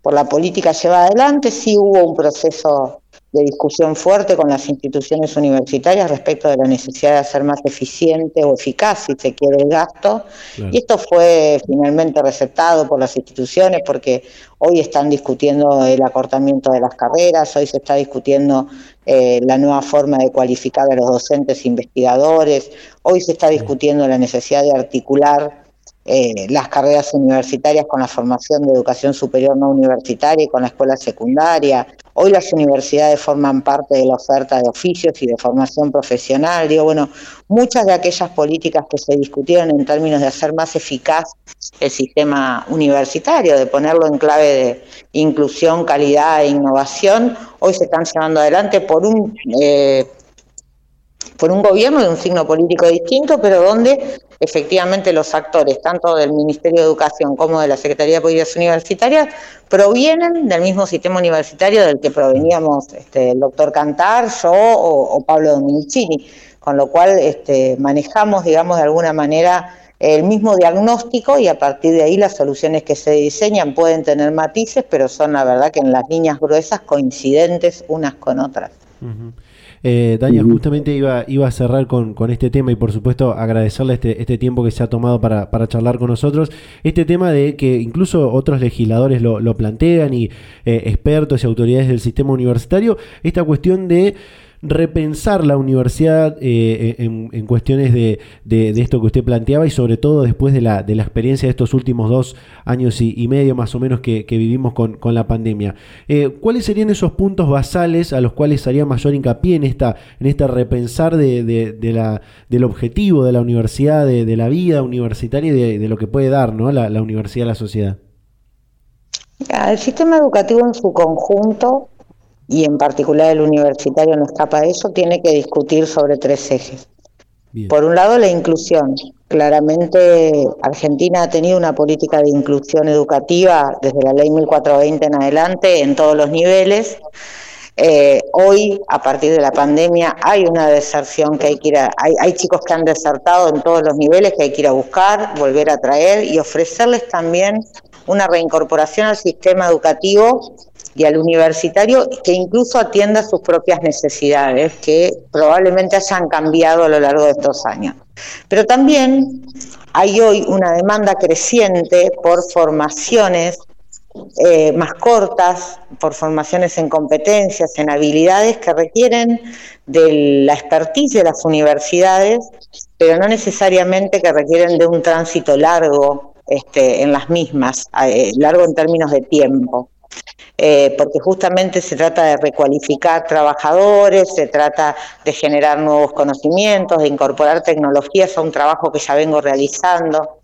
por 0.04 0.14
la 0.14 0.26
política 0.26 0.74
llevada 0.74 1.08
adelante. 1.08 1.50
Sí 1.50 1.76
hubo 1.76 2.10
un 2.10 2.16
proceso 2.16 3.02
de 3.38 3.46
discusión 3.46 3.96
fuerte 3.96 4.36
con 4.36 4.50
las 4.50 4.68
instituciones 4.68 5.36
universitarias 5.38 6.10
respecto 6.10 6.50
de 6.50 6.58
la 6.58 6.66
necesidad 6.66 7.12
de 7.12 7.18
hacer 7.20 7.44
más 7.44 7.60
eficiente 7.64 8.44
o 8.44 8.56
eficaz, 8.56 9.06
si 9.06 9.14
se 9.18 9.34
quiere, 9.34 9.64
el 9.64 9.70
gasto. 9.70 10.24
Y 10.72 10.78
esto 10.78 10.98
fue 10.98 11.62
finalmente 11.66 12.22
receptado 12.22 12.88
por 12.88 13.00
las 13.00 13.16
instituciones 13.16 13.82
porque 13.86 14.24
hoy 14.60 14.80
están 14.80 15.10
discutiendo 15.10 15.86
el 15.86 16.02
acortamiento 16.02 16.72
de 16.72 16.80
las 16.80 16.96
carreras, 16.96 17.56
hoy 17.56 17.68
se 17.68 17.78
está 17.78 17.96
discutiendo 17.96 18.68
eh, 19.06 19.40
la 19.44 19.58
nueva 19.58 19.82
forma 19.82 20.18
de 20.18 20.32
cualificar 20.32 20.92
a 20.92 20.96
los 20.96 21.06
docentes 21.06 21.66
investigadores, 21.66 22.72
hoy 23.04 23.22
se 23.22 23.34
está 23.34 23.50
discutiendo 23.50 24.08
la 24.08 24.18
necesidad 24.18 24.64
de 24.64 24.72
articular 24.72 25.67
eh, 26.10 26.48
las 26.50 26.70
carreras 26.70 27.14
universitarias 27.14 27.86
con 27.86 28.00
la 28.00 28.08
formación 28.08 28.62
de 28.62 28.72
educación 28.72 29.14
superior 29.14 29.58
no 29.58 29.72
universitaria 29.72 30.46
y 30.46 30.48
con 30.48 30.62
la 30.62 30.68
escuela 30.68 30.96
secundaria. 30.96 31.86
Hoy 32.14 32.32
las 32.32 32.54
universidades 32.54 33.20
forman 33.20 33.62
parte 33.62 33.98
de 33.98 34.06
la 34.06 34.16
oferta 34.16 34.62
de 34.62 34.70
oficios 34.70 35.22
y 35.22 35.28
de 35.28 35.36
formación 35.38 35.92
profesional. 35.92 36.70
Digo, 36.70 36.86
bueno, 36.86 37.10
muchas 37.50 37.86
de 37.86 37.92
aquellas 37.92 38.30
políticas 38.30 38.86
que 38.90 38.98
se 38.98 39.18
discutieron 39.18 39.70
en 39.70 39.86
términos 39.86 40.22
de 40.22 40.28
hacer 40.28 40.54
más 40.54 40.78
eficaz 40.78 41.34
el 41.82 41.92
sistema 41.92 42.66
universitario, 42.70 43.58
de 43.58 43.66
ponerlo 43.66 44.08
en 44.08 44.18
clave 44.18 44.46
de 44.46 44.84
inclusión, 45.12 45.84
calidad 45.84 46.42
e 46.42 46.48
innovación, 46.48 47.38
hoy 47.60 47.74
se 47.74 47.84
están 47.84 48.06
llevando 48.06 48.40
adelante 48.40 48.80
por 48.80 49.06
un 49.06 49.38
eh, 49.62 50.08
por 51.38 51.52
un 51.52 51.62
gobierno 51.62 52.02
de 52.02 52.10
un 52.10 52.18
signo 52.18 52.48
político 52.48 52.88
distinto, 52.88 53.40
pero 53.42 53.62
donde 53.62 54.20
efectivamente 54.40 55.14
los 55.14 55.34
actores, 55.34 55.82
tanto 55.82 56.16
del 56.16 56.32
Ministerio 56.32 56.82
de 56.82 56.86
Educación 56.86 57.36
como 57.36 57.60
de 57.60 57.68
la 57.68 57.78
Secretaría 57.78 58.16
de 58.16 58.22
Políticas 58.22 58.56
Universitarias, 58.56 59.28
provienen 59.70 60.48
del 60.48 60.62
mismo 60.62 60.86
sistema 60.86 61.20
universitario 61.20 61.86
del 61.86 62.00
que 62.00 62.12
proveníamos 62.12 62.94
este, 62.94 63.32
el 63.32 63.40
doctor 63.40 63.72
Cantar, 63.72 64.30
yo 64.42 64.52
o, 64.54 65.22
Pablo 65.22 65.54
Dominicini, 65.54 66.28
con 66.60 66.78
lo 66.78 66.88
cual 66.88 67.18
este, 67.20 67.78
manejamos, 67.80 68.44
digamos, 68.44 68.78
de 68.78 68.84
alguna 68.84 69.14
manera 69.14 69.74
el 70.00 70.24
mismo 70.24 70.56
diagnóstico 70.56 71.40
y 71.40 71.48
a 71.48 71.58
partir 71.58 71.94
de 71.94 72.04
ahí 72.04 72.18
las 72.18 72.36
soluciones 72.36 72.84
que 72.84 72.96
se 72.96 73.12
diseñan 73.12 73.74
pueden 73.74 74.04
tener 74.04 74.32
matices, 74.32 74.86
pero 74.88 75.08
son 75.08 75.34
la 75.34 75.44
verdad 75.44 75.72
que 75.72 75.80
en 75.80 75.92
las 75.92 76.04
líneas 76.08 76.40
gruesas 76.40 76.82
coincidentes 76.82 77.84
unas 77.88 78.14
con 78.16 78.40
otras. 78.40 78.70
Eh, 79.84 80.18
justamente 80.44 80.96
iba, 80.96 81.24
iba 81.28 81.48
a 81.48 81.52
cerrar 81.52 81.88
con, 81.88 82.16
este 82.30 82.50
tema 82.50 82.72
y 82.72 82.76
por 82.76 82.92
supuesto 82.92 83.34
agradecerle 83.34 83.94
este, 83.94 84.22
este 84.22 84.38
tiempo 84.38 84.64
que 84.64 84.72
se 84.72 84.84
ha 84.84 84.88
tomado 84.88 85.22
para, 85.22 85.68
charlar 85.68 85.98
con 85.98 86.10
nosotros. 86.10 86.52
Este 86.84 87.06
tema 87.06 87.32
de 87.32 87.56
que 87.56 87.78
incluso 87.78 88.32
otros 88.32 88.60
legisladores 88.62 89.22
lo, 89.22 89.58
plantean 89.58 90.14
y 90.14 90.26
eh, 90.66 90.84
expertos 90.86 91.44
y 91.44 91.48
autoridades 91.48 91.88
del 91.88 92.00
sistema 92.00 92.32
universitario, 92.32 92.98
esta 93.24 93.44
cuestión 93.44 93.88
de 93.88 94.16
repensar 94.62 95.46
la 95.46 95.58
universidad 95.58 96.36
eh, 96.42 96.96
en, 96.98 97.46
cuestiones 97.46 97.94
de, 97.94 98.20
esto 98.50 99.00
que 99.00 99.08
usted 99.08 99.24
planteaba 99.24 99.68
y 99.68 99.70
sobre 99.70 99.98
todo 99.98 100.24
después 100.24 100.54
de 100.54 100.62
la, 100.62 100.84
de 100.84 100.96
la 100.96 101.04
experiencia 101.04 101.48
de 101.48 101.52
estos 101.52 101.74
últimos 101.74 102.10
dos 102.10 102.36
años 102.66 103.02
y, 103.02 103.28
medio 103.28 103.56
más 103.56 103.76
o 103.76 103.80
menos 103.80 104.00
que, 104.00 104.26
vivimos 104.30 104.74
con, 104.74 104.98
la 105.14 105.28
pandemia. 105.28 105.76
Eh, 106.08 106.30
¿Cuáles 106.42 106.66
serían 106.66 106.90
esos 106.90 107.14
puntos 107.14 107.50
basales 107.50 108.14
a 108.14 108.22
los 108.22 108.34
cuales 108.34 108.66
haría 108.68 108.86
mayor 108.86 109.14
hincapié 109.14 109.56
en 109.56 109.64
esta 109.64 109.96
en 110.20 110.28
este 110.28 110.48
repensar 110.48 111.16
de, 111.16 111.78
la, 111.94 112.22
del 112.50 112.64
objetivo 112.64 113.24
de 113.24 113.32
la 113.32 113.42
universidad, 113.42 114.06
de, 114.06 114.38
la 114.38 114.50
vida 114.50 114.82
universitaria 114.82 115.52
y 115.52 115.78
de, 115.78 115.88
lo 115.88 115.98
que 115.98 116.08
puede 116.08 116.30
dar 116.30 116.54
¿no? 116.54 116.72
la 116.72 117.02
universidad 117.02 117.48
a 117.48 117.50
la 117.50 117.56
sociedad? 117.56 117.98
El 119.68 119.78
sistema 119.78 120.18
educativo 120.18 120.66
en 120.66 120.74
su 120.74 120.92
conjunto 120.94 121.90
y 122.48 122.64
en 122.66 122.78
particular 122.78 123.32
el 123.32 123.42
universitario 123.42 124.16
no 124.16 124.26
escapa 124.26 124.62
de 124.62 124.70
eso, 124.70 124.90
tiene 124.90 125.22
que 125.22 125.32
discutir 125.32 125.86
sobre 125.88 126.18
tres 126.18 126.50
ejes. 126.52 126.88
Por 127.70 127.84
un 127.84 127.96
lado, 127.96 128.18
la 128.18 128.28
inclusión. 128.28 128.94
Claramente, 129.28 130.48
Argentina 130.62 131.24
ha 131.24 131.30
tenido 131.30 131.58
una 131.58 131.74
política 131.74 132.22
de 132.22 132.30
inclusión 132.30 132.88
educativa 132.88 133.78
desde 133.82 134.02
la 134.04 134.14
ley 134.14 134.30
1420 134.30 135.06
en 135.06 135.16
adelante 135.16 135.82
en 135.82 135.96
todos 135.96 136.16
los 136.16 136.30
niveles. 136.30 136.98
Eh, 137.76 138.22
hoy, 138.34 138.80
a 138.88 139.02
partir 139.02 139.32
de 139.32 139.40
la 139.40 139.52
pandemia, 139.52 140.16
hay 140.22 140.46
una 140.46 140.68
deserción 140.68 141.38
que 141.38 141.48
hay 141.48 141.58
que 141.58 141.68
ir 141.70 141.78
a, 141.78 141.92
hay, 141.98 142.14
hay 142.20 142.34
chicos 142.34 142.62
que 142.66 142.74
han 142.74 142.86
desertado 142.86 143.50
en 143.50 143.62
todos 143.62 143.82
los 143.84 143.96
niveles 143.96 144.34
que 144.38 144.44
hay 144.44 144.54
que 144.54 144.62
ir 144.62 144.68
a 144.68 144.72
buscar, 144.72 145.38
volver 145.38 145.70
a 145.70 145.78
traer 145.78 146.24
y 146.24 146.40
ofrecerles 146.40 147.08
también 147.08 147.64
una 148.08 148.28
reincorporación 148.28 149.08
al 149.08 149.18
sistema 149.18 149.68
educativo 149.68 150.54
y 150.98 151.06
al 151.06 151.18
universitario 151.18 152.10
que 152.24 152.34
incluso 152.34 152.80
atienda 152.80 153.24
sus 153.24 153.42
propias 153.42 153.82
necesidades, 153.82 154.74
que 154.82 155.12
probablemente 155.32 155.96
hayan 155.96 156.28
cambiado 156.28 156.84
a 156.84 156.90
lo 156.90 157.00
largo 157.00 157.26
de 157.26 157.32
estos 157.32 157.66
años. 157.66 157.96
Pero 158.48 158.66
también 158.66 159.46
hay 159.94 160.20
hoy 160.20 160.44
una 160.48 160.74
demanda 160.74 161.14
creciente 161.14 162.12
por 162.24 162.42
formaciones 162.52 163.60
eh, 164.44 164.72
más 164.74 164.96
cortas, 164.96 165.80
por 166.00 166.16
formaciones 166.16 166.80
en 166.80 166.90
competencias, 166.90 167.78
en 167.78 167.92
habilidades 167.92 168.58
que 168.58 168.74
requieren 168.74 169.40
de 169.86 170.44
la 170.46 170.54
expertise 170.54 171.14
de 171.14 171.24
las 171.24 171.46
universidades, 171.46 172.40
pero 172.98 173.20
no 173.20 173.28
necesariamente 173.28 174.20
que 174.20 174.34
requieren 174.34 174.80
de 174.80 174.88
un 174.88 175.04
tránsito 175.04 175.56
largo 175.56 176.34
este, 176.48 177.04
en 177.04 177.12
las 177.12 177.30
mismas, 177.30 177.86
eh, 178.06 178.32
largo 178.38 178.64
en 178.64 178.74
términos 178.74 179.12
de 179.12 179.22
tiempo. 179.22 179.90
Eh, 180.60 180.96
porque 180.98 181.20
justamente 181.20 181.82
se 181.82 181.96
trata 181.96 182.24
de 182.24 182.38
recualificar 182.38 183.28
trabajadores, 183.28 184.34
se 184.34 184.48
trata 184.48 184.96
de 185.24 185.32
generar 185.32 185.78
nuevos 185.78 186.14
conocimientos, 186.14 186.98
de 186.98 187.08
incorporar 187.08 187.62
tecnologías 187.62 188.36
a 188.38 188.42
un 188.42 188.52
trabajo 188.52 188.92
que 188.92 188.98
ya 188.98 189.14
vengo 189.14 189.40
realizando. 189.40 190.40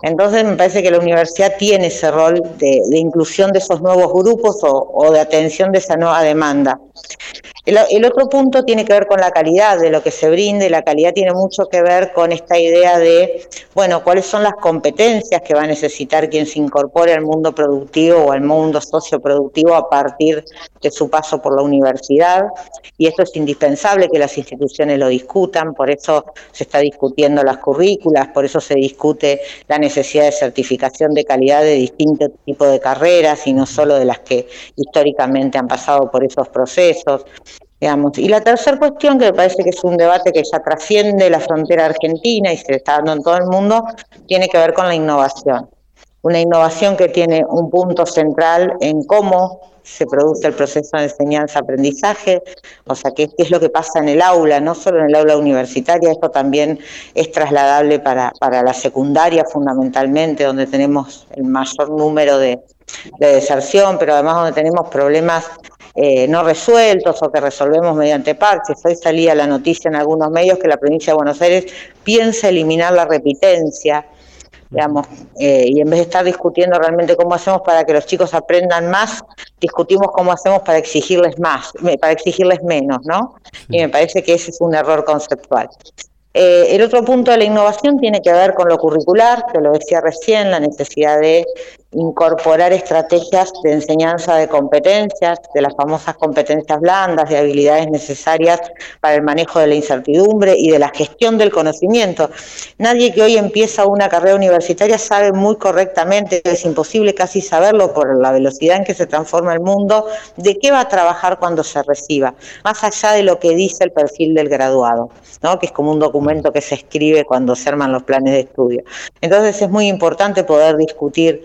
Entonces 0.00 0.44
me 0.44 0.56
parece 0.56 0.82
que 0.82 0.90
la 0.90 0.98
universidad 0.98 1.56
tiene 1.58 1.88
ese 1.88 2.10
rol 2.10 2.40
de, 2.56 2.80
inclusión 2.92 3.52
de 3.52 3.58
esos 3.58 3.82
nuevos 3.82 4.12
grupos 4.12 4.58
o, 4.62 5.12
de 5.12 5.20
atención 5.20 5.72
de 5.72 5.78
esa 5.78 5.96
nueva 5.96 6.22
demanda. 6.22 6.80
El, 7.64 8.04
otro 8.04 8.28
punto 8.28 8.64
tiene 8.64 8.84
que 8.84 8.92
ver 8.92 9.06
con 9.06 9.20
la 9.20 9.30
calidad 9.30 9.78
de 9.78 9.90
lo 9.90 10.02
que 10.02 10.10
se 10.10 10.30
brinda 10.30 10.64
y 10.64 10.68
la 10.68 10.82
calidad 10.82 11.12
tiene 11.12 11.32
mucho 11.32 11.66
que 11.66 11.82
ver 11.82 12.12
con 12.12 12.32
esta 12.32 12.58
idea 12.58 12.98
de, 12.98 13.46
bueno, 13.74 14.02
cuáles 14.02 14.26
son 14.26 14.42
las 14.42 14.54
competencias 14.54 15.42
que 15.42 15.54
va 15.54 15.62
a 15.62 15.66
necesitar 15.66 16.30
quien 16.30 16.46
se 16.46 16.60
incorpore 16.60 17.12
al 17.12 17.22
mundo 17.22 17.54
productivo 17.54 18.18
o 18.20 18.32
al 18.32 18.42
mundo 18.42 18.80
socioproductivo 18.80 19.74
a 19.74 19.90
partir 19.90 20.44
de 20.80 20.90
su 20.90 21.10
paso 21.10 21.42
por 21.42 21.56
la 21.56 21.62
universidad. 21.62 22.44
Y 22.96 23.06
esto 23.06 23.22
es 23.22 23.36
indispensable 23.36 24.08
que 24.08 24.18
las 24.18 24.38
instituciones 24.38 24.98
lo 24.98 25.08
discutan, 25.08 25.74
por 25.74 25.90
eso 25.90 26.24
se 26.52 26.64
está 26.64 26.78
discutiendo 26.78 27.42
las 27.42 27.58
currículas, 27.58 28.28
por 28.28 28.44
eso 28.44 28.60
se 28.60 28.76
discute 28.76 29.40
la 29.66 29.78
necesidad 29.78 30.24
de 30.24 30.32
certificación 30.32 31.12
de 31.12 31.24
calidad 31.24 31.62
de 31.62 31.74
distintos 31.74 32.30
tipos 32.46 32.70
de 32.70 32.80
carreras 32.80 33.46
y 33.46 33.52
no 33.52 33.66
solo 33.66 33.96
de 33.96 34.04
las 34.04 34.20
que 34.20 34.48
históricamente 34.76 35.58
han 35.58 35.68
pasado 35.68 36.10
por 36.10 36.24
esos 36.24 36.48
procesos. 36.48 37.24
Y 37.80 38.28
la 38.28 38.40
tercera 38.40 38.76
cuestión, 38.76 39.18
que 39.18 39.26
me 39.26 39.32
parece 39.32 39.62
que 39.62 39.70
es 39.70 39.84
un 39.84 39.96
debate 39.96 40.32
que 40.32 40.42
ya 40.42 40.58
trasciende 40.58 41.30
la 41.30 41.38
frontera 41.38 41.86
argentina 41.86 42.52
y 42.52 42.56
se 42.56 42.74
está 42.74 42.96
dando 42.96 43.12
en 43.12 43.22
todo 43.22 43.36
el 43.36 43.46
mundo, 43.46 43.84
tiene 44.26 44.48
que 44.48 44.58
ver 44.58 44.74
con 44.74 44.88
la 44.88 44.96
innovación. 44.96 45.70
Una 46.22 46.40
innovación 46.40 46.96
que 46.96 47.08
tiene 47.08 47.44
un 47.48 47.70
punto 47.70 48.04
central 48.04 48.74
en 48.80 49.04
cómo 49.04 49.60
se 49.84 50.06
produce 50.06 50.48
el 50.48 50.54
proceso 50.54 50.96
de 50.96 51.04
enseñanza-aprendizaje, 51.04 52.42
o 52.86 52.94
sea, 52.96 53.12
qué, 53.12 53.30
es 53.38 53.50
lo 53.50 53.60
que 53.60 53.70
pasa 53.70 54.00
en 54.00 54.08
el 54.08 54.20
aula, 54.20 54.60
no 54.60 54.74
solo 54.74 54.98
en 54.98 55.06
el 55.06 55.14
aula 55.14 55.36
universitaria, 55.36 56.10
esto 56.10 56.30
también 56.30 56.80
es 57.14 57.30
trasladable 57.30 58.00
para, 58.00 58.32
para 58.40 58.62
la 58.62 58.74
secundaria 58.74 59.44
fundamentalmente, 59.44 60.44
donde 60.44 60.66
tenemos 60.66 61.26
el 61.36 61.44
mayor 61.44 61.90
número 61.90 62.38
de, 62.38 62.60
de 63.18 63.26
deserción, 63.34 63.98
pero 63.98 64.14
además 64.14 64.34
donde 64.34 64.52
tenemos 64.52 64.88
problemas 64.88 65.46
eh, 66.00 66.28
no 66.28 66.44
resueltos 66.44 67.20
o 67.24 67.32
que 67.32 67.40
resolvemos 67.40 67.96
mediante 67.96 68.36
parches. 68.36 68.78
Hoy 68.84 68.94
salía 68.94 69.34
la 69.34 69.48
noticia 69.48 69.88
en 69.88 69.96
algunos 69.96 70.30
medios 70.30 70.56
que 70.60 70.68
la 70.68 70.76
provincia 70.76 71.12
de 71.12 71.16
Buenos 71.16 71.42
Aires 71.42 71.72
piensa 72.04 72.50
eliminar 72.50 72.92
la 72.92 73.04
repitencia, 73.04 74.06
digamos, 74.70 75.08
eh, 75.40 75.64
y 75.66 75.80
en 75.80 75.90
vez 75.90 75.98
de 75.98 76.04
estar 76.04 76.24
discutiendo 76.24 76.78
realmente 76.78 77.16
cómo 77.16 77.34
hacemos 77.34 77.62
para 77.62 77.82
que 77.82 77.94
los 77.94 78.06
chicos 78.06 78.32
aprendan 78.32 78.88
más, 78.88 79.24
discutimos 79.60 80.12
cómo 80.12 80.30
hacemos 80.30 80.62
para 80.62 80.78
exigirles 80.78 81.36
más, 81.40 81.72
para 82.00 82.12
exigirles 82.12 82.62
menos, 82.62 83.00
¿no? 83.02 83.34
Y 83.68 83.78
me 83.78 83.88
parece 83.88 84.22
que 84.22 84.34
ese 84.34 84.52
es 84.52 84.60
un 84.60 84.76
error 84.76 85.04
conceptual. 85.04 85.68
Eh, 86.32 86.76
el 86.76 86.82
otro 86.82 87.04
punto 87.04 87.32
de 87.32 87.38
la 87.38 87.44
innovación 87.44 87.98
tiene 87.98 88.22
que 88.22 88.32
ver 88.32 88.54
con 88.54 88.68
lo 88.68 88.78
curricular, 88.78 89.46
que 89.52 89.60
lo 89.60 89.72
decía 89.72 90.00
recién, 90.00 90.52
la 90.52 90.60
necesidad 90.60 91.18
de 91.18 91.44
incorporar 91.92 92.70
estrategias 92.72 93.50
de 93.62 93.72
enseñanza 93.72 94.36
de 94.36 94.46
competencias, 94.46 95.38
de 95.54 95.62
las 95.62 95.74
famosas 95.74 96.16
competencias 96.16 96.78
blandas, 96.80 97.30
de 97.30 97.38
habilidades 97.38 97.88
necesarias 97.90 98.60
para 99.00 99.14
el 99.14 99.22
manejo 99.22 99.58
de 99.58 99.68
la 99.68 99.74
incertidumbre 99.74 100.54
y 100.56 100.70
de 100.70 100.78
la 100.78 100.90
gestión 100.90 101.38
del 101.38 101.50
conocimiento. 101.50 102.30
Nadie 102.76 103.14
que 103.14 103.22
hoy 103.22 103.38
empieza 103.38 103.86
una 103.86 104.10
carrera 104.10 104.36
universitaria 104.36 104.98
sabe 104.98 105.32
muy 105.32 105.56
correctamente, 105.56 106.42
es 106.44 106.66
imposible 106.66 107.14
casi 107.14 107.40
saberlo 107.40 107.94
por 107.94 108.20
la 108.20 108.32
velocidad 108.32 108.76
en 108.76 108.84
que 108.84 108.94
se 108.94 109.06
transforma 109.06 109.54
el 109.54 109.60
mundo, 109.60 110.06
de 110.36 110.58
qué 110.58 110.70
va 110.70 110.80
a 110.80 110.88
trabajar 110.88 111.38
cuando 111.38 111.64
se 111.64 111.82
reciba, 111.82 112.34
más 112.64 112.84
allá 112.84 113.12
de 113.12 113.22
lo 113.22 113.38
que 113.38 113.54
dice 113.54 113.84
el 113.84 113.92
perfil 113.92 114.34
del 114.34 114.50
graduado, 114.50 115.08
¿no? 115.42 115.58
que 115.58 115.66
es 115.66 115.72
como 115.72 115.90
un 115.90 116.00
documento 116.00 116.52
que 116.52 116.60
se 116.60 116.74
escribe 116.74 117.24
cuando 117.24 117.56
se 117.56 117.70
arman 117.70 117.92
los 117.92 118.02
planes 118.02 118.34
de 118.34 118.40
estudio. 118.40 118.82
Entonces 119.22 119.62
es 119.62 119.70
muy 119.70 119.88
importante 119.88 120.44
poder 120.44 120.76
discutir 120.76 121.42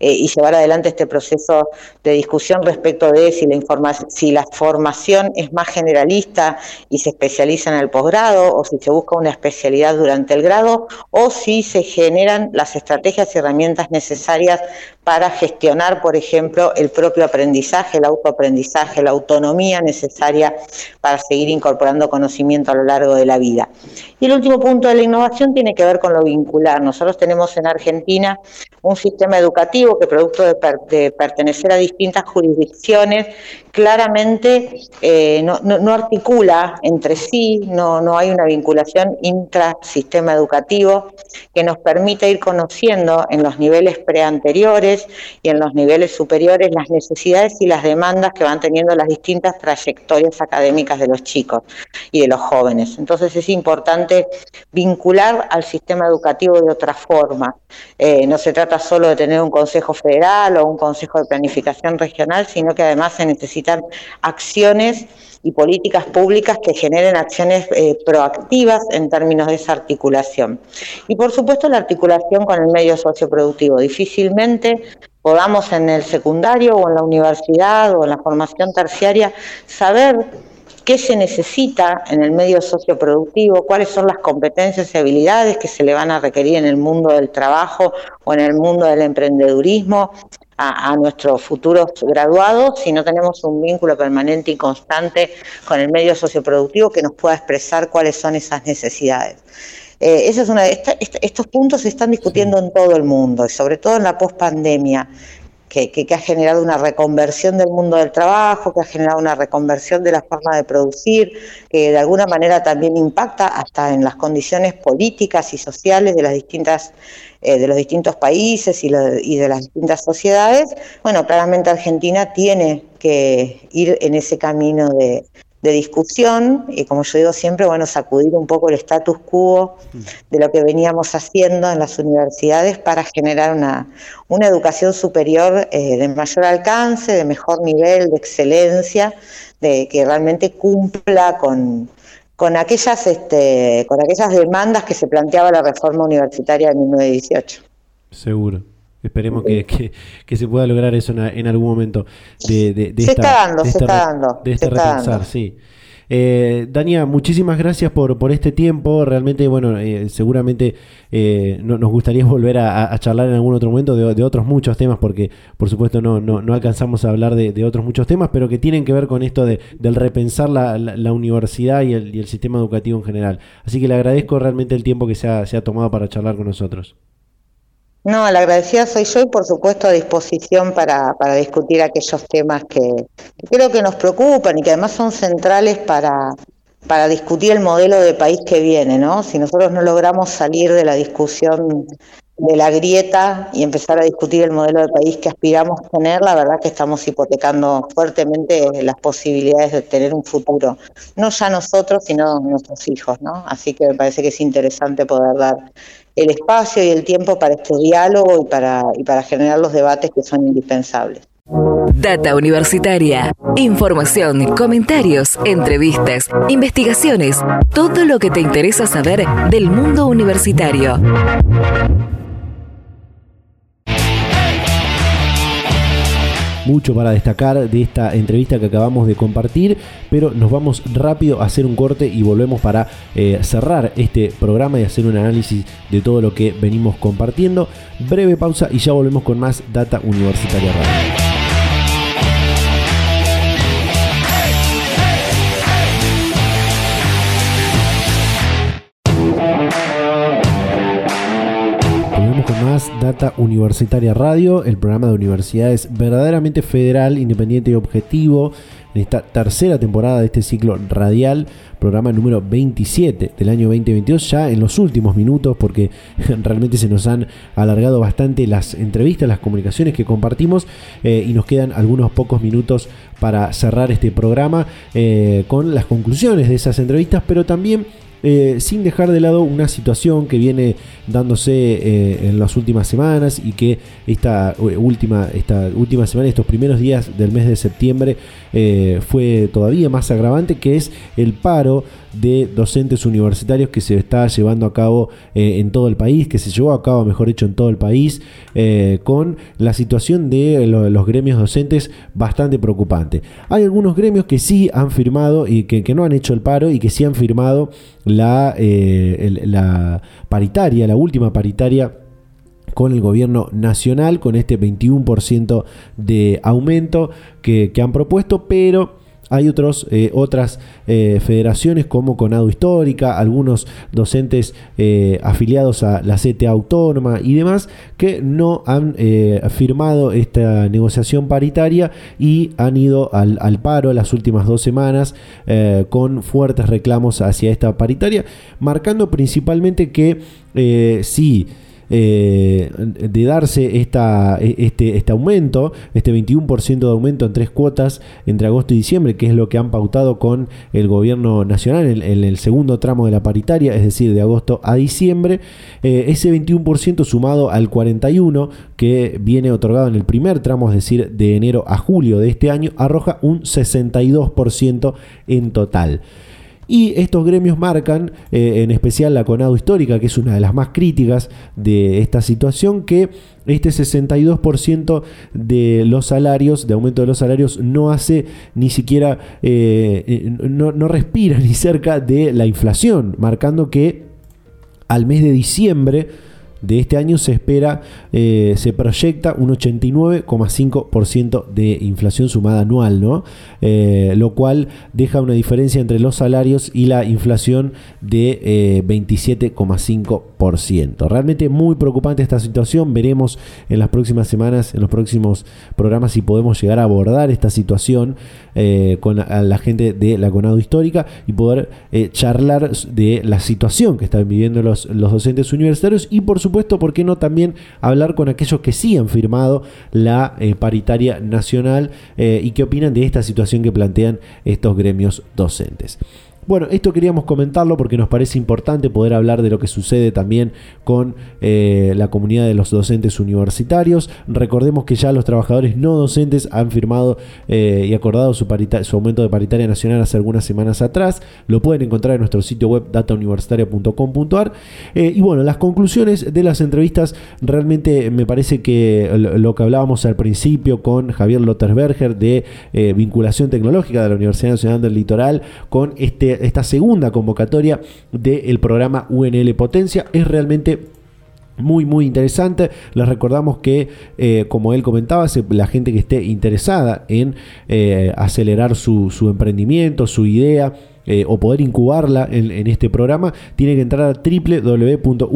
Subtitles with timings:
[0.00, 1.68] eh, y llevar adelante este proceso
[2.02, 3.60] de discusión respecto de si la,
[4.08, 8.90] si la formación es más generalista y se especializa en el posgrado o si se
[8.90, 14.60] busca una especialidad durante el grado o si se generan las estrategias y herramientas necesarias
[15.06, 20.56] para gestionar, por ejemplo, el propio aprendizaje, el autoaprendizaje, la autonomía necesaria
[21.00, 23.68] para seguir incorporando conocimiento a lo largo de la vida.
[24.18, 26.82] Y el último punto de la innovación tiene que ver con lo vincular.
[26.82, 28.40] Nosotros tenemos en Argentina
[28.82, 33.28] un sistema educativo que, producto de, pertenecer a distintas jurisdicciones,
[33.76, 41.08] claramente eh, no, articula entre sí, no, no hay una vinculación intrasistema educativo
[41.54, 45.06] que nos permita ir conociendo en los niveles preanteriores
[45.42, 49.58] y en los niveles superiores las necesidades y las demandas que van teniendo las distintas
[49.58, 51.60] trayectorias académicas de los chicos
[52.10, 52.96] y de los jóvenes.
[52.98, 54.26] Entonces es importante
[54.72, 57.54] vincular al sistema educativo de otra forma.
[57.98, 61.98] Eh, no se trata solo de tener un Consejo Federal o un Consejo de Planificación
[61.98, 63.26] Regional, sino que además se
[63.66, 63.84] necesitan
[64.22, 65.06] acciones
[65.42, 70.58] y políticas públicas que generen acciones eh, proactivas en términos de esa articulación.
[71.08, 73.78] Y por supuesto la articulación con el medio socioproductivo.
[73.78, 74.82] Difícilmente
[75.22, 79.32] podamos en el secundario o en la universidad o en la formación terciaria
[79.66, 80.26] saber
[80.84, 85.82] qué se necesita en el medio socioproductivo, cuáles son las competencias y habilidades que se
[85.82, 87.92] le van a requerir en el mundo del trabajo
[88.22, 90.12] o en el mundo del emprendedurismo,
[90.58, 95.34] a, nuestros futuros graduados si no tenemos un vínculo permanente y constante
[95.66, 99.36] con el medio socioproductivo que nos pueda expresar cuáles son esas necesidades.
[100.00, 103.96] Eh, es una, estos puntos se están discutiendo en todo el mundo y sobre todo
[103.96, 105.08] en la pospandemia
[105.68, 110.12] que, ha generado una reconversión del mundo del trabajo, que ha generado una reconversión de
[110.12, 111.32] la forma de producir,
[111.68, 116.34] que de alguna manera también impacta hasta en las condiciones políticas y sociales de las
[116.34, 116.92] distintas
[117.42, 118.90] eh, de los distintos países y,
[119.22, 125.26] y, de las distintas sociedades, bueno, claramente Argentina tiene que ir en ese camino de,
[125.66, 129.76] de discusión y como yo digo siempre, bueno, sacudir un poco el status quo
[130.30, 133.86] de lo que veníamos haciendo en las universidades para generar una,
[134.28, 139.14] una educación superior eh, de mayor alcance, de mejor nivel, de excelencia,
[139.60, 141.88] de que realmente cumpla con,
[142.36, 147.62] con aquellas este, con aquellas demandas que se planteaba la reforma universitaria de 1918.
[148.10, 148.75] Seguro.
[149.02, 149.92] Esperemos que,
[150.36, 152.06] se pueda lograr eso en, algún momento.
[152.48, 154.40] De, de, se está dando, se está dando.
[154.44, 155.56] De este repensar, sí.
[156.08, 159.04] Eh, Dania, muchísimas gracias por, por este tiempo.
[159.04, 160.74] Realmente, bueno, eh, seguramente
[161.10, 165.30] eh, nos gustaría volver a, charlar en algún otro momento de, otros muchos temas, porque
[165.56, 168.92] por supuesto no, no, alcanzamos a hablar de, otros muchos temas, pero que tienen que
[168.92, 172.98] ver con esto de, del repensar la, la, universidad y el, y el, sistema educativo
[172.98, 173.38] en general.
[173.64, 176.36] Así que le agradezco realmente el tiempo que se ha, se ha tomado para charlar
[176.36, 176.96] con nosotros.
[178.06, 182.62] No, la agradecida soy yo y por supuesto a disposición para, para discutir aquellos temas
[182.68, 183.04] que,
[183.50, 186.32] creo que nos preocupan y que además son centrales para,
[186.86, 189.24] para discutir el modelo de país que viene, ¿no?
[189.24, 191.84] Si nosotros no logramos salir de la discusión
[192.36, 196.36] de la grieta y empezar a discutir el modelo de país que aspiramos tener, la
[196.36, 200.78] verdad que estamos hipotecando fuertemente las posibilidades de tener un futuro,
[201.16, 203.42] no ya nosotros, sino nuestros hijos, ¿no?
[203.48, 205.56] Así que me parece que es interesante poder dar
[206.16, 210.10] el espacio y el tiempo para este diálogo y para, y para generar los debates
[210.14, 211.28] que son indispensables.
[211.94, 213.32] Data Universitaria.
[213.54, 217.38] Información, comentarios, entrevistas, investigaciones,
[217.72, 221.00] todo lo que te interesa saber del mundo universitario.
[226.66, 229.78] Mucho para destacar de esta entrevista que acabamos de compartir,
[230.10, 234.80] pero nos vamos rápido a hacer un corte y volvemos para eh, cerrar este programa
[234.80, 237.68] y hacer un análisis de todo lo que venimos compartiendo.
[237.98, 241.25] Breve pausa y ya volvemos con más Data Universitaria Radio.
[253.06, 258.52] Data Universitaria Radio, el programa de universidades verdaderamente federal, independiente y objetivo
[258.96, 261.46] en esta tercera temporada de este ciclo radial,
[261.78, 265.88] programa número 27 del año 2022, ya en los últimos minutos, porque
[266.42, 270.66] realmente se nos han alargado bastante las entrevistas, las comunicaciones que compartimos
[271.04, 272.88] eh, y nos quedan algunos pocos minutos
[273.20, 277.86] para cerrar este programa eh, con las conclusiones de esas entrevistas, pero también
[278.22, 283.40] eh, sin dejar de lado una situación que viene dándose eh, en las últimas semanas
[283.44, 288.16] y que esta eh, última, esta última semana, estos primeros días del mes de septiembre,
[289.06, 294.64] fue todavía más agravante, que es el paro de docentes universitarios que se está llevando
[294.64, 297.68] a cabo en todo el país, que se llevó a cabo, mejor dicho, en todo
[297.68, 298.22] el país,
[299.04, 303.20] con la situación de los gremios docentes bastante preocupante.
[303.50, 306.70] Hay algunos gremios que sí han firmado y que, que no han hecho el paro
[306.70, 307.70] y que sí han firmado
[308.06, 310.00] la, eh, la
[310.30, 311.98] paritaria, la última paritaria
[312.72, 315.64] con el gobierno nacional, con este 21%
[315.98, 317.10] de aumento
[317.42, 324.54] que han propuesto, pero hay otros, eh, otras eh, federaciones como Conado Histórica, algunos docentes
[324.78, 328.94] eh, afiliados a la CTA Autónoma y demás que no han
[329.50, 335.14] firmado esta negociación paritaria y han ido al, paro las últimas dos semanas
[335.88, 338.24] con fuertes reclamos hacia esta paritaria,
[338.60, 340.20] marcando principalmente que
[341.02, 341.46] si
[341.90, 343.88] eh, de darse e,
[344.58, 349.26] este, este aumento, este 21% de aumento en tres cuotas entre agosto y diciembre, que
[349.26, 353.22] es lo que han pautado con el gobierno nacional en, el segundo tramo de la
[353.22, 355.40] paritaria, es decir, de agosto a diciembre,
[355.82, 361.12] eh, ese 21% sumado al 41% que viene otorgado en el primer tramo, es decir,
[361.12, 364.94] de enero a julio de este año, arroja un 62%
[365.26, 366.00] en total.
[366.68, 370.52] Y estos gremios marcan, eh, en especial la Conado Histórica, que es una de las
[370.52, 373.10] más críticas de esta situación, que
[373.46, 375.02] este 62%
[375.32, 380.72] de los salarios, de aumento de los salarios, no hace ni siquiera, eh, eh, no,
[380.72, 384.06] no respira ni cerca de la inflación, marcando que
[384.88, 386.08] al mes de diciembre,
[386.62, 387.82] de este año se espera,
[388.12, 393.24] eh, se proyecta un 89,5% de inflación sumada anual, ¿no?
[393.60, 400.35] Eh, lo cual deja una diferencia entre los salarios y la inflación de 27,5%.
[400.38, 402.92] Eh, Realmente muy preocupante esta situación.
[402.94, 407.50] Veremos en las próximas semanas, en los próximos programas, si podemos llegar a abordar esta
[407.50, 408.16] situación
[409.00, 411.68] con la, gente de la Conado Histórica y poder
[412.12, 417.04] charlar de la situación que están viviendo los, docentes universitarios y por supuesto ¿por qué
[417.04, 419.62] no también hablar con aquellos que sí han firmado
[419.92, 425.22] la eh, paritaria nacional eh, y qué opinan de esta situación que plantean estos gremios
[425.34, 425.98] docentes?
[426.46, 430.52] Bueno, esto queríamos comentarlo porque nos parece importante poder hablar de lo que sucede también
[430.84, 434.08] con eh, la comunidad de los docentes universitarios.
[434.28, 437.18] Recordemos que ya los trabajadores no docentes han firmado
[437.48, 438.46] eh, y acordado su,
[438.92, 441.20] aumento de paritaria nacional hace algunas semanas atrás.
[441.48, 444.52] Lo pueden encontrar en nuestro sitio web datauniversitaria.com.ar.
[444.94, 450.06] Eh, y bueno, las conclusiones de las entrevistas realmente me parece que lo, que hablábamos
[450.06, 452.44] al principio con Javier Lottersberger de
[452.94, 457.80] vinculación tecnológica de la Universidad Nacional del Litoral con este esta segunda convocatoria
[458.12, 460.06] del programa UNL Potencia.
[460.12, 460.96] Es realmente
[461.58, 462.70] muy muy interesante.
[462.94, 467.34] Les recordamos que, eh, como él comentaba, la gente que esté interesada en
[467.68, 470.74] eh, acelerar su, emprendimiento, su idea,
[471.06, 475.26] eh, o poder incubarla en, este programa, tiene que entrar a www.unl.edu.ar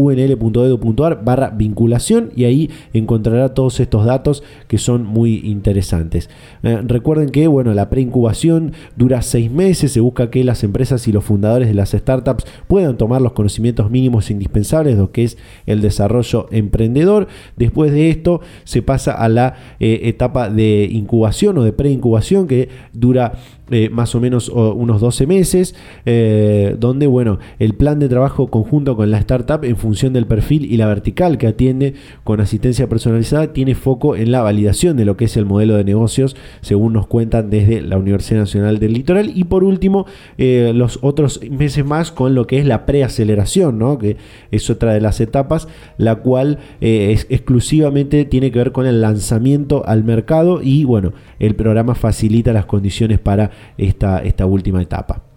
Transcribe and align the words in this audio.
barra 1.24 1.50
vinculación 1.50 2.30
y 2.34 2.44
ahí 2.44 2.70
encontrará 2.92 3.54
todos 3.54 3.80
estos 3.80 4.04
datos 4.04 4.42
que 4.68 4.78
son 4.78 5.04
muy 5.04 5.40
interesantes. 5.44 6.30
Eh, 6.62 6.82
recuerden 6.86 7.30
que 7.30 7.46
bueno, 7.46 7.72
la 7.74 7.90
preincubación 7.90 8.72
dura 8.96 9.22
seis 9.22 9.50
meses, 9.50 9.92
se 9.92 10.00
busca 10.00 10.30
que 10.30 10.44
las 10.44 10.64
empresas 10.64 11.06
y 11.08 11.12
los 11.12 11.24
fundadores 11.24 11.68
de 11.68 11.74
las 11.74 11.90
startups 11.90 12.44
puedan 12.66 12.96
tomar 12.96 13.22
los 13.22 13.32
conocimientos 13.32 13.90
mínimos 13.90 14.30
indispensables 14.30 14.94
de 14.94 15.00
lo 15.00 15.12
que 15.12 15.24
es 15.24 15.38
el 15.66 15.80
desarrollo 15.80 16.46
emprendedor. 16.50 17.28
Después 17.56 17.92
de 17.92 18.10
esto 18.10 18.40
se 18.64 18.82
pasa 18.82 19.12
a 19.12 19.28
la 19.28 19.54
eh, 19.78 20.00
etapa 20.04 20.50
de 20.50 20.88
incubación 20.90 21.58
o 21.58 21.62
de 21.62 21.72
preincubación 21.72 22.46
que 22.46 22.68
dura 22.92 23.32
eh, 23.70 23.88
más 23.90 24.14
o 24.14 24.20
menos 24.20 24.48
unos 24.48 25.00
12 25.00 25.26
meses, 25.26 25.74
eh, 26.04 26.76
donde 26.78 27.06
bueno, 27.06 27.38
el 27.58 27.74
plan 27.74 27.98
de 27.98 28.08
trabajo 28.08 28.48
conjunto 28.48 28.96
con 28.96 29.10
la 29.10 29.18
startup 29.18 29.64
en 29.64 29.76
función 29.76 30.12
del 30.12 30.26
perfil 30.26 30.64
y 30.64 30.76
la 30.76 30.86
vertical 30.86 31.38
que 31.38 31.46
atiende 31.46 31.94
con 32.24 32.40
asistencia 32.40 32.88
personalizada 32.88 33.52
tiene 33.52 33.74
foco 33.74 34.16
en 34.16 34.32
la 34.32 34.42
validación 34.42 34.96
de 34.96 35.04
lo 35.04 35.16
que 35.16 35.26
es 35.26 35.36
el 35.36 35.44
modelo 35.44 35.76
de 35.76 35.84
negocios, 35.84 36.36
según 36.60 36.92
nos 36.92 37.06
cuentan 37.06 37.50
desde 37.50 37.80
la 37.80 37.96
Universidad 37.96 38.40
Nacional 38.40 38.78
del 38.78 38.92
Litoral. 38.92 39.30
Y 39.36 39.44
por 39.44 39.64
último, 39.64 40.06
eh, 40.38 40.72
los 40.74 40.98
otros 41.02 41.40
meses 41.50 41.84
más 41.84 42.10
con 42.10 42.34
lo 42.34 42.46
que 42.46 42.58
es 42.58 42.66
la 42.66 42.86
preaceleración, 42.86 43.78
¿no? 43.78 43.98
que 43.98 44.16
es 44.50 44.68
otra 44.68 44.92
de 44.92 45.00
las 45.00 45.20
etapas, 45.20 45.68
la 45.96 46.16
cual 46.16 46.58
exclusivamente 46.80 48.24
tiene 48.24 48.50
que 48.50 48.58
ver 48.58 48.72
con 48.72 48.86
el 48.86 49.00
lanzamiento 49.00 49.84
al 49.86 50.04
mercado 50.04 50.60
y 50.62 50.84
bueno, 50.84 51.12
el 51.38 51.54
programa 51.54 51.94
facilita 51.94 52.52
las 52.52 52.66
condiciones 52.66 53.18
para 53.18 53.50
esta, 53.78 54.22
esta 54.22 54.46
última 54.46 54.82
etapa. 54.82 55.29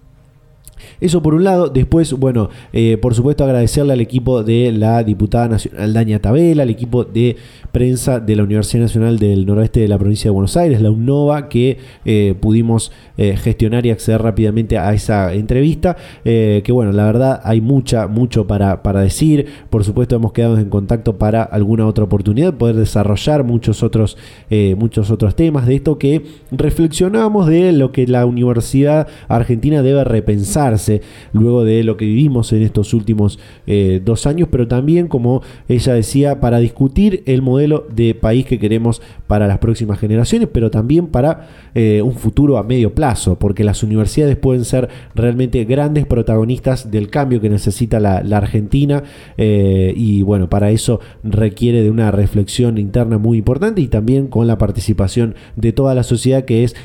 Eso 1.03 1.21
por 1.21 1.33
un 1.33 1.43
lado. 1.43 1.67
Después, 1.67 2.13
bueno, 2.13 2.49
eh, 2.71 2.97
por 2.97 3.13
supuesto 3.13 3.43
agradecerle 3.43 3.91
al 3.91 3.99
equipo 3.99 4.41
de 4.41 4.71
la 4.71 5.03
diputada 5.03 5.49
nacional 5.49 5.91
Daña 5.91 6.19
Tabela, 6.19 6.63
al 6.63 6.69
equipo 6.69 7.03
de 7.03 7.35
prensa 7.73 8.21
de 8.21 8.37
la 8.37 8.43
Universidad 8.43 8.83
Nacional 8.83 9.19
del 9.19 9.45
Noroeste 9.45 9.81
de 9.81 9.89
la 9.89 9.97
provincia 9.97 10.29
de 10.29 10.33
Buenos 10.33 10.55
Aires, 10.55 10.79
la 10.79 10.91
UNOVA, 10.91 11.49
que 11.49 11.77
eh, 12.05 12.35
pudimos 12.39 12.93
eh, 13.17 13.35
gestionar 13.35 13.85
y 13.85 13.91
acceder 13.91 14.21
rápidamente 14.21 14.77
a 14.77 14.93
esa 14.93 15.33
entrevista. 15.33 15.97
que 16.23 16.71
bueno, 16.71 16.93
la 16.93 17.05
verdad 17.05 17.41
hay 17.43 17.59
mucha, 17.59 18.07
mucho 18.07 18.47
para, 18.47 18.81
para 18.81 19.01
decir. 19.01 19.47
Por 19.69 19.83
supuesto, 19.83 20.15
hemos 20.15 20.31
quedado 20.31 20.57
en 20.57 20.69
contacto 20.69 21.17
para 21.17 21.43
alguna 21.43 21.85
otra 21.85 22.05
oportunidad, 22.05 22.53
poder 22.53 22.77
desarrollar 22.77 23.43
muchos 23.43 23.83
otros, 23.83 24.17
muchos 24.77 25.11
otros 25.11 25.35
temas 25.35 25.67
de 25.67 25.75
esto 25.75 25.97
que 25.97 26.23
reflexionamos 26.51 27.47
de 27.47 27.73
lo 27.73 27.91
que 27.91 28.07
la 28.07 28.25
Universidad 28.25 29.09
Argentina 29.27 29.81
debe 29.81 30.05
luego 31.33 31.63
de 31.63 31.83
lo 31.83 31.97
que 31.97 32.05
vivimos 32.05 32.53
en 32.53 32.61
estos 32.61 32.93
últimos 32.93 33.39
eh, 33.67 34.01
dos 34.03 34.25
años, 34.27 34.47
pero 34.51 34.67
también, 34.67 35.07
como 35.07 35.41
ella 35.67 35.93
decía, 35.93 36.39
para 36.39 36.59
discutir 36.59 37.23
el 37.25 37.41
modelo 37.41 37.87
de 37.93 38.15
país 38.15 38.45
que 38.45 38.59
queremos 38.59 39.01
para 39.27 39.47
las 39.47 39.59
próximas 39.59 39.99
generaciones, 39.99 40.49
pero 40.51 40.69
también 40.69 41.07
para 41.07 41.47
eh, 41.75 42.01
un 42.01 42.13
futuro 42.13 42.57
a 42.57 42.63
medio 42.63 42.93
plazo, 42.93 43.37
porque 43.39 43.63
las 43.63 43.83
universidades 43.83 44.35
pueden 44.35 44.65
ser 44.65 44.89
realmente 45.15 45.63
grandes 45.65 46.05
protagonistas 46.05 46.91
del 46.91 47.09
cambio 47.09 47.41
que 47.41 47.49
necesita 47.49 47.99
la, 47.99 48.23
Argentina 48.33 49.03
eh, 49.37 49.93
y 49.95 50.23
bueno, 50.23 50.49
para 50.49 50.71
eso 50.71 50.99
requiere 51.23 51.83
de 51.83 51.91
una 51.91 52.09
reflexión 52.09 52.79
interna 52.79 53.19
muy 53.19 53.37
importante 53.37 53.79
y 53.79 53.87
también 53.87 54.27
con 54.27 54.47
la 54.47 54.57
participación 54.57 55.35
de 55.55 55.71
toda 55.71 55.93
la 55.93 56.01
sociedad 56.01 56.45
que 56.45 56.63
es 56.63 56.75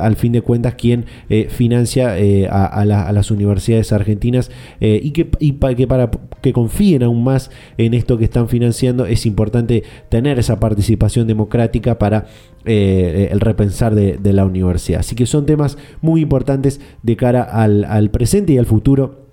al 0.00 0.16
fin 0.16 0.32
de 0.32 0.42
cuentas 0.42 0.74
quien 0.74 1.06
financia 1.48 2.16
a, 2.50 2.66
a 2.66 3.12
las 3.12 3.30
universidades 3.30 3.49
argentinas 3.92 4.50
eh, 4.80 5.00
y, 5.02 5.10
que, 5.12 5.28
que 5.76 5.86
para 5.86 6.10
que 6.40 6.52
confíen 6.52 7.02
aún 7.02 7.24
más 7.24 7.50
en 7.78 7.94
esto 7.94 8.18
que 8.18 8.24
están 8.24 8.48
financiando 8.48 9.06
es 9.06 9.26
importante 9.26 9.82
tener 10.08 10.38
esa 10.38 10.60
participación 10.60 11.26
democrática 11.26 11.98
para 11.98 12.26
eh, 12.64 13.28
el 13.30 13.40
repensar 13.40 13.94
de, 13.94 14.32
la 14.32 14.44
universidad. 14.44 15.00
Así 15.00 15.14
que 15.16 15.26
son 15.26 15.46
temas 15.46 15.78
muy 16.02 16.20
importantes 16.20 16.80
de 17.02 17.16
cara 17.16 17.42
al, 17.42 18.10
presente 18.10 18.52
y 18.52 18.58
al 18.58 18.66
futuro 18.66 19.26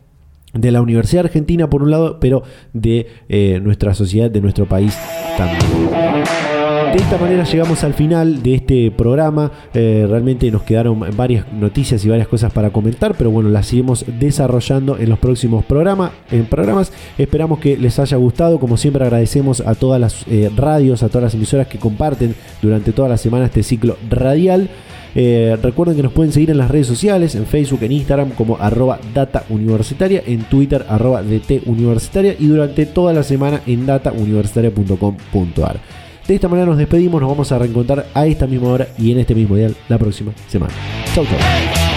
de 0.54 0.72
la 0.72 0.82
Universidad 0.82 1.26
Argentina 1.26 1.70
por 1.70 1.84
un 1.84 1.92
lado, 1.92 2.20
pero 2.20 2.44
de 2.74 3.08
eh, 3.30 3.60
nuestra 3.62 3.94
sociedad, 3.94 4.32
de 4.32 4.42
nuestro 4.42 4.66
país 4.66 4.98
también. 5.38 6.57
De 6.94 7.04
esta 7.04 7.18
manera 7.18 7.44
llegamos 7.44 7.84
al 7.84 7.94
final 7.94 8.42
de 8.42 8.56
este 8.56 8.92
programa. 8.92 9.52
Eh, 9.74 10.06
realmente 10.10 10.50
nos 10.50 10.64
quedaron 10.64 11.04
varias 11.18 11.52
noticias 11.52 12.04
y 12.06 12.10
varias 12.10 12.30
cosas 12.30 12.54
para 12.54 12.70
comentar, 12.70 13.14
pero 13.18 13.30
bueno, 13.30 13.50
las 13.50 13.74
iremos 13.74 14.06
desarrollando 14.20 14.98
en 14.98 15.10
los 15.10 15.20
próximos 15.20 15.66
programas. 15.66 16.12
En 16.32 16.46
programas 16.46 16.94
esperamos 17.18 17.60
que 17.60 17.78
les 17.78 18.00
haya 18.00 18.16
gustado. 18.16 18.60
Como 18.60 18.78
siempre 18.78 19.04
agradecemos 19.04 19.60
a 19.62 19.76
todas 19.76 20.00
las 20.00 20.26
eh, 20.28 20.50
radios, 20.56 21.04
a 21.04 21.10
todas 21.10 21.24
las 21.24 21.34
emisoras 21.34 21.68
que 21.68 21.78
comparten 21.78 22.36
durante 22.62 22.94
toda 22.94 23.10
la 23.10 23.18
semana 23.18 23.48
este 23.48 23.64
ciclo 23.64 23.98
radial. 24.10 24.70
Eh, 25.14 25.58
recuerden 25.62 25.98
que 25.98 26.04
nos 26.04 26.14
pueden 26.14 26.32
seguir 26.32 26.52
en 26.52 26.58
las 26.58 26.72
redes 26.72 26.88
sociales, 26.88 27.36
en 27.36 27.46
Facebook, 27.46 27.84
en 27.84 27.92
Instagram 27.92 28.30
como 28.32 28.58
arroba 28.58 29.00
data 29.14 29.44
universitaria, 29.50 30.24
en 30.26 30.44
Twitter 30.44 30.86
arroba 30.88 31.22
dt 31.22 31.64
universitaria 31.66 32.36
y 32.38 32.48
durante 32.48 32.86
toda 32.86 33.14
la 33.14 33.24
semana 33.24 33.62
en 33.66 33.86
datauniversitaria.com.ar. 33.86 36.07
De 36.28 36.36
esta 36.36 36.50
manera 36.50 36.68
nos 36.68 36.78
despedimos, 36.78 37.22
nos 37.22 37.30
vamos 37.30 37.52
a 37.52 37.60
reencontrar 37.60 38.08
a 38.14 38.28
esta 38.28 38.48
misma 38.48 38.70
hora 38.70 38.88
y 38.98 39.12
en 39.12 39.20
este 39.20 39.34
mismo 39.34 39.56
día 39.56 39.72
la 39.88 39.98
próxima 39.98 40.34
semana. 40.50 40.74
Chau, 41.14 41.26
chau. 41.26 41.97